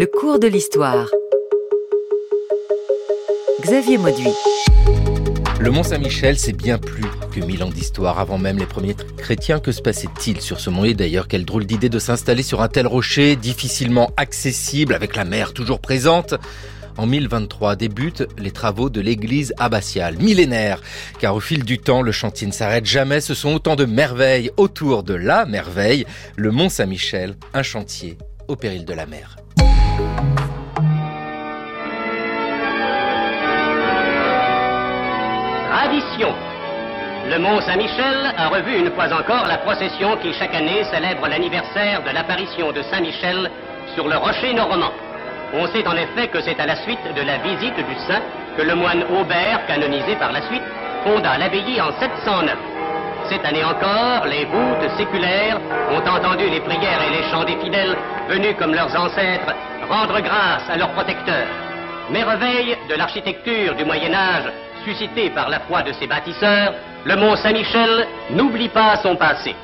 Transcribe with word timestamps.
Le 0.00 0.06
cours 0.06 0.38
de 0.38 0.46
l'histoire. 0.46 1.10
Xavier 3.60 3.98
Mauduit. 3.98 4.32
Le 5.60 5.70
Mont 5.70 5.82
Saint-Michel, 5.82 6.38
c'est 6.38 6.54
bien 6.54 6.78
plus 6.78 7.04
que 7.34 7.40
mille 7.40 7.62
ans 7.62 7.68
d'histoire. 7.68 8.18
Avant 8.18 8.38
même 8.38 8.56
les 8.56 8.64
premiers 8.64 8.96
chrétiens, 9.18 9.60
que 9.60 9.72
se 9.72 9.82
passait-il 9.82 10.40
sur 10.40 10.58
ce 10.58 10.70
mont? 10.70 10.86
Et 10.86 10.94
d'ailleurs, 10.94 11.28
quelle 11.28 11.44
drôle 11.44 11.66
d'idée 11.66 11.90
de 11.90 11.98
s'installer 11.98 12.42
sur 12.42 12.62
un 12.62 12.68
tel 12.68 12.86
rocher, 12.86 13.36
difficilement 13.36 14.10
accessible, 14.16 14.94
avec 14.94 15.16
la 15.16 15.26
mer 15.26 15.52
toujours 15.52 15.80
présente. 15.80 16.32
En 16.96 17.06
1023 17.06 17.76
débutent 17.76 18.26
les 18.38 18.52
travaux 18.52 18.88
de 18.88 19.02
l'église 19.02 19.52
abbatiale, 19.58 20.16
millénaire, 20.16 20.80
car 21.18 21.34
au 21.34 21.40
fil 21.40 21.62
du 21.62 21.78
temps, 21.78 22.00
le 22.00 22.12
chantier 22.12 22.46
ne 22.46 22.52
s'arrête 22.52 22.86
jamais. 22.86 23.20
Ce 23.20 23.34
sont 23.34 23.52
autant 23.52 23.76
de 23.76 23.84
merveilles 23.84 24.50
autour 24.56 25.02
de 25.02 25.12
la 25.12 25.44
merveille, 25.44 26.06
le 26.36 26.52
Mont 26.52 26.70
Saint-Michel, 26.70 27.36
un 27.52 27.62
chantier 27.62 28.16
au 28.48 28.56
péril 28.56 28.86
de 28.86 28.94
la 28.94 29.04
mer. 29.04 29.36
Le 36.28 37.38
Mont 37.38 37.60
Saint-Michel 37.62 38.34
a 38.36 38.48
revu 38.48 38.78
une 38.78 38.90
fois 38.90 39.06
encore 39.06 39.46
la 39.46 39.56
procession 39.58 40.16
qui 40.18 40.34
chaque 40.34 40.54
année 40.54 40.84
célèbre 40.84 41.26
l'anniversaire 41.28 42.02
de 42.02 42.10
l'apparition 42.10 42.72
de 42.72 42.82
Saint-Michel 42.82 43.50
sur 43.94 44.06
le 44.06 44.18
rocher 44.18 44.52
normand. 44.52 44.92
On 45.54 45.66
sait 45.68 45.86
en 45.86 45.96
effet 45.96 46.28
que 46.28 46.42
c'est 46.42 46.60
à 46.60 46.66
la 46.66 46.76
suite 46.76 47.02
de 47.16 47.22
la 47.22 47.38
visite 47.38 47.76
du 47.76 47.94
saint 48.06 48.20
que 48.56 48.62
le 48.62 48.74
moine 48.74 49.04
Aubert, 49.18 49.64
canonisé 49.66 50.14
par 50.16 50.32
la 50.32 50.42
suite, 50.42 50.62
fonda 51.04 51.38
l'abbaye 51.38 51.80
en 51.80 51.90
709. 51.98 52.56
Cette 53.30 53.44
année 53.46 53.64
encore, 53.64 54.26
les 54.26 54.44
voûtes 54.44 54.90
séculaires 54.98 55.58
ont 55.90 56.06
entendu 56.06 56.50
les 56.50 56.60
prières 56.60 57.00
et 57.02 57.16
les 57.16 57.30
chants 57.30 57.44
des 57.44 57.56
fidèles 57.56 57.96
venus 58.28 58.56
comme 58.58 58.74
leurs 58.74 58.94
ancêtres 58.94 59.54
rendre 59.88 60.20
grâce 60.20 60.68
à 60.68 60.76
leur 60.76 60.90
protecteur. 60.90 61.46
Merveille 62.10 62.76
de 62.90 62.94
l'architecture 62.94 63.74
du 63.74 63.84
Moyen 63.84 64.12
Âge 64.12 64.52
suscitée 64.84 65.30
par 65.30 65.48
la 65.48 65.60
foi 65.60 65.82
de 65.82 65.92
ses 65.92 66.06
bâtisseurs, 66.06 66.74
le 67.04 67.16
mont 67.16 67.36
Saint-Michel 67.36 68.06
n'oublie 68.30 68.68
pas 68.68 68.96
son 69.02 69.16
passé. 69.16 69.54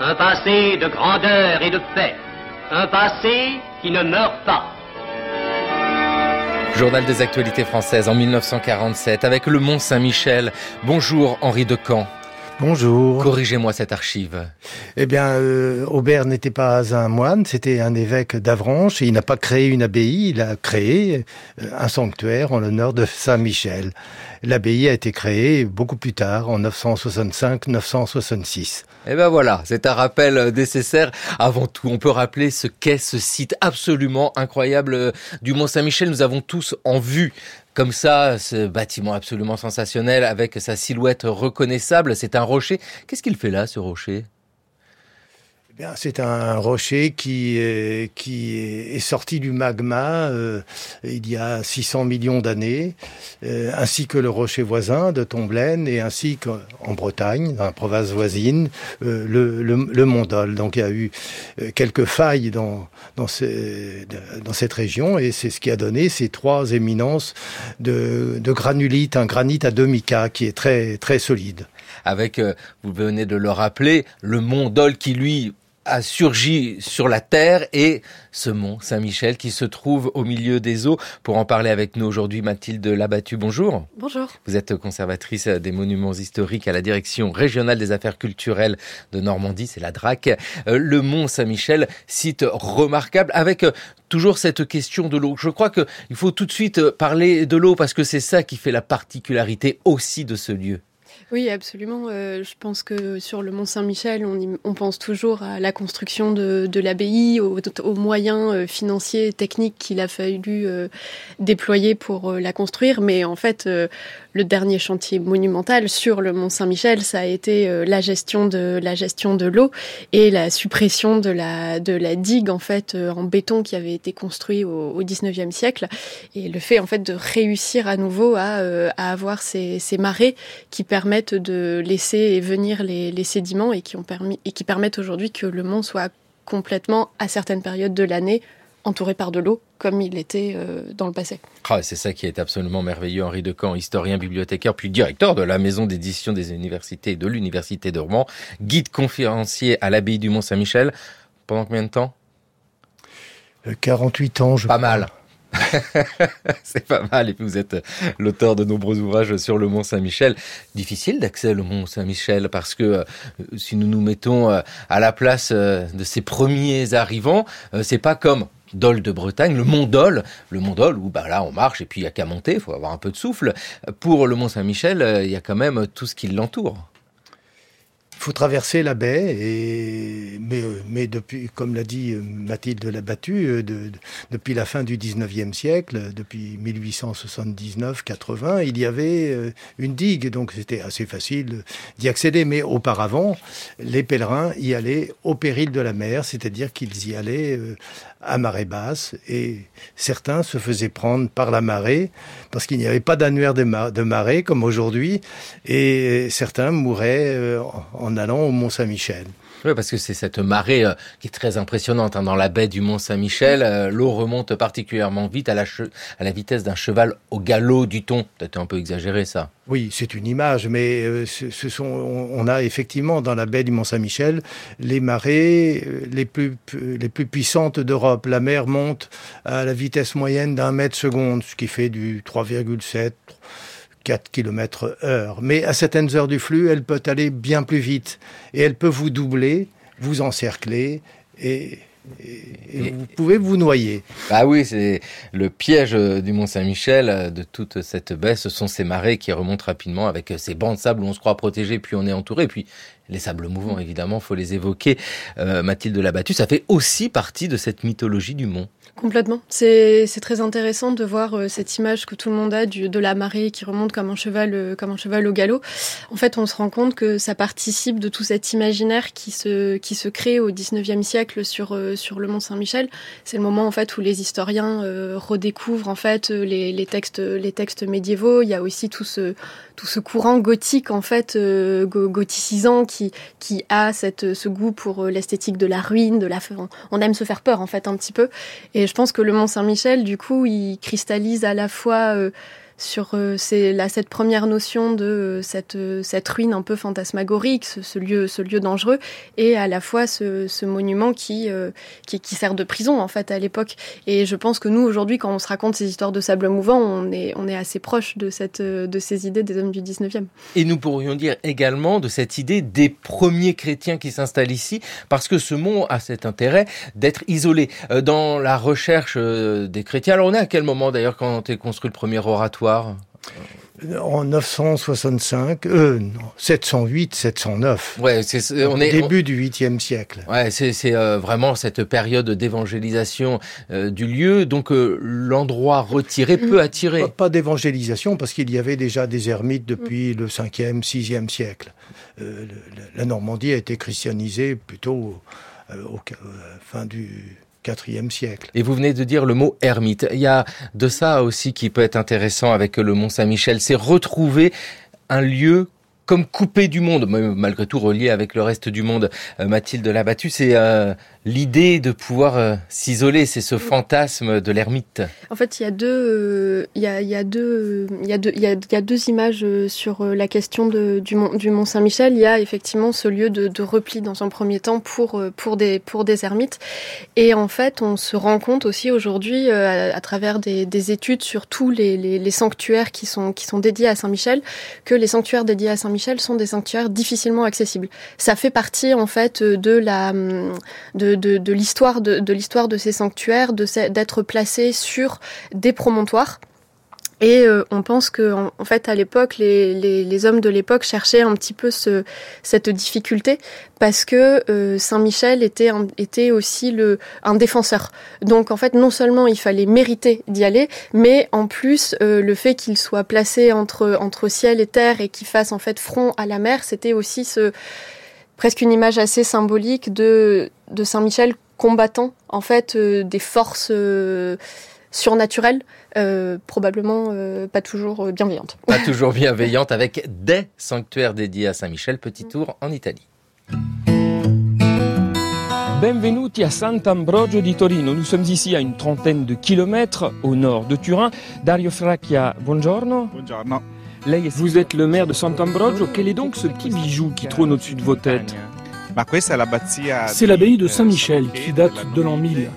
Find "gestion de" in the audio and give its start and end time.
118.00-118.80, 118.94-119.46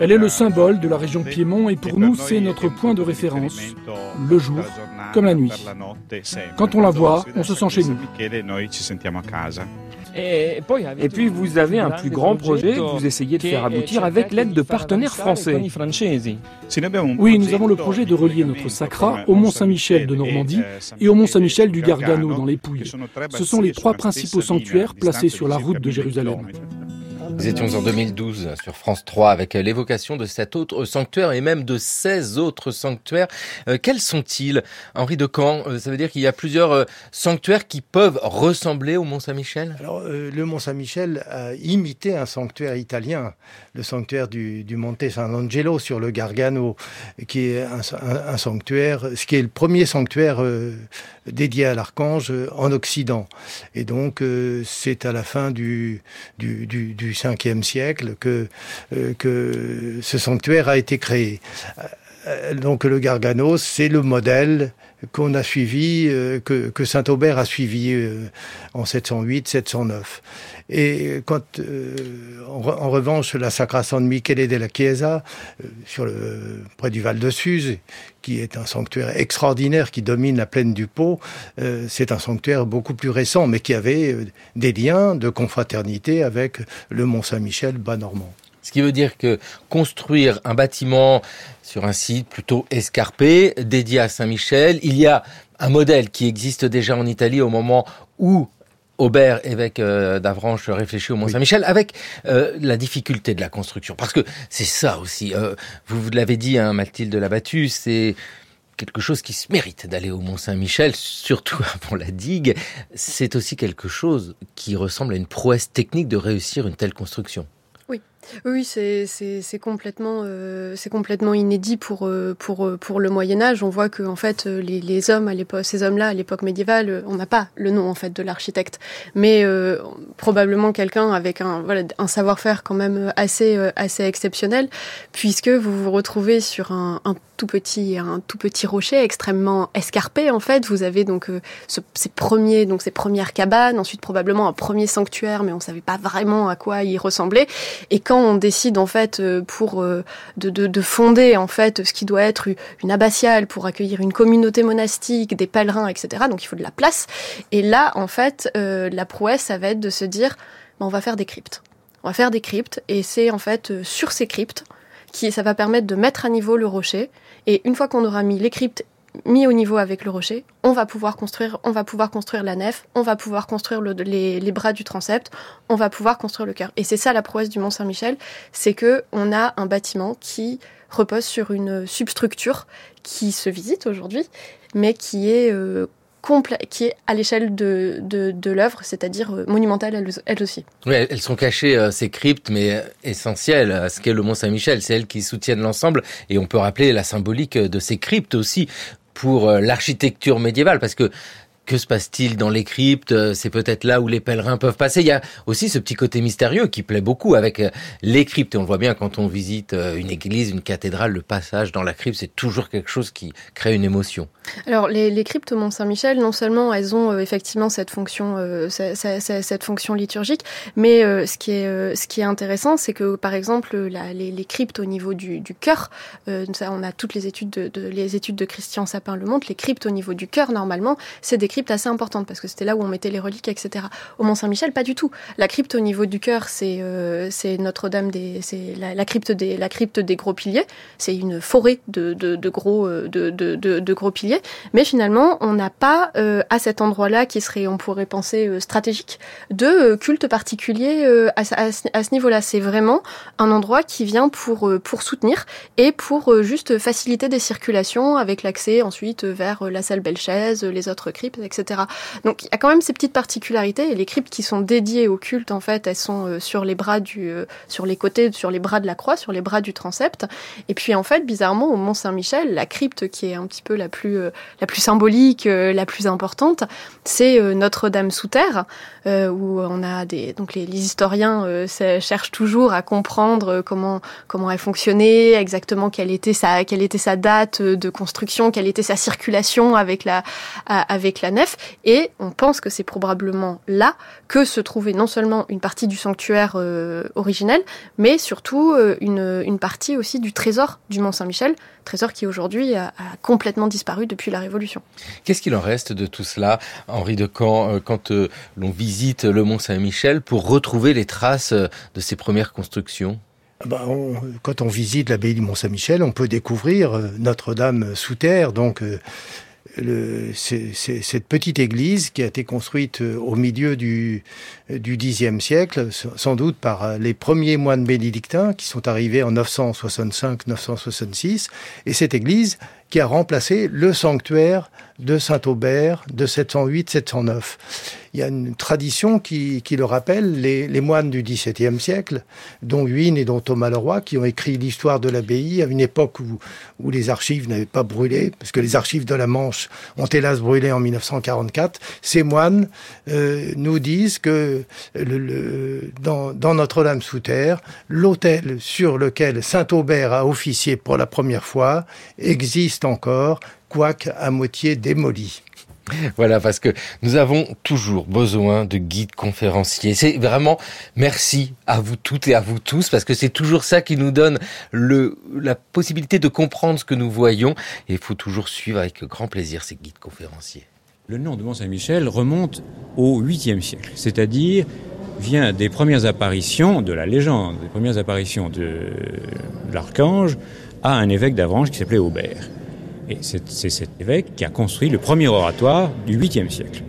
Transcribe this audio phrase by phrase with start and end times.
[0.00, 3.02] Elle est le symbole de la région Piémont et pour nous c'est notre point de
[3.02, 3.58] référence,
[4.28, 4.64] le jour
[5.12, 5.52] comme la nuit.
[6.56, 7.98] Quand on la voit, on se sent chez nous.
[10.16, 14.32] Et puis vous avez un plus grand projet que vous essayez de faire aboutir avec
[14.32, 15.60] l'aide de partenaires français.
[17.18, 20.62] Oui, nous avons le projet de relier notre sacra au Mont Saint-Michel de Normandie
[21.00, 22.90] et au Mont Saint-Michel du Gargano dans les Pouilles.
[23.30, 26.46] Ce sont les trois principaux sanctuaires placés sur la route de Jérusalem.
[27.30, 31.64] Nous étions en 2012 sur France 3 avec l'évocation de cet autre sanctuaire et même
[31.64, 33.28] de 16 autres sanctuaires.
[33.68, 34.62] Euh, quels sont-ils
[34.94, 38.18] Henri de Caen, euh, ça veut dire qu'il y a plusieurs euh, sanctuaires qui peuvent
[38.22, 39.76] ressembler au Mont-Saint-Michel?
[39.78, 43.34] Alors, le Mont-Saint-Michel a imité un sanctuaire italien,
[43.74, 46.76] le sanctuaire du, du Monte San Angelo sur le Gargano,
[47.26, 50.42] qui est un, sanctuaire, ce qui est le premier sanctuaire
[51.26, 53.26] dédié à l'archange en Occident.
[53.74, 54.22] Et donc,
[54.64, 56.02] c'est à la fin du,
[56.38, 58.48] du, du, du 5e siècle que,
[58.92, 61.40] euh, que ce sanctuaire a été créé.
[62.26, 64.72] Euh, donc le Gargano, c'est le modèle
[65.12, 67.94] qu'on a suivi, euh, que, que Saint Aubert a suivi
[68.74, 70.02] en 708-709.
[70.70, 71.60] Et quand,
[72.48, 75.22] en, revanche, la Sacra San Michele della Chiesa,
[75.84, 77.78] sur le, près du Val de Suse,
[78.22, 81.20] qui est un sanctuaire extraordinaire qui domine la plaine du Pô,
[81.88, 84.16] c'est un sanctuaire beaucoup plus récent, mais qui avait
[84.56, 88.32] des liens de confraternité avec le Mont Saint-Michel bas normand.
[88.64, 91.20] Ce qui veut dire que construire un bâtiment
[91.62, 95.22] sur un site plutôt escarpé, dédié à Saint-Michel, il y a
[95.60, 97.86] un modèle qui existe déjà en Italie au moment
[98.18, 98.48] où
[98.96, 101.92] Aubert, évêque euh, d'Avranches, réfléchit au Mont-Saint-Michel avec
[102.26, 103.96] euh, la difficulté de la construction.
[103.96, 105.34] Parce que c'est ça aussi.
[105.34, 105.54] Euh,
[105.86, 108.14] vous, l'avez dit, hein, Mathilde Labattu, c'est
[108.76, 112.56] quelque chose qui se mérite d'aller au Mont-Saint-Michel, surtout avant la digue.
[112.94, 117.46] C'est aussi quelque chose qui ressemble à une prouesse technique de réussir une telle construction.
[118.44, 123.62] Oui, c'est complètement euh, complètement inédit pour euh, pour euh, pour le Moyen Âge.
[123.62, 127.04] On voit que en fait les, les hommes à l'époque, ces hommes-là à l'époque médiévale,
[127.06, 128.78] on n'a pas le nom en fait de l'architecte,
[129.14, 129.44] mais
[130.16, 134.68] probablement quelqu'un avec un voilà un savoir-faire quand même assez assez exceptionnel,
[135.12, 140.30] puisque vous vous retrouvez sur un, un tout petit un tout petit rocher extrêmement escarpé
[140.30, 140.66] en fait.
[140.66, 141.30] Vous avez donc
[141.68, 145.80] ce, ces premiers donc ces premières cabanes, ensuite probablement un premier sanctuaire, mais on savait
[145.80, 147.46] pas vraiment à quoi il ressemblait.
[147.90, 150.04] Et on décide en fait euh, pour euh,
[150.36, 152.48] de, de, fonder en fait ce qui doit être
[152.82, 156.24] une abbatiale pour accueillir une communauté monastique, des pèlerins, etc.
[156.28, 157.06] Donc il faut de la place.
[157.52, 160.36] Et là, en fait, euh, la prouesse, ça va être de se dire,
[160.80, 161.62] ben, on va faire des cryptes.
[162.02, 164.64] On va faire des cryptes, et c'est en fait sur ces cryptes
[165.10, 167.10] qui ça va permettre de mettre à niveau le rocher.
[167.46, 168.84] Et une fois qu'on aura mis les cryptes
[169.24, 172.56] mis au niveau avec le rocher, on va pouvoir construire, on va pouvoir construire la
[172.56, 175.30] nef, on va pouvoir construire les, bras du transept,
[175.68, 176.72] on va pouvoir construire le cœur.
[176.76, 178.16] Et c'est ça la prouesse du Mont Saint-Michel,
[178.52, 182.66] c'est que on a un bâtiment qui repose sur une substructure
[183.02, 184.28] qui se visite aujourd'hui,
[184.74, 185.86] mais qui est euh,
[186.70, 189.94] qui est à l'échelle de, de, l'œuvre, c'est-à-dire euh, monumentale
[190.24, 190.64] elle, aussi.
[190.86, 194.80] Oui, elles sont cachées, euh, ces cryptes, mais essentielles à ce qu'est le Mont Saint-Michel.
[194.80, 196.02] C'est elles qui soutiennent l'ensemble.
[196.30, 198.68] Et on peut rappeler la symbolique de ces cryptes aussi
[199.14, 201.10] pour euh, l'architecture médiévale, parce que
[201.66, 203.12] que se passe-t-il dans les cryptes?
[203.12, 205.00] Euh, C'est peut-être là où les pèlerins peuvent passer.
[205.00, 207.70] Il y a aussi ce petit côté mystérieux qui plaît beaucoup avec euh,
[208.02, 208.54] les cryptes.
[208.54, 211.94] Et on voit bien quand on visite une église, une cathédrale, le passage dans la
[211.94, 214.28] crypte, c'est toujours quelque chose qui crée une émotion.
[214.66, 218.36] Alors les, cryptes au Mont-Saint-Michel, non seulement elles ont effectivement cette fonction,
[219.94, 220.42] liturgique,
[220.76, 225.90] mais ce qui est intéressant, c'est que par exemple les, cryptes au niveau du, cœur,
[226.26, 229.54] on a toutes les études de, de, les études de Christian Sapin le montrent, les
[229.54, 232.74] cryptes au niveau du cœur normalement, c'est des crypte assez importante parce que c'était là
[232.74, 233.84] où on mettait les reliques, etc.
[234.18, 235.12] Au Mont Saint-Michel, pas du tout.
[235.38, 237.30] La crypte au niveau du cœur, c'est euh,
[237.60, 240.66] Notre-Dame des, c'est la, crypte des la crypte des gros piliers.
[240.98, 242.14] C'est une forêt de,
[242.48, 244.40] gros euh, de, gros piliers.
[244.72, 249.20] Mais finalement, on n'a pas euh, à cet endroit-là qui serait, on pourrait penser stratégique,
[249.52, 251.06] de culte particulier
[251.36, 252.40] à, ce niveau-là.
[252.40, 253.04] C'est vraiment
[253.38, 255.46] un endroit qui vient pour pour soutenir
[255.76, 261.12] et pour juste faciliter des circulations avec l'accès ensuite vers la salle Belchaise, les autres
[261.12, 261.82] cryptes, etc.
[262.24, 265.08] Donc il y a quand même ces petites particularités et les cryptes qui sont dédiées
[265.08, 268.32] au culte en fait, elles sont euh, sur les bras du, euh, sur les côtés,
[268.32, 270.26] sur les bras de la croix, sur les bras du transept.
[270.68, 273.74] Et puis en fait, bizarrement, au Mont Saint-Michel, la crypte qui est un petit peu
[273.74, 276.64] la plus, euh, la plus symbolique, la plus importante,
[277.04, 278.64] c'est Notre-Dame sous terre,
[279.06, 285.32] où on a des, donc les, historiens cherchent toujours à comprendre comment comment elle fonctionnait,
[285.32, 290.04] exactement quelle était sa quelle était sa date de construction, quelle était sa circulation avec
[290.04, 290.22] la
[290.66, 293.96] avec la nef, et on pense que c'est probablement là
[294.28, 297.60] que se trouvait non seulement une partie du sanctuaire euh, originel,
[297.98, 302.74] mais surtout euh, une, une, partie aussi du trésor du Mont Saint-Michel, trésor qui aujourd'hui
[302.74, 304.82] a, complètement disparu depuis la Révolution.
[305.24, 308.12] Qu'est-ce qu'il en reste de tout cela, Henri de Caen, euh, quand
[308.56, 313.18] l'on visite le Mont Saint-Michel pour retrouver les traces de ces premières constructions?
[313.60, 313.82] Ah bah,
[314.42, 318.82] quand on visite l'abbaye du Mont-Saint-Michel, on peut découvrir Notre-Dame sous terre, donc
[320.34, 324.22] c'est cette petite église qui a été construite euh, au milieu du,
[324.68, 329.32] du Xe siècle, sans doute par euh, les premiers moines bénédictins qui sont arrivés en
[329.32, 331.48] 965-966.
[331.86, 332.58] Et cette église
[332.90, 337.42] qui a remplacé le sanctuaire de Saint-Aubert de 708-709.
[338.12, 342.22] Il y a une tradition qui, qui le rappelle, les, moines du XVIIe siècle,
[342.62, 346.20] dont Huynh et dont Thomas Leroy, qui ont écrit l'histoire de l'abbaye à une époque
[346.20, 346.38] où,
[346.78, 350.38] où les archives n'avaient pas brûlé, parce que les archives de la Manche ont hélas
[350.38, 351.80] brûlé en 1944.
[352.02, 352.68] Ces moines
[353.08, 354.62] euh, nous disent que
[356.00, 361.84] dans, dans Notre-Dame sous terre, l'autel sur lequel Saint-Aubert a officié pour la première fois
[362.18, 365.42] existe encore, quoique à moitié démoli.
[366.16, 369.94] Voilà, parce que nous avons toujours besoin de guides conférenciers.
[369.94, 370.58] C'est vraiment
[370.96, 374.10] merci à vous toutes et à vous tous, parce que c'est toujours ça qui nous
[374.10, 374.38] donne
[374.70, 377.54] le, la possibilité de comprendre ce que nous voyons.
[377.88, 380.66] Et il faut toujours suivre avec grand plaisir ces guides conférenciers.
[381.06, 382.62] Le nom de Mont-Saint-Michel remonte
[382.96, 384.64] au 8e siècle, c'est-à-dire
[385.20, 388.90] vient des premières apparitions de la légende, des premières apparitions de
[389.70, 390.38] l'archange
[390.82, 392.48] à un évêque d'Avranches qui s'appelait Aubert.
[393.08, 396.82] Et c'est cet évêque qui a construit le premier oratoire du 8e siècle.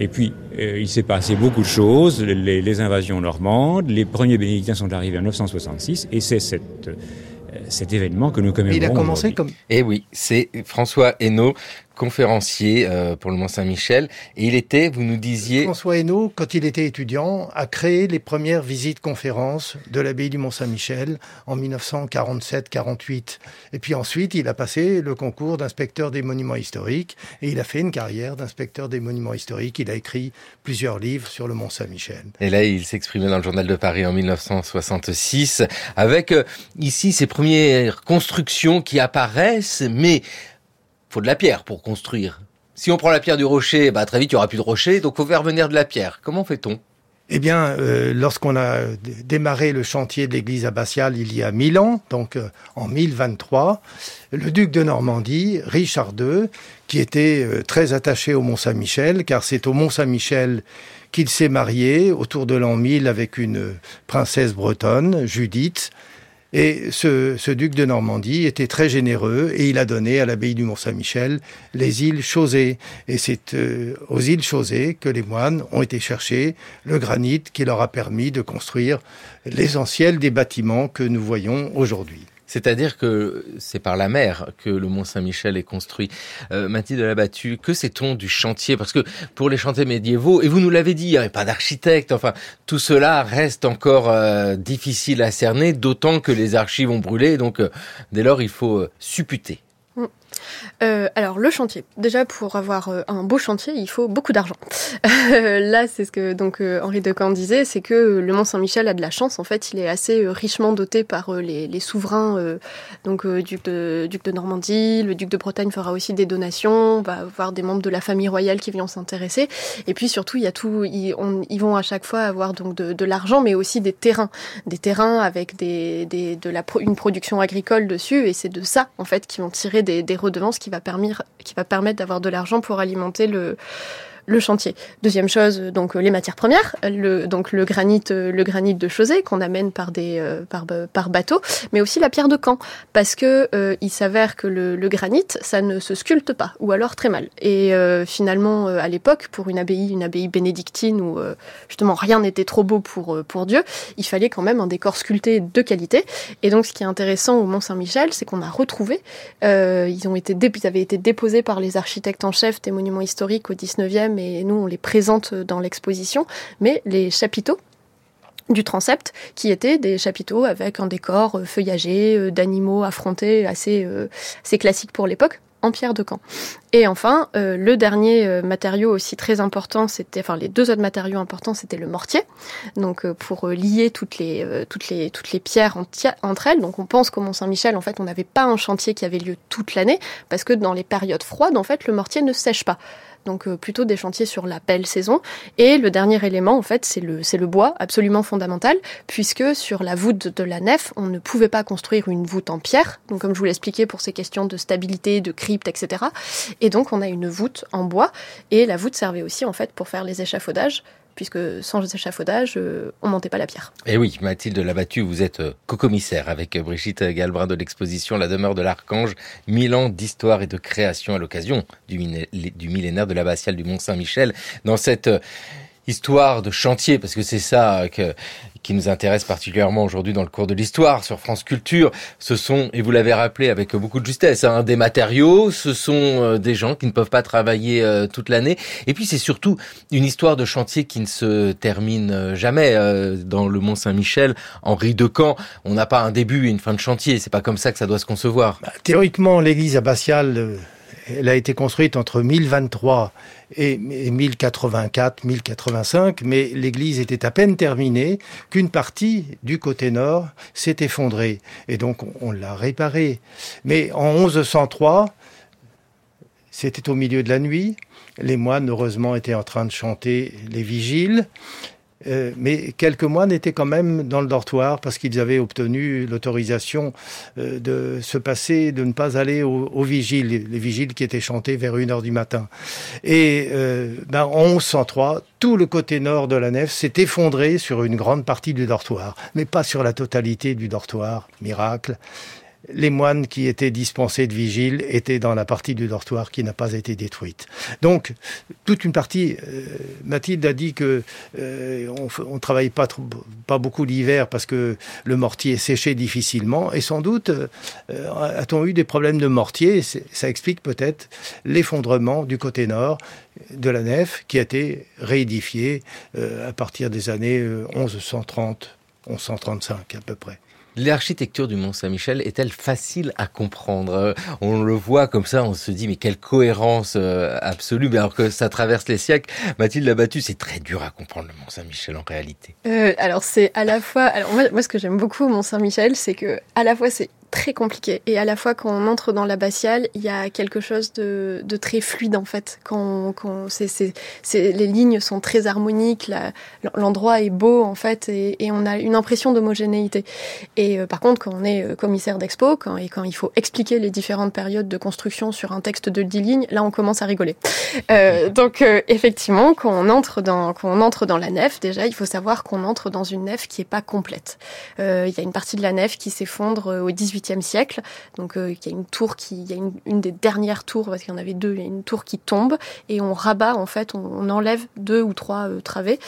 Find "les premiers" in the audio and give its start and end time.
3.88-4.36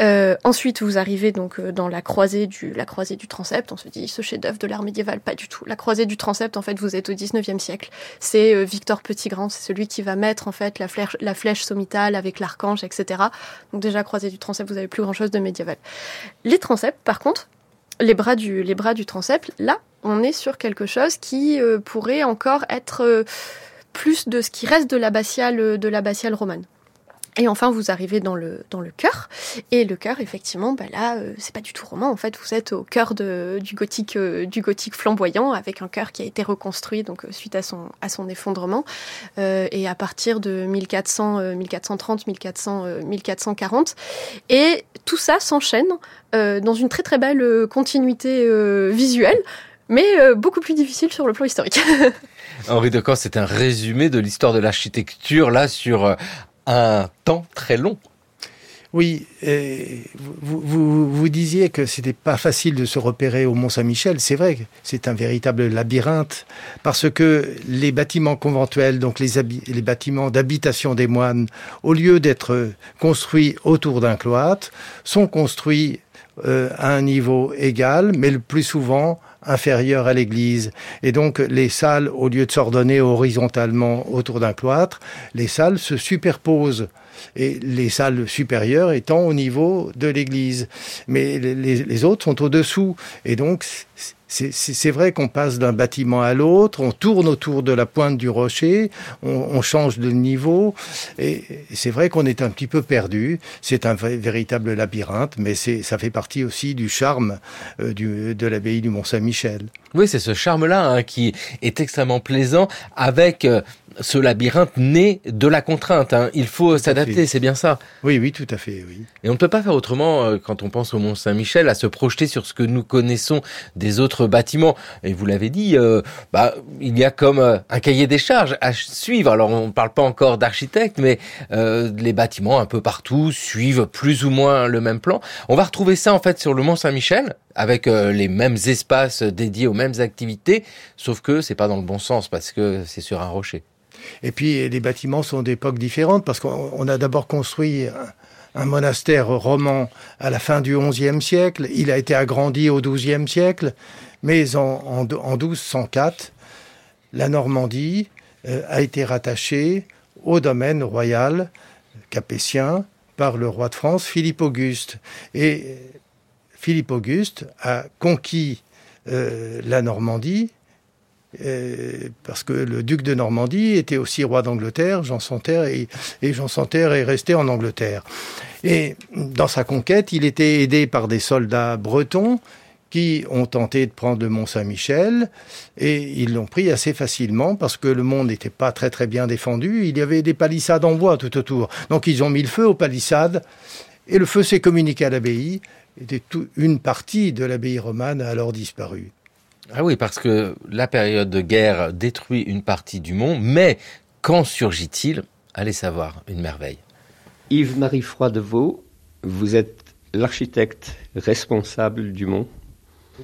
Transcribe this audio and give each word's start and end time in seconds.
Euh, 0.00 0.36
ensuite 0.44 0.82
vous 0.82 0.98
arrivez 0.98 1.32
donc 1.32 1.60
dans 1.60 1.88
la 1.88 2.02
croisée 2.02 2.46
du 2.46 2.72
la 2.72 2.84
croisée 2.84 3.16
du 3.16 3.28
transept. 3.28 3.72
On 3.72 3.76
se 3.76 3.88
dit 3.88 4.08
ce 4.08 4.22
chef-d'œuvre 4.22 4.58
de 4.58 4.66
l'art 4.66 4.82
médiéval, 4.82 5.20
pas 5.20 5.34
du 5.34 5.48
tout. 5.48 5.64
La 5.66 5.76
croisée 5.76 6.06
du 6.06 6.16
transept 6.16 6.56
en 6.56 6.62
fait 6.62 6.78
vous 6.78 6.96
êtes 6.96 7.08
au 7.08 7.12
19e 7.12 7.58
siècle. 7.58 7.90
C'est 8.20 8.64
Victor 8.64 9.02
Petit-Grand, 9.02 9.48
c'est 9.48 9.62
celui 9.62 9.88
qui 9.88 10.02
va 10.02 10.16
mettre 10.16 10.48
en 10.48 10.52
fait 10.52 10.78
la 10.78 10.88
flèche, 10.88 11.16
la 11.20 11.34
flèche 11.34 11.64
sommitale 11.64 12.14
avec 12.14 12.40
l'archange, 12.40 12.84
etc. 12.84 13.24
Donc 13.72 13.82
déjà 13.82 14.02
croisée 14.04 14.30
du 14.30 14.38
transept, 14.38 14.68
vous 14.68 14.78
avez 14.78 14.88
plus 14.88 15.02
grand 15.02 15.12
chose 15.12 15.30
de 15.30 15.38
médiéval. 15.38 15.76
Les 16.44 16.58
transepts 16.58 16.98
par 17.04 17.18
contre 17.18 17.48
les 18.00 18.14
bras 18.14 18.36
du, 18.36 18.62
les 18.62 18.74
bras 18.74 18.94
du 18.94 19.06
transept, 19.06 19.52
là, 19.58 19.78
on 20.02 20.22
est 20.22 20.32
sur 20.32 20.58
quelque 20.58 20.86
chose 20.86 21.16
qui 21.16 21.60
euh, 21.60 21.78
pourrait 21.78 22.22
encore 22.24 22.64
être 22.68 23.02
euh, 23.02 23.24
plus 23.92 24.28
de 24.28 24.40
ce 24.40 24.50
qui 24.50 24.66
reste 24.66 24.90
de 24.90 24.96
l'abbatiale 24.96 25.78
de 25.78 25.88
l'abbatiale 25.88 26.34
romane. 26.34 26.64
Et 27.38 27.48
enfin, 27.48 27.70
vous 27.70 27.90
arrivez 27.90 28.20
dans 28.20 28.34
le 28.34 28.64
dans 28.70 28.80
le 28.80 28.90
cœur, 28.94 29.28
et 29.70 29.84
le 29.84 29.96
cœur, 29.96 30.20
effectivement, 30.20 30.74
bah 30.74 30.84
là, 30.92 31.16
euh, 31.16 31.32
c'est 31.38 31.54
pas 31.54 31.60
du 31.60 31.72
tout 31.72 31.86
roman. 31.86 32.10
En 32.10 32.16
fait, 32.16 32.36
vous 32.36 32.52
êtes 32.52 32.72
au 32.72 32.82
cœur 32.82 33.14
de, 33.14 33.58
du 33.62 33.74
gothique 33.74 34.18
du 34.18 34.60
gothique 34.60 34.94
flamboyant, 34.94 35.52
avec 35.52 35.80
un 35.80 35.88
cœur 35.88 36.12
qui 36.12 36.22
a 36.22 36.24
été 36.26 36.42
reconstruit 36.42 37.02
donc 37.02 37.26
suite 37.30 37.54
à 37.54 37.62
son 37.62 37.88
à 38.00 38.08
son 38.08 38.28
effondrement, 38.28 38.84
et 39.38 39.88
à 39.88 39.94
partir 39.94 40.40
de 40.40 40.66
1400, 40.66 41.54
1430, 41.54 42.26
1400, 42.26 42.84
1440, 43.04 43.96
et 44.50 44.84
tout 45.04 45.16
ça 45.16 45.40
s'enchaîne 45.40 45.88
dans 46.32 46.74
une 46.74 46.88
très 46.88 47.02
très 47.02 47.18
belle 47.18 47.66
continuité 47.68 48.46
visuelle 48.90 49.42
mais 49.92 50.18
euh, 50.18 50.34
beaucoup 50.34 50.60
plus 50.60 50.74
difficile 50.74 51.12
sur 51.12 51.26
le 51.26 51.34
plan 51.34 51.44
historique. 51.44 51.78
Henri 52.68 52.90
de 52.90 53.02
Caen, 53.04 53.14
c'est 53.14 53.36
un 53.36 53.44
résumé 53.44 54.08
de 54.08 54.18
l'histoire 54.18 54.52
de 54.52 54.58
l'architecture, 54.58 55.50
là, 55.50 55.68
sur 55.68 56.06
euh, 56.06 56.14
un 56.66 57.08
temps 57.24 57.46
très 57.54 57.76
long. 57.76 57.98
Oui, 58.92 59.26
vous, 60.42 61.28
disiez 61.30 61.70
que 61.70 61.86
c'était 61.86 62.12
pas 62.12 62.36
facile 62.36 62.74
de 62.74 62.84
se 62.84 62.98
repérer 62.98 63.46
au 63.46 63.54
Mont 63.54 63.70
Saint-Michel. 63.70 64.20
C'est 64.20 64.36
vrai, 64.36 64.58
c'est 64.82 65.08
un 65.08 65.14
véritable 65.14 65.68
labyrinthe 65.68 66.44
parce 66.82 67.08
que 67.08 67.56
les 67.66 67.90
bâtiments 67.90 68.36
conventuels, 68.36 68.98
donc 68.98 69.18
les 69.18 69.82
bâtiments 69.82 70.30
d'habitation 70.30 70.94
des 70.94 71.06
moines, 71.06 71.46
au 71.82 71.94
lieu 71.94 72.20
d'être 72.20 72.70
construits 73.00 73.56
autour 73.64 74.02
d'un 74.02 74.16
cloître, 74.16 74.70
sont 75.04 75.26
construits 75.26 76.00
euh, 76.44 76.70
à 76.78 76.94
un 76.94 77.02
niveau 77.02 77.52
égal, 77.56 78.12
mais 78.16 78.30
le 78.30 78.38
plus 78.38 78.62
souvent 78.62 79.20
inférieure 79.44 80.06
à 80.06 80.14
l'église. 80.14 80.70
Et 81.02 81.12
donc 81.12 81.38
les 81.38 81.68
salles, 81.68 82.08
au 82.08 82.28
lieu 82.28 82.46
de 82.46 82.52
s'ordonner 82.52 83.00
horizontalement 83.00 84.10
autour 84.12 84.40
d'un 84.40 84.52
cloître, 84.52 85.00
les 85.34 85.48
salles 85.48 85.78
se 85.78 85.96
superposent 85.96 86.88
et 87.36 87.58
les 87.62 87.88
salles 87.88 88.28
supérieures 88.28 88.92
étant 88.92 89.20
au 89.20 89.34
niveau 89.34 89.92
de 89.96 90.08
l'église. 90.08 90.68
Mais 91.06 91.38
les, 91.38 91.54
les 91.54 92.04
autres 92.04 92.24
sont 92.24 92.42
au-dessous. 92.42 92.96
Et 93.24 93.36
donc, 93.36 93.64
c'est 94.32 94.90
vrai 94.90 95.12
qu'on 95.12 95.28
passe 95.28 95.58
d'un 95.58 95.72
bâtiment 95.72 96.22
à 96.22 96.32
l'autre, 96.32 96.80
on 96.80 96.92
tourne 96.92 97.28
autour 97.28 97.62
de 97.62 97.72
la 97.72 97.84
pointe 97.84 98.16
du 98.16 98.28
rocher, 98.28 98.90
on, 99.22 99.60
change 99.60 99.98
de 99.98 100.10
niveau, 100.10 100.74
et 101.18 101.44
c'est 101.72 101.90
vrai 101.90 102.08
qu'on 102.08 102.24
est 102.24 102.40
un 102.42 102.50
petit 102.50 102.66
peu 102.66 102.82
perdu. 102.82 103.40
C'est 103.60 103.86
un 103.86 103.94
véritable 103.94 104.72
labyrinthe, 104.72 105.34
mais 105.38 105.54
ça 105.54 105.98
fait 105.98 106.10
partie 106.10 106.44
aussi 106.44 106.74
du 106.74 106.88
charme 106.88 107.38
euh, 107.80 107.92
de 107.92 108.46
l'abbaye 108.46 108.80
du 108.80 108.88
Mont-Saint-Michel. 108.88 109.66
Oui, 109.94 110.08
c'est 110.08 110.18
ce 110.18 110.32
charme-là 110.32 110.88
hein, 110.88 111.02
qui 111.02 111.34
est 111.60 111.80
extrêmement 111.80 112.20
plaisant 112.20 112.68
avec 112.96 113.44
euh, 113.44 113.60
ce 114.00 114.16
labyrinthe 114.16 114.76
naît 114.78 115.20
de 115.26 115.46
la 115.46 115.60
contrainte. 115.60 116.14
Hein. 116.14 116.30
Il 116.32 116.46
faut 116.46 116.78
s'adapter, 116.78 117.26
c'est 117.26 117.40
bien 117.40 117.54
ça. 117.54 117.78
Oui, 118.02 118.18
oui, 118.18 118.32
tout 118.32 118.46
à 118.48 118.56
fait, 118.56 118.84
oui. 118.88 119.02
Et 119.22 119.28
on 119.28 119.32
ne 119.32 119.36
peut 119.38 119.48
pas 119.48 119.62
faire 119.62 119.74
autrement 119.74 120.24
euh, 120.24 120.38
quand 120.38 120.62
on 120.62 120.70
pense 120.70 120.94
au 120.94 120.98
Mont 120.98 121.14
Saint-Michel, 121.14 121.68
à 121.68 121.74
se 121.74 121.86
projeter 121.86 122.26
sur 122.26 122.46
ce 122.46 122.54
que 122.54 122.62
nous 122.62 122.82
connaissons 122.82 123.42
des 123.76 124.00
autres 124.00 124.21
bâtiments. 124.26 124.76
Et 125.02 125.12
vous 125.12 125.26
l'avez 125.26 125.50
dit, 125.50 125.76
euh, 125.76 126.02
bah, 126.32 126.54
il 126.80 126.98
y 126.98 127.04
a 127.04 127.10
comme 127.10 127.38
euh, 127.38 127.58
un 127.70 127.80
cahier 127.80 128.06
des 128.06 128.18
charges 128.18 128.56
à 128.60 128.72
suivre. 128.72 129.30
Alors 129.30 129.50
on 129.50 129.68
ne 129.68 129.72
parle 129.72 129.92
pas 129.92 130.02
encore 130.02 130.38
d'architecte, 130.38 130.98
mais 130.98 131.18
les 131.50 132.12
bâtiments 132.12 132.60
un 132.60 132.66
peu 132.66 132.80
partout 132.80 133.32
suivent 133.32 133.86
plus 133.86 134.24
ou 134.24 134.30
moins 134.30 134.66
le 134.66 134.80
même 134.80 135.00
plan. 135.00 135.20
On 135.48 135.56
va 135.56 135.64
retrouver 135.64 135.96
ça 135.96 136.14
en 136.14 136.18
fait 136.18 136.38
sur 136.38 136.54
le 136.54 136.62
Mont 136.62 136.76
Saint-Michel 136.76 137.34
avec 137.54 137.86
les 137.86 138.28
mêmes 138.28 138.56
espaces 138.66 139.22
dédiés 139.22 139.66
aux 139.66 139.74
mêmes 139.74 140.00
activités, 140.00 140.64
sauf 140.96 141.20
que 141.20 141.40
c'est 141.40 141.54
pas 141.54 141.68
dans 141.68 141.76
le 141.76 141.82
bon 141.82 141.98
sens 141.98 142.28
parce 142.28 142.52
que 142.52 142.82
c'est 142.86 143.00
sur 143.00 143.20
un 143.20 143.28
rocher. 143.28 143.62
Et 144.22 144.32
puis 144.32 144.68
les 144.68 144.80
bâtiments 144.80 145.22
sont 145.22 145.42
d'époques 145.42 145.78
différentes 145.78 146.24
parce 146.24 146.40
qu'on 146.40 146.88
a 146.88 146.98
d'abord 146.98 147.26
construit 147.26 147.86
un, 148.54 148.64
monastère 148.64 149.28
roman 149.28 149.88
à 150.20 150.30
la 150.30 150.38
fin 150.38 150.60
du 150.60 150.76
XIe 150.76 151.22
siècle. 151.22 151.68
Il 151.74 151.90
a 151.90 151.98
été 151.98 152.14
agrandi 152.14 152.68
au 152.68 152.80
XIIe 152.80 153.26
siècle, 153.26 153.74
mais 154.22 154.56
en, 154.56 155.06
en, 155.10 155.36
1204, 155.36 156.32
la 157.12 157.28
Normandie 157.28 158.08
euh, 158.46 158.62
a 158.68 158.80
été 158.80 159.04
rattachée 159.04 159.86
au 160.24 160.40
domaine 160.40 160.82
royal 160.82 161.50
capétien 162.10 162.84
par 163.16 163.36
le 163.36 163.48
roi 163.48 163.68
de 163.68 163.74
France 163.74 164.04
Philippe 164.04 164.40
Auguste. 164.40 164.98
Et 165.34 165.76
Philippe 166.52 166.90
Auguste 166.90 167.46
a 167.60 167.84
conquis 167.98 168.62
euh, 169.08 169.60
la 169.64 169.82
Normandie 169.82 170.50
euh, 171.40 172.10
parce 172.24 172.42
que 172.42 172.52
le 172.52 172.82
duc 172.82 173.02
de 173.02 173.14
Normandie 173.14 173.72
était 173.72 173.96
aussi 173.96 174.22
roi 174.22 174.42
d'Angleterre, 174.42 175.02
Jean 175.02 175.18
Santerre, 175.18 175.64
et, 175.64 175.88
Jean 176.22 176.48
Santerre 176.48 176.92
est 176.92 177.04
resté 177.04 177.34
en 177.34 177.48
Angleterre. 177.48 178.04
Et 178.64 178.96
dans 179.16 179.48
sa 179.48 179.64
conquête, 179.64 180.12
il 180.12 180.24
était 180.24 180.62
aidé 180.62 180.86
par 180.86 181.08
des 181.08 181.20
soldats 181.20 181.76
bretons 181.78 182.38
qui 182.92 183.24
ont 183.30 183.46
tenté 183.46 183.86
de 183.86 183.90
prendre 183.90 184.22
le 184.22 184.28
Mont 184.28 184.44
Saint-Michel 184.44 185.30
et 185.78 186.02
ils 186.02 186.34
l'ont 186.34 186.44
pris 186.44 186.70
assez 186.70 186.92
facilement 186.92 187.56
parce 187.56 187.78
que 187.78 187.88
le 187.88 188.02
mont 188.02 188.22
n'était 188.22 188.50
pas 188.50 188.70
très 188.70 188.90
très 188.90 189.06
bien 189.06 189.26
défendu. 189.26 189.86
Il 189.86 189.96
y 189.96 190.02
avait 190.02 190.20
des 190.20 190.34
palissades 190.34 190.84
en 190.84 190.94
bois 190.94 191.16
tout 191.16 191.38
autour. 191.38 191.70
Donc 191.88 192.06
ils 192.06 192.22
ont 192.22 192.28
mis 192.28 192.42
le 192.42 192.48
feu 192.48 192.68
aux 192.68 192.74
palissades 192.74 193.42
et 194.08 194.18
le 194.18 194.26
feu 194.26 194.42
s'est 194.42 194.60
communiqué 194.60 195.06
à 195.06 195.10
l'abbaye. 195.10 195.62
Et 196.10 196.22
une 196.58 196.80
partie 196.80 197.32
de 197.32 197.46
l'abbaye 197.46 197.78
romane 197.78 198.20
a 198.20 198.28
alors 198.28 198.52
disparu. 198.52 199.10
Ah 199.72 199.82
oui, 199.82 199.96
parce 199.96 200.18
que 200.18 200.54
la 200.68 200.86
période 200.86 201.30
de 201.30 201.40
guerre 201.40 201.94
détruit 201.94 202.42
une 202.42 202.60
partie 202.60 203.00
du 203.00 203.14
mont, 203.14 203.38
mais 203.40 203.78
quand 204.20 204.44
surgit-il? 204.44 205.22
Allez 205.54 205.72
savoir, 205.72 206.22
une 206.28 206.42
merveille. 206.42 206.78
Yves-Marie 207.48 208.02
Froidevaux, 208.02 208.84
vous 209.22 209.56
êtes 209.56 209.82
l'architecte 210.12 210.94
responsable 211.16 212.12
du 212.12 212.26
mont 212.26 212.46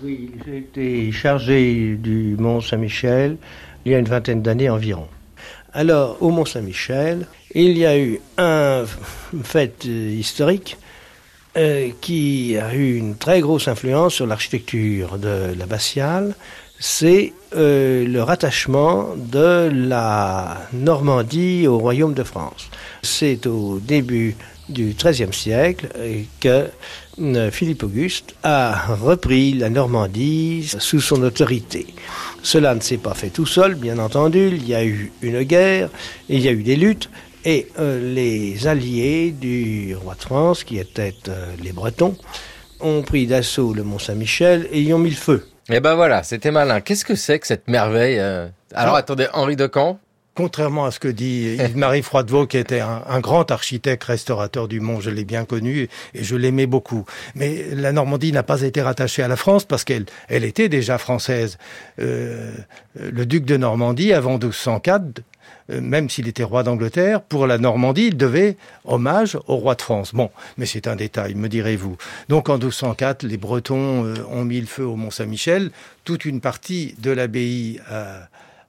Oui, 0.05 0.31
j'ai 0.45 0.59
été 0.59 1.11
chargé 1.13 1.97
du 1.97 2.37
mont 2.39 2.61
Saint-Michel 2.61 3.39
il 3.87 3.93
y 3.93 3.95
a 3.95 3.99
une 3.99 4.09
vingtaine 4.09 4.43
d'années 4.43 4.69
environ. 4.69 5.09
Alors, 5.73 6.19
au 6.21 6.31
mont 6.31 6.45
Saint-Michel, 6.45 7.27
il 7.55 7.79
y 7.79 7.87
a 7.87 7.99
eu 7.99 8.21
un 8.37 8.85
fait 9.43 9.87
historique 9.87 10.77
euh, 11.57 11.89
qui 12.03 12.59
a 12.59 12.75
eu 12.75 12.97
une 12.97 13.17
très 13.17 13.41
grosse 13.41 13.67
influence 13.67 14.15
sur 14.15 14.27
l'architecture 14.27 15.17
de 15.17 15.55
l'abbatiale, 15.59 16.35
c'est 16.79 17.33
euh, 17.57 18.07
le 18.07 18.23
rattachement 18.23 19.15
de 19.17 19.71
la 19.73 20.69
Normandie 20.75 21.67
au 21.67 21.79
royaume 21.79 22.13
de 22.13 22.25
France. 22.25 22.71
C'est 23.03 23.47
au 23.47 23.79
début 23.81 24.37
du 24.69 24.95
XIIIe 24.99 25.33
siècle 25.33 25.89
euh, 25.97 26.23
que 26.41 26.69
Philippe 27.51 27.83
Auguste 27.83 28.35
a 28.43 28.95
repris 28.95 29.55
la 29.55 29.71
Normandie 29.71 30.71
sous 30.79 31.01
son 31.01 31.23
autorité. 31.23 31.87
Cela 32.43 32.75
ne 32.75 32.81
s'est 32.81 32.99
pas 32.99 33.15
fait 33.15 33.31
tout 33.31 33.47
seul, 33.47 33.75
bien 33.75 33.99
entendu, 33.99 34.51
il 34.53 34.69
y 34.69 34.75
a 34.75 34.85
eu 34.85 35.13
une 35.23 35.43
guerre, 35.43 35.89
il 36.29 36.41
y 36.41 36.49
a 36.49 36.53
eu 36.53 36.63
des 36.63 36.77
luttes, 36.77 37.11
et 37.45 37.69
euh, 37.79 38.15
les 38.15 38.67
alliés 38.67 39.33
du 39.33 39.97
roi 39.97 40.15
de 40.15 40.21
France, 40.21 40.65
qui 40.65 40.79
étaient 40.79 41.15
euh, 41.29 41.47
les 41.63 41.73
Bretons, 41.73 42.17
ont 42.81 43.03
pris 43.03 43.27
d'assaut 43.27 43.75
le 43.75 43.83
Mont 43.83 43.99
Saint-Michel 43.99 44.69
et 44.71 44.83
y 44.83 44.93
ont 44.93 44.99
mis 44.99 45.11
le 45.11 45.17
feu. 45.17 45.47
Et 45.71 45.77
eh 45.77 45.81
ben 45.81 45.95
voilà, 45.97 46.23
c'était 46.23 46.51
malin. 46.51 46.81
Qu'est-ce 46.81 47.05
que 47.05 47.15
c'est 47.15 47.39
que 47.39 47.47
cette 47.47 47.69
merveille 47.69 48.19
euh? 48.19 48.49
Alors 48.75 48.95
attendez, 48.95 49.27
Henri 49.35 49.57
de 49.57 49.67
Camp 49.67 49.99
Contrairement 50.39 50.85
à 50.85 50.93
ce 50.93 51.01
que 51.01 51.09
dit 51.09 51.57
Yves-Marie 51.59 52.03
Froidevaux, 52.03 52.47
qui 52.47 52.59
était 52.59 52.79
un, 52.79 53.19
grand 53.19 53.51
architecte 53.51 54.05
restaurateur 54.05 54.69
du 54.69 54.79
Mont, 54.79 55.01
je 55.01 55.11
l'ai 55.11 55.25
bien 55.25 55.45
connu 55.45 55.89
et 56.15 56.23
je 56.23 56.37
l'aimais 56.37 56.67
beaucoup. 56.67 57.05
Mais 57.35 57.65
la 57.73 57.91
Normandie 57.91 58.31
n'a 58.31 58.45
pas 58.45 58.63
été 58.63 58.81
rattachée 58.81 59.25
à 59.25 59.27
la 59.27 59.35
France 59.35 59.65
parce 59.65 59.83
qu'elle 59.83 60.07
elle 60.29 60.45
était 60.45 60.69
déjà 60.69 60.97
française. 60.97 61.59
le 61.99 62.55
duc 63.27 63.47
de 63.47 63.57
Normandie, 63.57 64.13
avant 64.13 64.35
1204, 64.35 65.23
euh, 65.71 65.81
même 65.81 66.09
s'il 66.09 66.29
était 66.29 66.45
roi 66.45 66.63
d'Angleterre, 66.63 67.21
pour 67.21 67.49
la 67.49 67.59
Normandie, 67.59 68.07
il 68.07 68.17
devait 68.17 68.57
hommage 68.85 69.37
au 69.49 69.57
roi 69.57 69.75
de 69.75 69.83
France. 69.83 70.15
Bon, 70.15 70.31
mais 70.57 70.67
c'est 70.67 70.87
un 70.87 70.95
détail, 70.95 71.35
me 71.35 71.49
direz-vous. 71.49 71.97
Donc 72.29 72.49
en 72.49 72.59
1204, 72.59 73.25
les 73.25 73.39
Bretons 73.39 74.05
euh, 74.05 74.15
ont 74.31 74.45
mis 74.45 74.61
le 74.61 74.67
feu 74.67 74.85
au 74.85 74.95
Mont 74.95 75.11
Saint-Michel. 75.11 75.73
Toute 76.05 76.25
une 76.25 76.41
partie 76.41 76.95
de 77.01 77.11
l'abbaye 77.11 77.81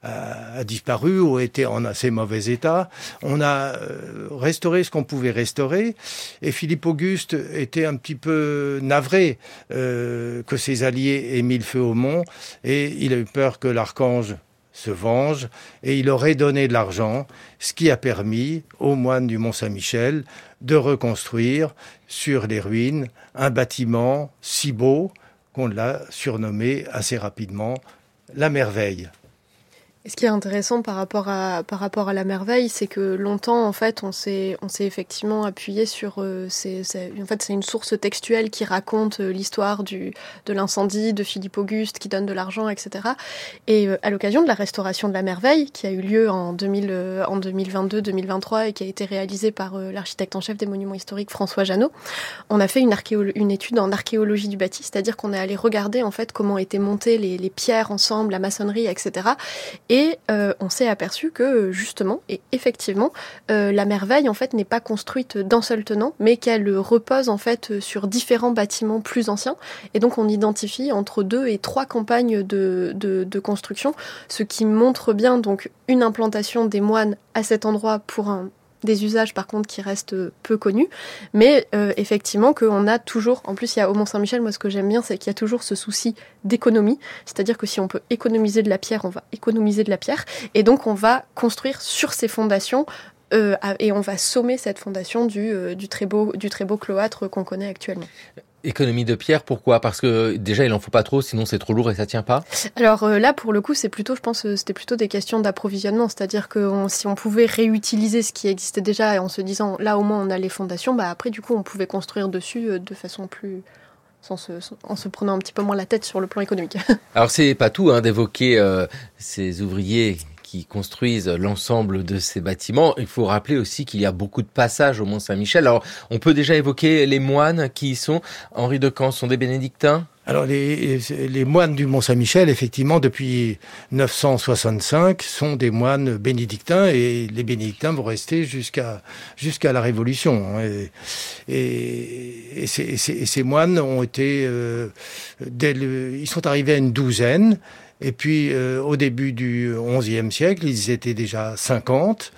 a, 0.04 0.64
disparu 0.64 1.20
ou 1.20 1.40
était 1.40 1.66
en 1.66 1.86
assez 1.86 2.12
mauvais 2.12 2.46
état. 2.46 2.90
On 3.22 3.42
a 3.42 3.76
euh, 3.76 4.28
restauré 4.32 4.84
ce 4.84 4.92
qu'on 4.92 5.04
pouvait 5.04 5.32
restaurer. 5.32 5.96
Et 6.42 6.52
Philippe 6.52 6.86
Auguste 6.86 7.36
était 7.54 7.86
un 7.86 7.96
petit 7.96 8.16
peu 8.16 8.80
navré 8.82 9.38
que 9.70 10.58
ses 10.58 10.84
alliés 10.84 11.32
aient 11.34 11.42
mis 11.42 11.58
le 11.58 11.64
feu 11.64 11.82
au 11.82 11.94
mont. 11.94 12.24
Et 12.64 12.88
il 13.00 13.14
a 13.14 13.18
eu 13.18 13.26
peur 13.26 13.60
que 13.60 13.68
l'archange 13.68 14.36
se 14.80 14.92
venge. 14.92 15.50
Et 15.84 16.00
il 16.00 16.10
aurait 16.10 16.36
donné 16.36 16.68
de 16.68 16.74
l'argent, 16.74 17.28
ce 17.60 17.74
qui 17.74 17.92
a 17.92 17.98
permis 17.98 18.64
aux 18.80 18.96
moines 18.96 19.28
du 19.28 19.38
Mont 19.38 19.52
Saint-Michel 19.52 20.24
de 20.62 20.76
reconstruire 20.76 21.76
sur 22.08 22.48
les 22.48 22.60
ruines 22.60 23.08
un 23.36 23.50
bâtiment 23.50 24.32
si 24.42 24.72
beau 24.72 25.12
qu'on 25.54 25.68
l'a 25.68 26.02
surnommé 26.10 26.86
assez 26.92 27.18
rapidement 27.18 27.76
la 28.36 28.50
merveille 28.50 29.10
ce 30.06 30.16
qui 30.16 30.24
est 30.24 30.30
intéressant 30.30 30.82
par 30.82 30.96
rapport 30.96 31.28
à, 31.28 31.62
par 31.64 31.80
rapport 31.80 32.08
à 32.08 32.14
la 32.14 32.24
merveille, 32.24 32.70
c'est 32.70 32.88
que 32.88 33.02
longtemps, 33.02 33.68
en 33.68 33.74
fait, 33.74 34.02
on 34.02 34.14
s'est, 34.14 34.56
on 34.62 34.70
s'est 34.70 34.86
effectivement 34.86 35.44
appuyé 35.44 35.86
sur. 35.86 36.16
Euh, 36.20 36.48
en 36.48 37.26
fait, 37.26 37.42
c'est 37.42 37.52
une 37.52 37.64
source 37.64 38.00
textuelle 38.00 38.50
qui 38.50 38.64
raconte 38.64 39.20
euh, 39.20 39.34
l'histoire 39.34 39.84
du, 39.84 40.14
de 40.46 40.54
l'incendie 40.54 41.12
de 41.12 41.22
Philippe 41.22 41.58
Auguste, 41.58 42.00
qui 42.00 42.08
donne 42.08 42.26
de 42.26 42.32
l'argent, 42.32 42.70
etc. 42.70 43.10
Et 43.68 43.90
euh, 43.90 43.98
à 44.02 44.10
l'occasion 44.10 44.42
de 44.42 44.48
la 44.48 44.54
restauration 44.54 45.10
de 45.10 45.14
la 45.14 45.22
merveille, 45.22 45.70
qui 45.70 45.86
a 45.86 45.92
eu 45.92 46.00
lieu 46.00 46.30
en, 46.30 46.54
2000, 46.54 47.26
en 47.28 47.38
2022-2023 47.38 48.70
et 48.70 48.74
qui 48.74 48.86
a 48.86 48.88
été 48.88 49.04
réalisée 49.04 49.52
par 49.52 49.78
l'architecte 49.78 50.38
en 50.38 50.42
chef 50.42 50.56
des 50.56 50.66
monuments 50.66 50.96
historiques 50.96 51.30
François 51.30 51.66
Janot, 51.66 51.92
on 52.50 52.62
a 52.62 52.70
fait 52.70 52.80
une, 52.80 52.96
une 53.36 53.52
étude 53.52 53.78
en 53.80 53.92
archéologie 53.92 54.48
du 54.48 54.56
bâti, 54.56 54.82
c'est-à-dire 54.82 55.18
qu'on 55.18 55.34
est 55.34 55.40
allé 55.40 55.58
regarder 55.58 56.04
en 56.04 56.12
fait 56.12 56.32
comment 56.32 56.58
étaient 56.58 56.80
montées 56.80 57.18
les 57.18 57.50
pierres 57.50 57.92
ensemble, 57.92 58.32
la 58.32 58.40
maçonnerie, 58.40 58.88
etc. 58.88 59.32
Et 59.90 60.20
euh, 60.30 60.54
on 60.60 60.70
s'est 60.70 60.88
aperçu 60.88 61.32
que 61.32 61.72
justement, 61.72 62.22
et 62.30 62.42
effectivement, 62.52 63.12
euh, 63.50 63.72
la 63.72 63.86
merveille 63.86 64.30
en 64.30 64.36
fait 64.36 64.54
n'est 64.54 64.64
pas 64.64 64.80
construite 64.80 65.38
d'un 65.38 65.64
seul 65.64 65.84
tenant, 65.84 66.14
mais 66.20 66.38
qu'elle 66.38 66.78
repose 66.78 67.28
en 67.30 67.38
fait 67.38 67.80
sur 67.80 68.08
différents 68.08 68.52
bâtiments 68.52 69.02
plus 69.02 69.30
anciens. 69.30 69.56
Et 69.96 70.00
donc 70.00 70.18
on 70.18 70.28
identifie 70.28 70.92
entre 70.92 71.24
deux 71.24 71.48
et 71.48 71.58
trois 71.58 71.86
campagnes 71.86 72.44
de, 72.44 72.94
de 72.96 73.40
construction, 73.40 73.96
ce 74.28 74.44
qui 74.44 74.66
montre 74.66 75.14
bien 75.14 75.38
donc 75.40 75.72
une 75.88 76.04
implantation 76.04 76.66
des 76.66 76.82
moines 76.82 77.16
à 77.34 77.42
cet 77.42 77.66
endroit 77.66 78.00
pour 78.00 78.30
un 78.30 78.50
des 78.84 79.06
usages 79.06 79.34
par 79.34 79.48
contre 79.48 79.68
qui 79.68 79.82
restent 79.82 80.16
peu 80.44 80.58
connus, 80.58 80.88
mais 81.34 81.68
euh, 81.76 81.94
effectivement 81.98 82.54
qu'on 82.54 82.88
a 82.88 83.00
toujours, 83.00 83.42
en 83.46 83.56
plus 83.56 83.76
il 83.76 83.80
y 83.80 83.82
a 83.82 83.90
au 83.90 83.94
Mont 83.94 84.06
Saint-Michel, 84.06 84.42
moi 84.42 84.52
ce 84.52 84.60
que 84.60 84.70
j'aime 84.70 84.88
bien 84.88 85.02
c'est 85.02 85.18
qu'il 85.18 85.30
y 85.30 85.32
a 85.32 85.36
toujours 85.36 85.64
ce 85.64 85.76
souci 85.76 86.16
d'économie, 86.44 87.00
c'est-à-dire 87.26 87.58
que 87.58 87.66
si 87.66 87.80
on 87.80 87.88
peut 87.88 88.02
économiser 88.10 88.64
de 88.64 88.70
la 88.70 88.78
pierre, 88.78 89.06
on 89.06 89.10
va 89.10 89.24
économiser 89.32 89.84
de 89.84 89.90
la 89.90 89.98
pierre, 89.98 90.26
et 90.54 90.64
donc 90.64 90.88
on 90.88 90.94
va 90.94 91.26
construire 91.36 91.82
sur 91.82 92.14
ces 92.14 92.28
fondations 92.28 92.86
euh, 93.34 93.56
et 93.80 93.92
on 93.92 94.02
va 94.02 94.18
sommer 94.18 94.58
cette 94.58 94.80
fondation 94.80 95.26
du, 95.26 95.52
euh, 95.52 95.76
du, 95.76 95.88
très, 95.88 96.06
beau, 96.06 96.32
du 96.36 96.50
très 96.50 96.66
beau 96.66 96.78
cloître 96.78 97.30
qu'on 97.30 97.44
connaît 97.44 97.70
actuellement. 97.70 98.08
Économie 98.64 99.06
de 99.06 99.16
pierre, 99.16 99.44
pourquoi? 99.44 99.80
Parce 99.80 100.02
que 100.02 100.36
déjà 100.36 100.66
il 100.66 100.74
en 100.74 100.80
faut 100.80 100.92
pas 100.92 101.04
trop, 101.04 101.22
sinon 101.22 101.46
c'est 101.46 101.60
trop 101.60 101.74
lourd 101.74 101.92
et 101.92 101.96
ça 101.96 102.06
tient 102.06 102.24
pas. 102.24 102.44
Alors 102.76 103.04
euh, 103.04 103.20
là, 103.20 103.34
pour 103.34 103.54
le 103.54 103.62
coup, 103.62 103.74
c'est 103.74 103.90
plutôt, 103.90 104.16
je 104.16 104.22
pense, 104.22 104.46
c'était 104.56 104.74
plutôt 104.74 104.96
des 104.96 105.08
questions 105.08 105.40
d'approvisionnement, 105.40 106.08
c'est-à-dire 106.10 106.50
que 106.50 106.70
si 106.90 107.08
on 107.08 107.16
pouvait 107.16 107.46
réutiliser 107.46 108.22
ce 108.22 108.34
qui 108.34 108.48
existait 108.48 108.82
déjà 108.82 109.22
en 109.22 109.30
se 109.30 109.42
disant 109.42 109.78
là 109.80 109.98
au 109.98 110.04
moins 110.04 110.22
on 110.26 110.30
a 110.30 110.38
les 110.38 110.50
fondations, 110.50 110.94
bah 110.94 111.10
après 111.10 111.30
du 111.30 111.42
coup 111.42 111.56
on 111.56 111.64
pouvait 111.64 111.88
construire 111.88 112.28
dessus 112.30 112.70
euh, 112.70 112.80
de 112.80 112.94
façon 112.94 113.28
plus 113.28 113.64
sans 114.22 114.38
se, 114.38 114.52
en 114.84 114.96
se 114.96 115.08
prenant 115.08 115.36
un 115.36 115.40
petit 115.40 115.54
peu 115.54 115.62
moins 115.62 115.76
la 115.76 115.86
tête 115.86 116.04
sur 116.04 116.20
le 116.20 116.28
plan 116.28 116.42
économique. 116.42 116.78
Alors 117.16 117.32
c'est 117.32 117.56
pas 117.56 117.70
tout 117.70 117.90
hein, 117.92 118.02
d'évoquer 118.02 118.60
euh, 118.60 118.86
ces 119.18 119.62
ouvriers 119.62 120.18
qui 120.50 120.66
construisent 120.66 121.28
l'ensemble 121.28 122.04
de 122.04 122.18
ces 122.18 122.42
bâtiments. 122.42 122.96
Il 122.98 123.06
faut 123.06 123.26
rappeler 123.26 123.58
aussi 123.58 123.86
qu'il 123.86 124.02
y 124.02 124.08
a 124.08 124.12
beaucoup 124.12 124.42
de 124.42 124.48
passages 124.48 125.00
au 125.00 125.06
Mont 125.06 125.20
Saint-Michel. 125.20 125.68
Alors, 125.68 125.84
on 126.10 126.18
peut 126.18 126.34
déjà 126.34 126.56
évoquer 126.56 127.06
les 127.06 127.20
moines 127.20 127.70
qui 127.70 127.92
y 127.92 127.96
sont. 127.96 128.20
Henri 128.56 128.80
de 128.80 128.90
Camp 128.90 129.12
sont 129.12 129.28
des 129.28 129.38
bénédictins? 129.38 130.08
Alors 130.26 130.46
les, 130.46 131.00
moines 131.46 131.76
du 131.76 131.86
Mont 131.88 132.02
Saint-Michel, 132.02 132.50
effectivement, 132.50 133.00
depuis 133.00 133.58
965, 133.92 135.24
sont 135.24 135.56
des 135.56 135.72
moines 135.72 136.18
bénédictins 136.18 136.86
et 136.88 137.28
les 137.34 137.44
bénédictins 137.44 137.94
vont 137.94 138.04
rester 138.04 138.44
jusqu'à 138.44 139.02
la 139.74 139.82
Révolution. 139.82 140.60
Et, 141.48 142.68
ces, 142.68 143.44
moines 143.44 143.80
ont 143.80 144.04
été, 144.04 144.46
euh, 144.48 144.90
ils 145.42 146.30
sont 146.30 146.46
arrivés 146.46 146.74
à 146.74 146.78
une 146.78 146.92
douzaine. 146.92 147.58
Et 148.02 148.12
puis, 148.12 148.54
euh, 148.54 148.82
au 148.82 148.96
début 148.96 149.34
du 149.34 149.74
XIe 149.78 150.32
siècle, 150.32 150.66
ils 150.66 150.90
étaient 150.90 151.14
déjà 151.14 151.56
50. 151.58 152.32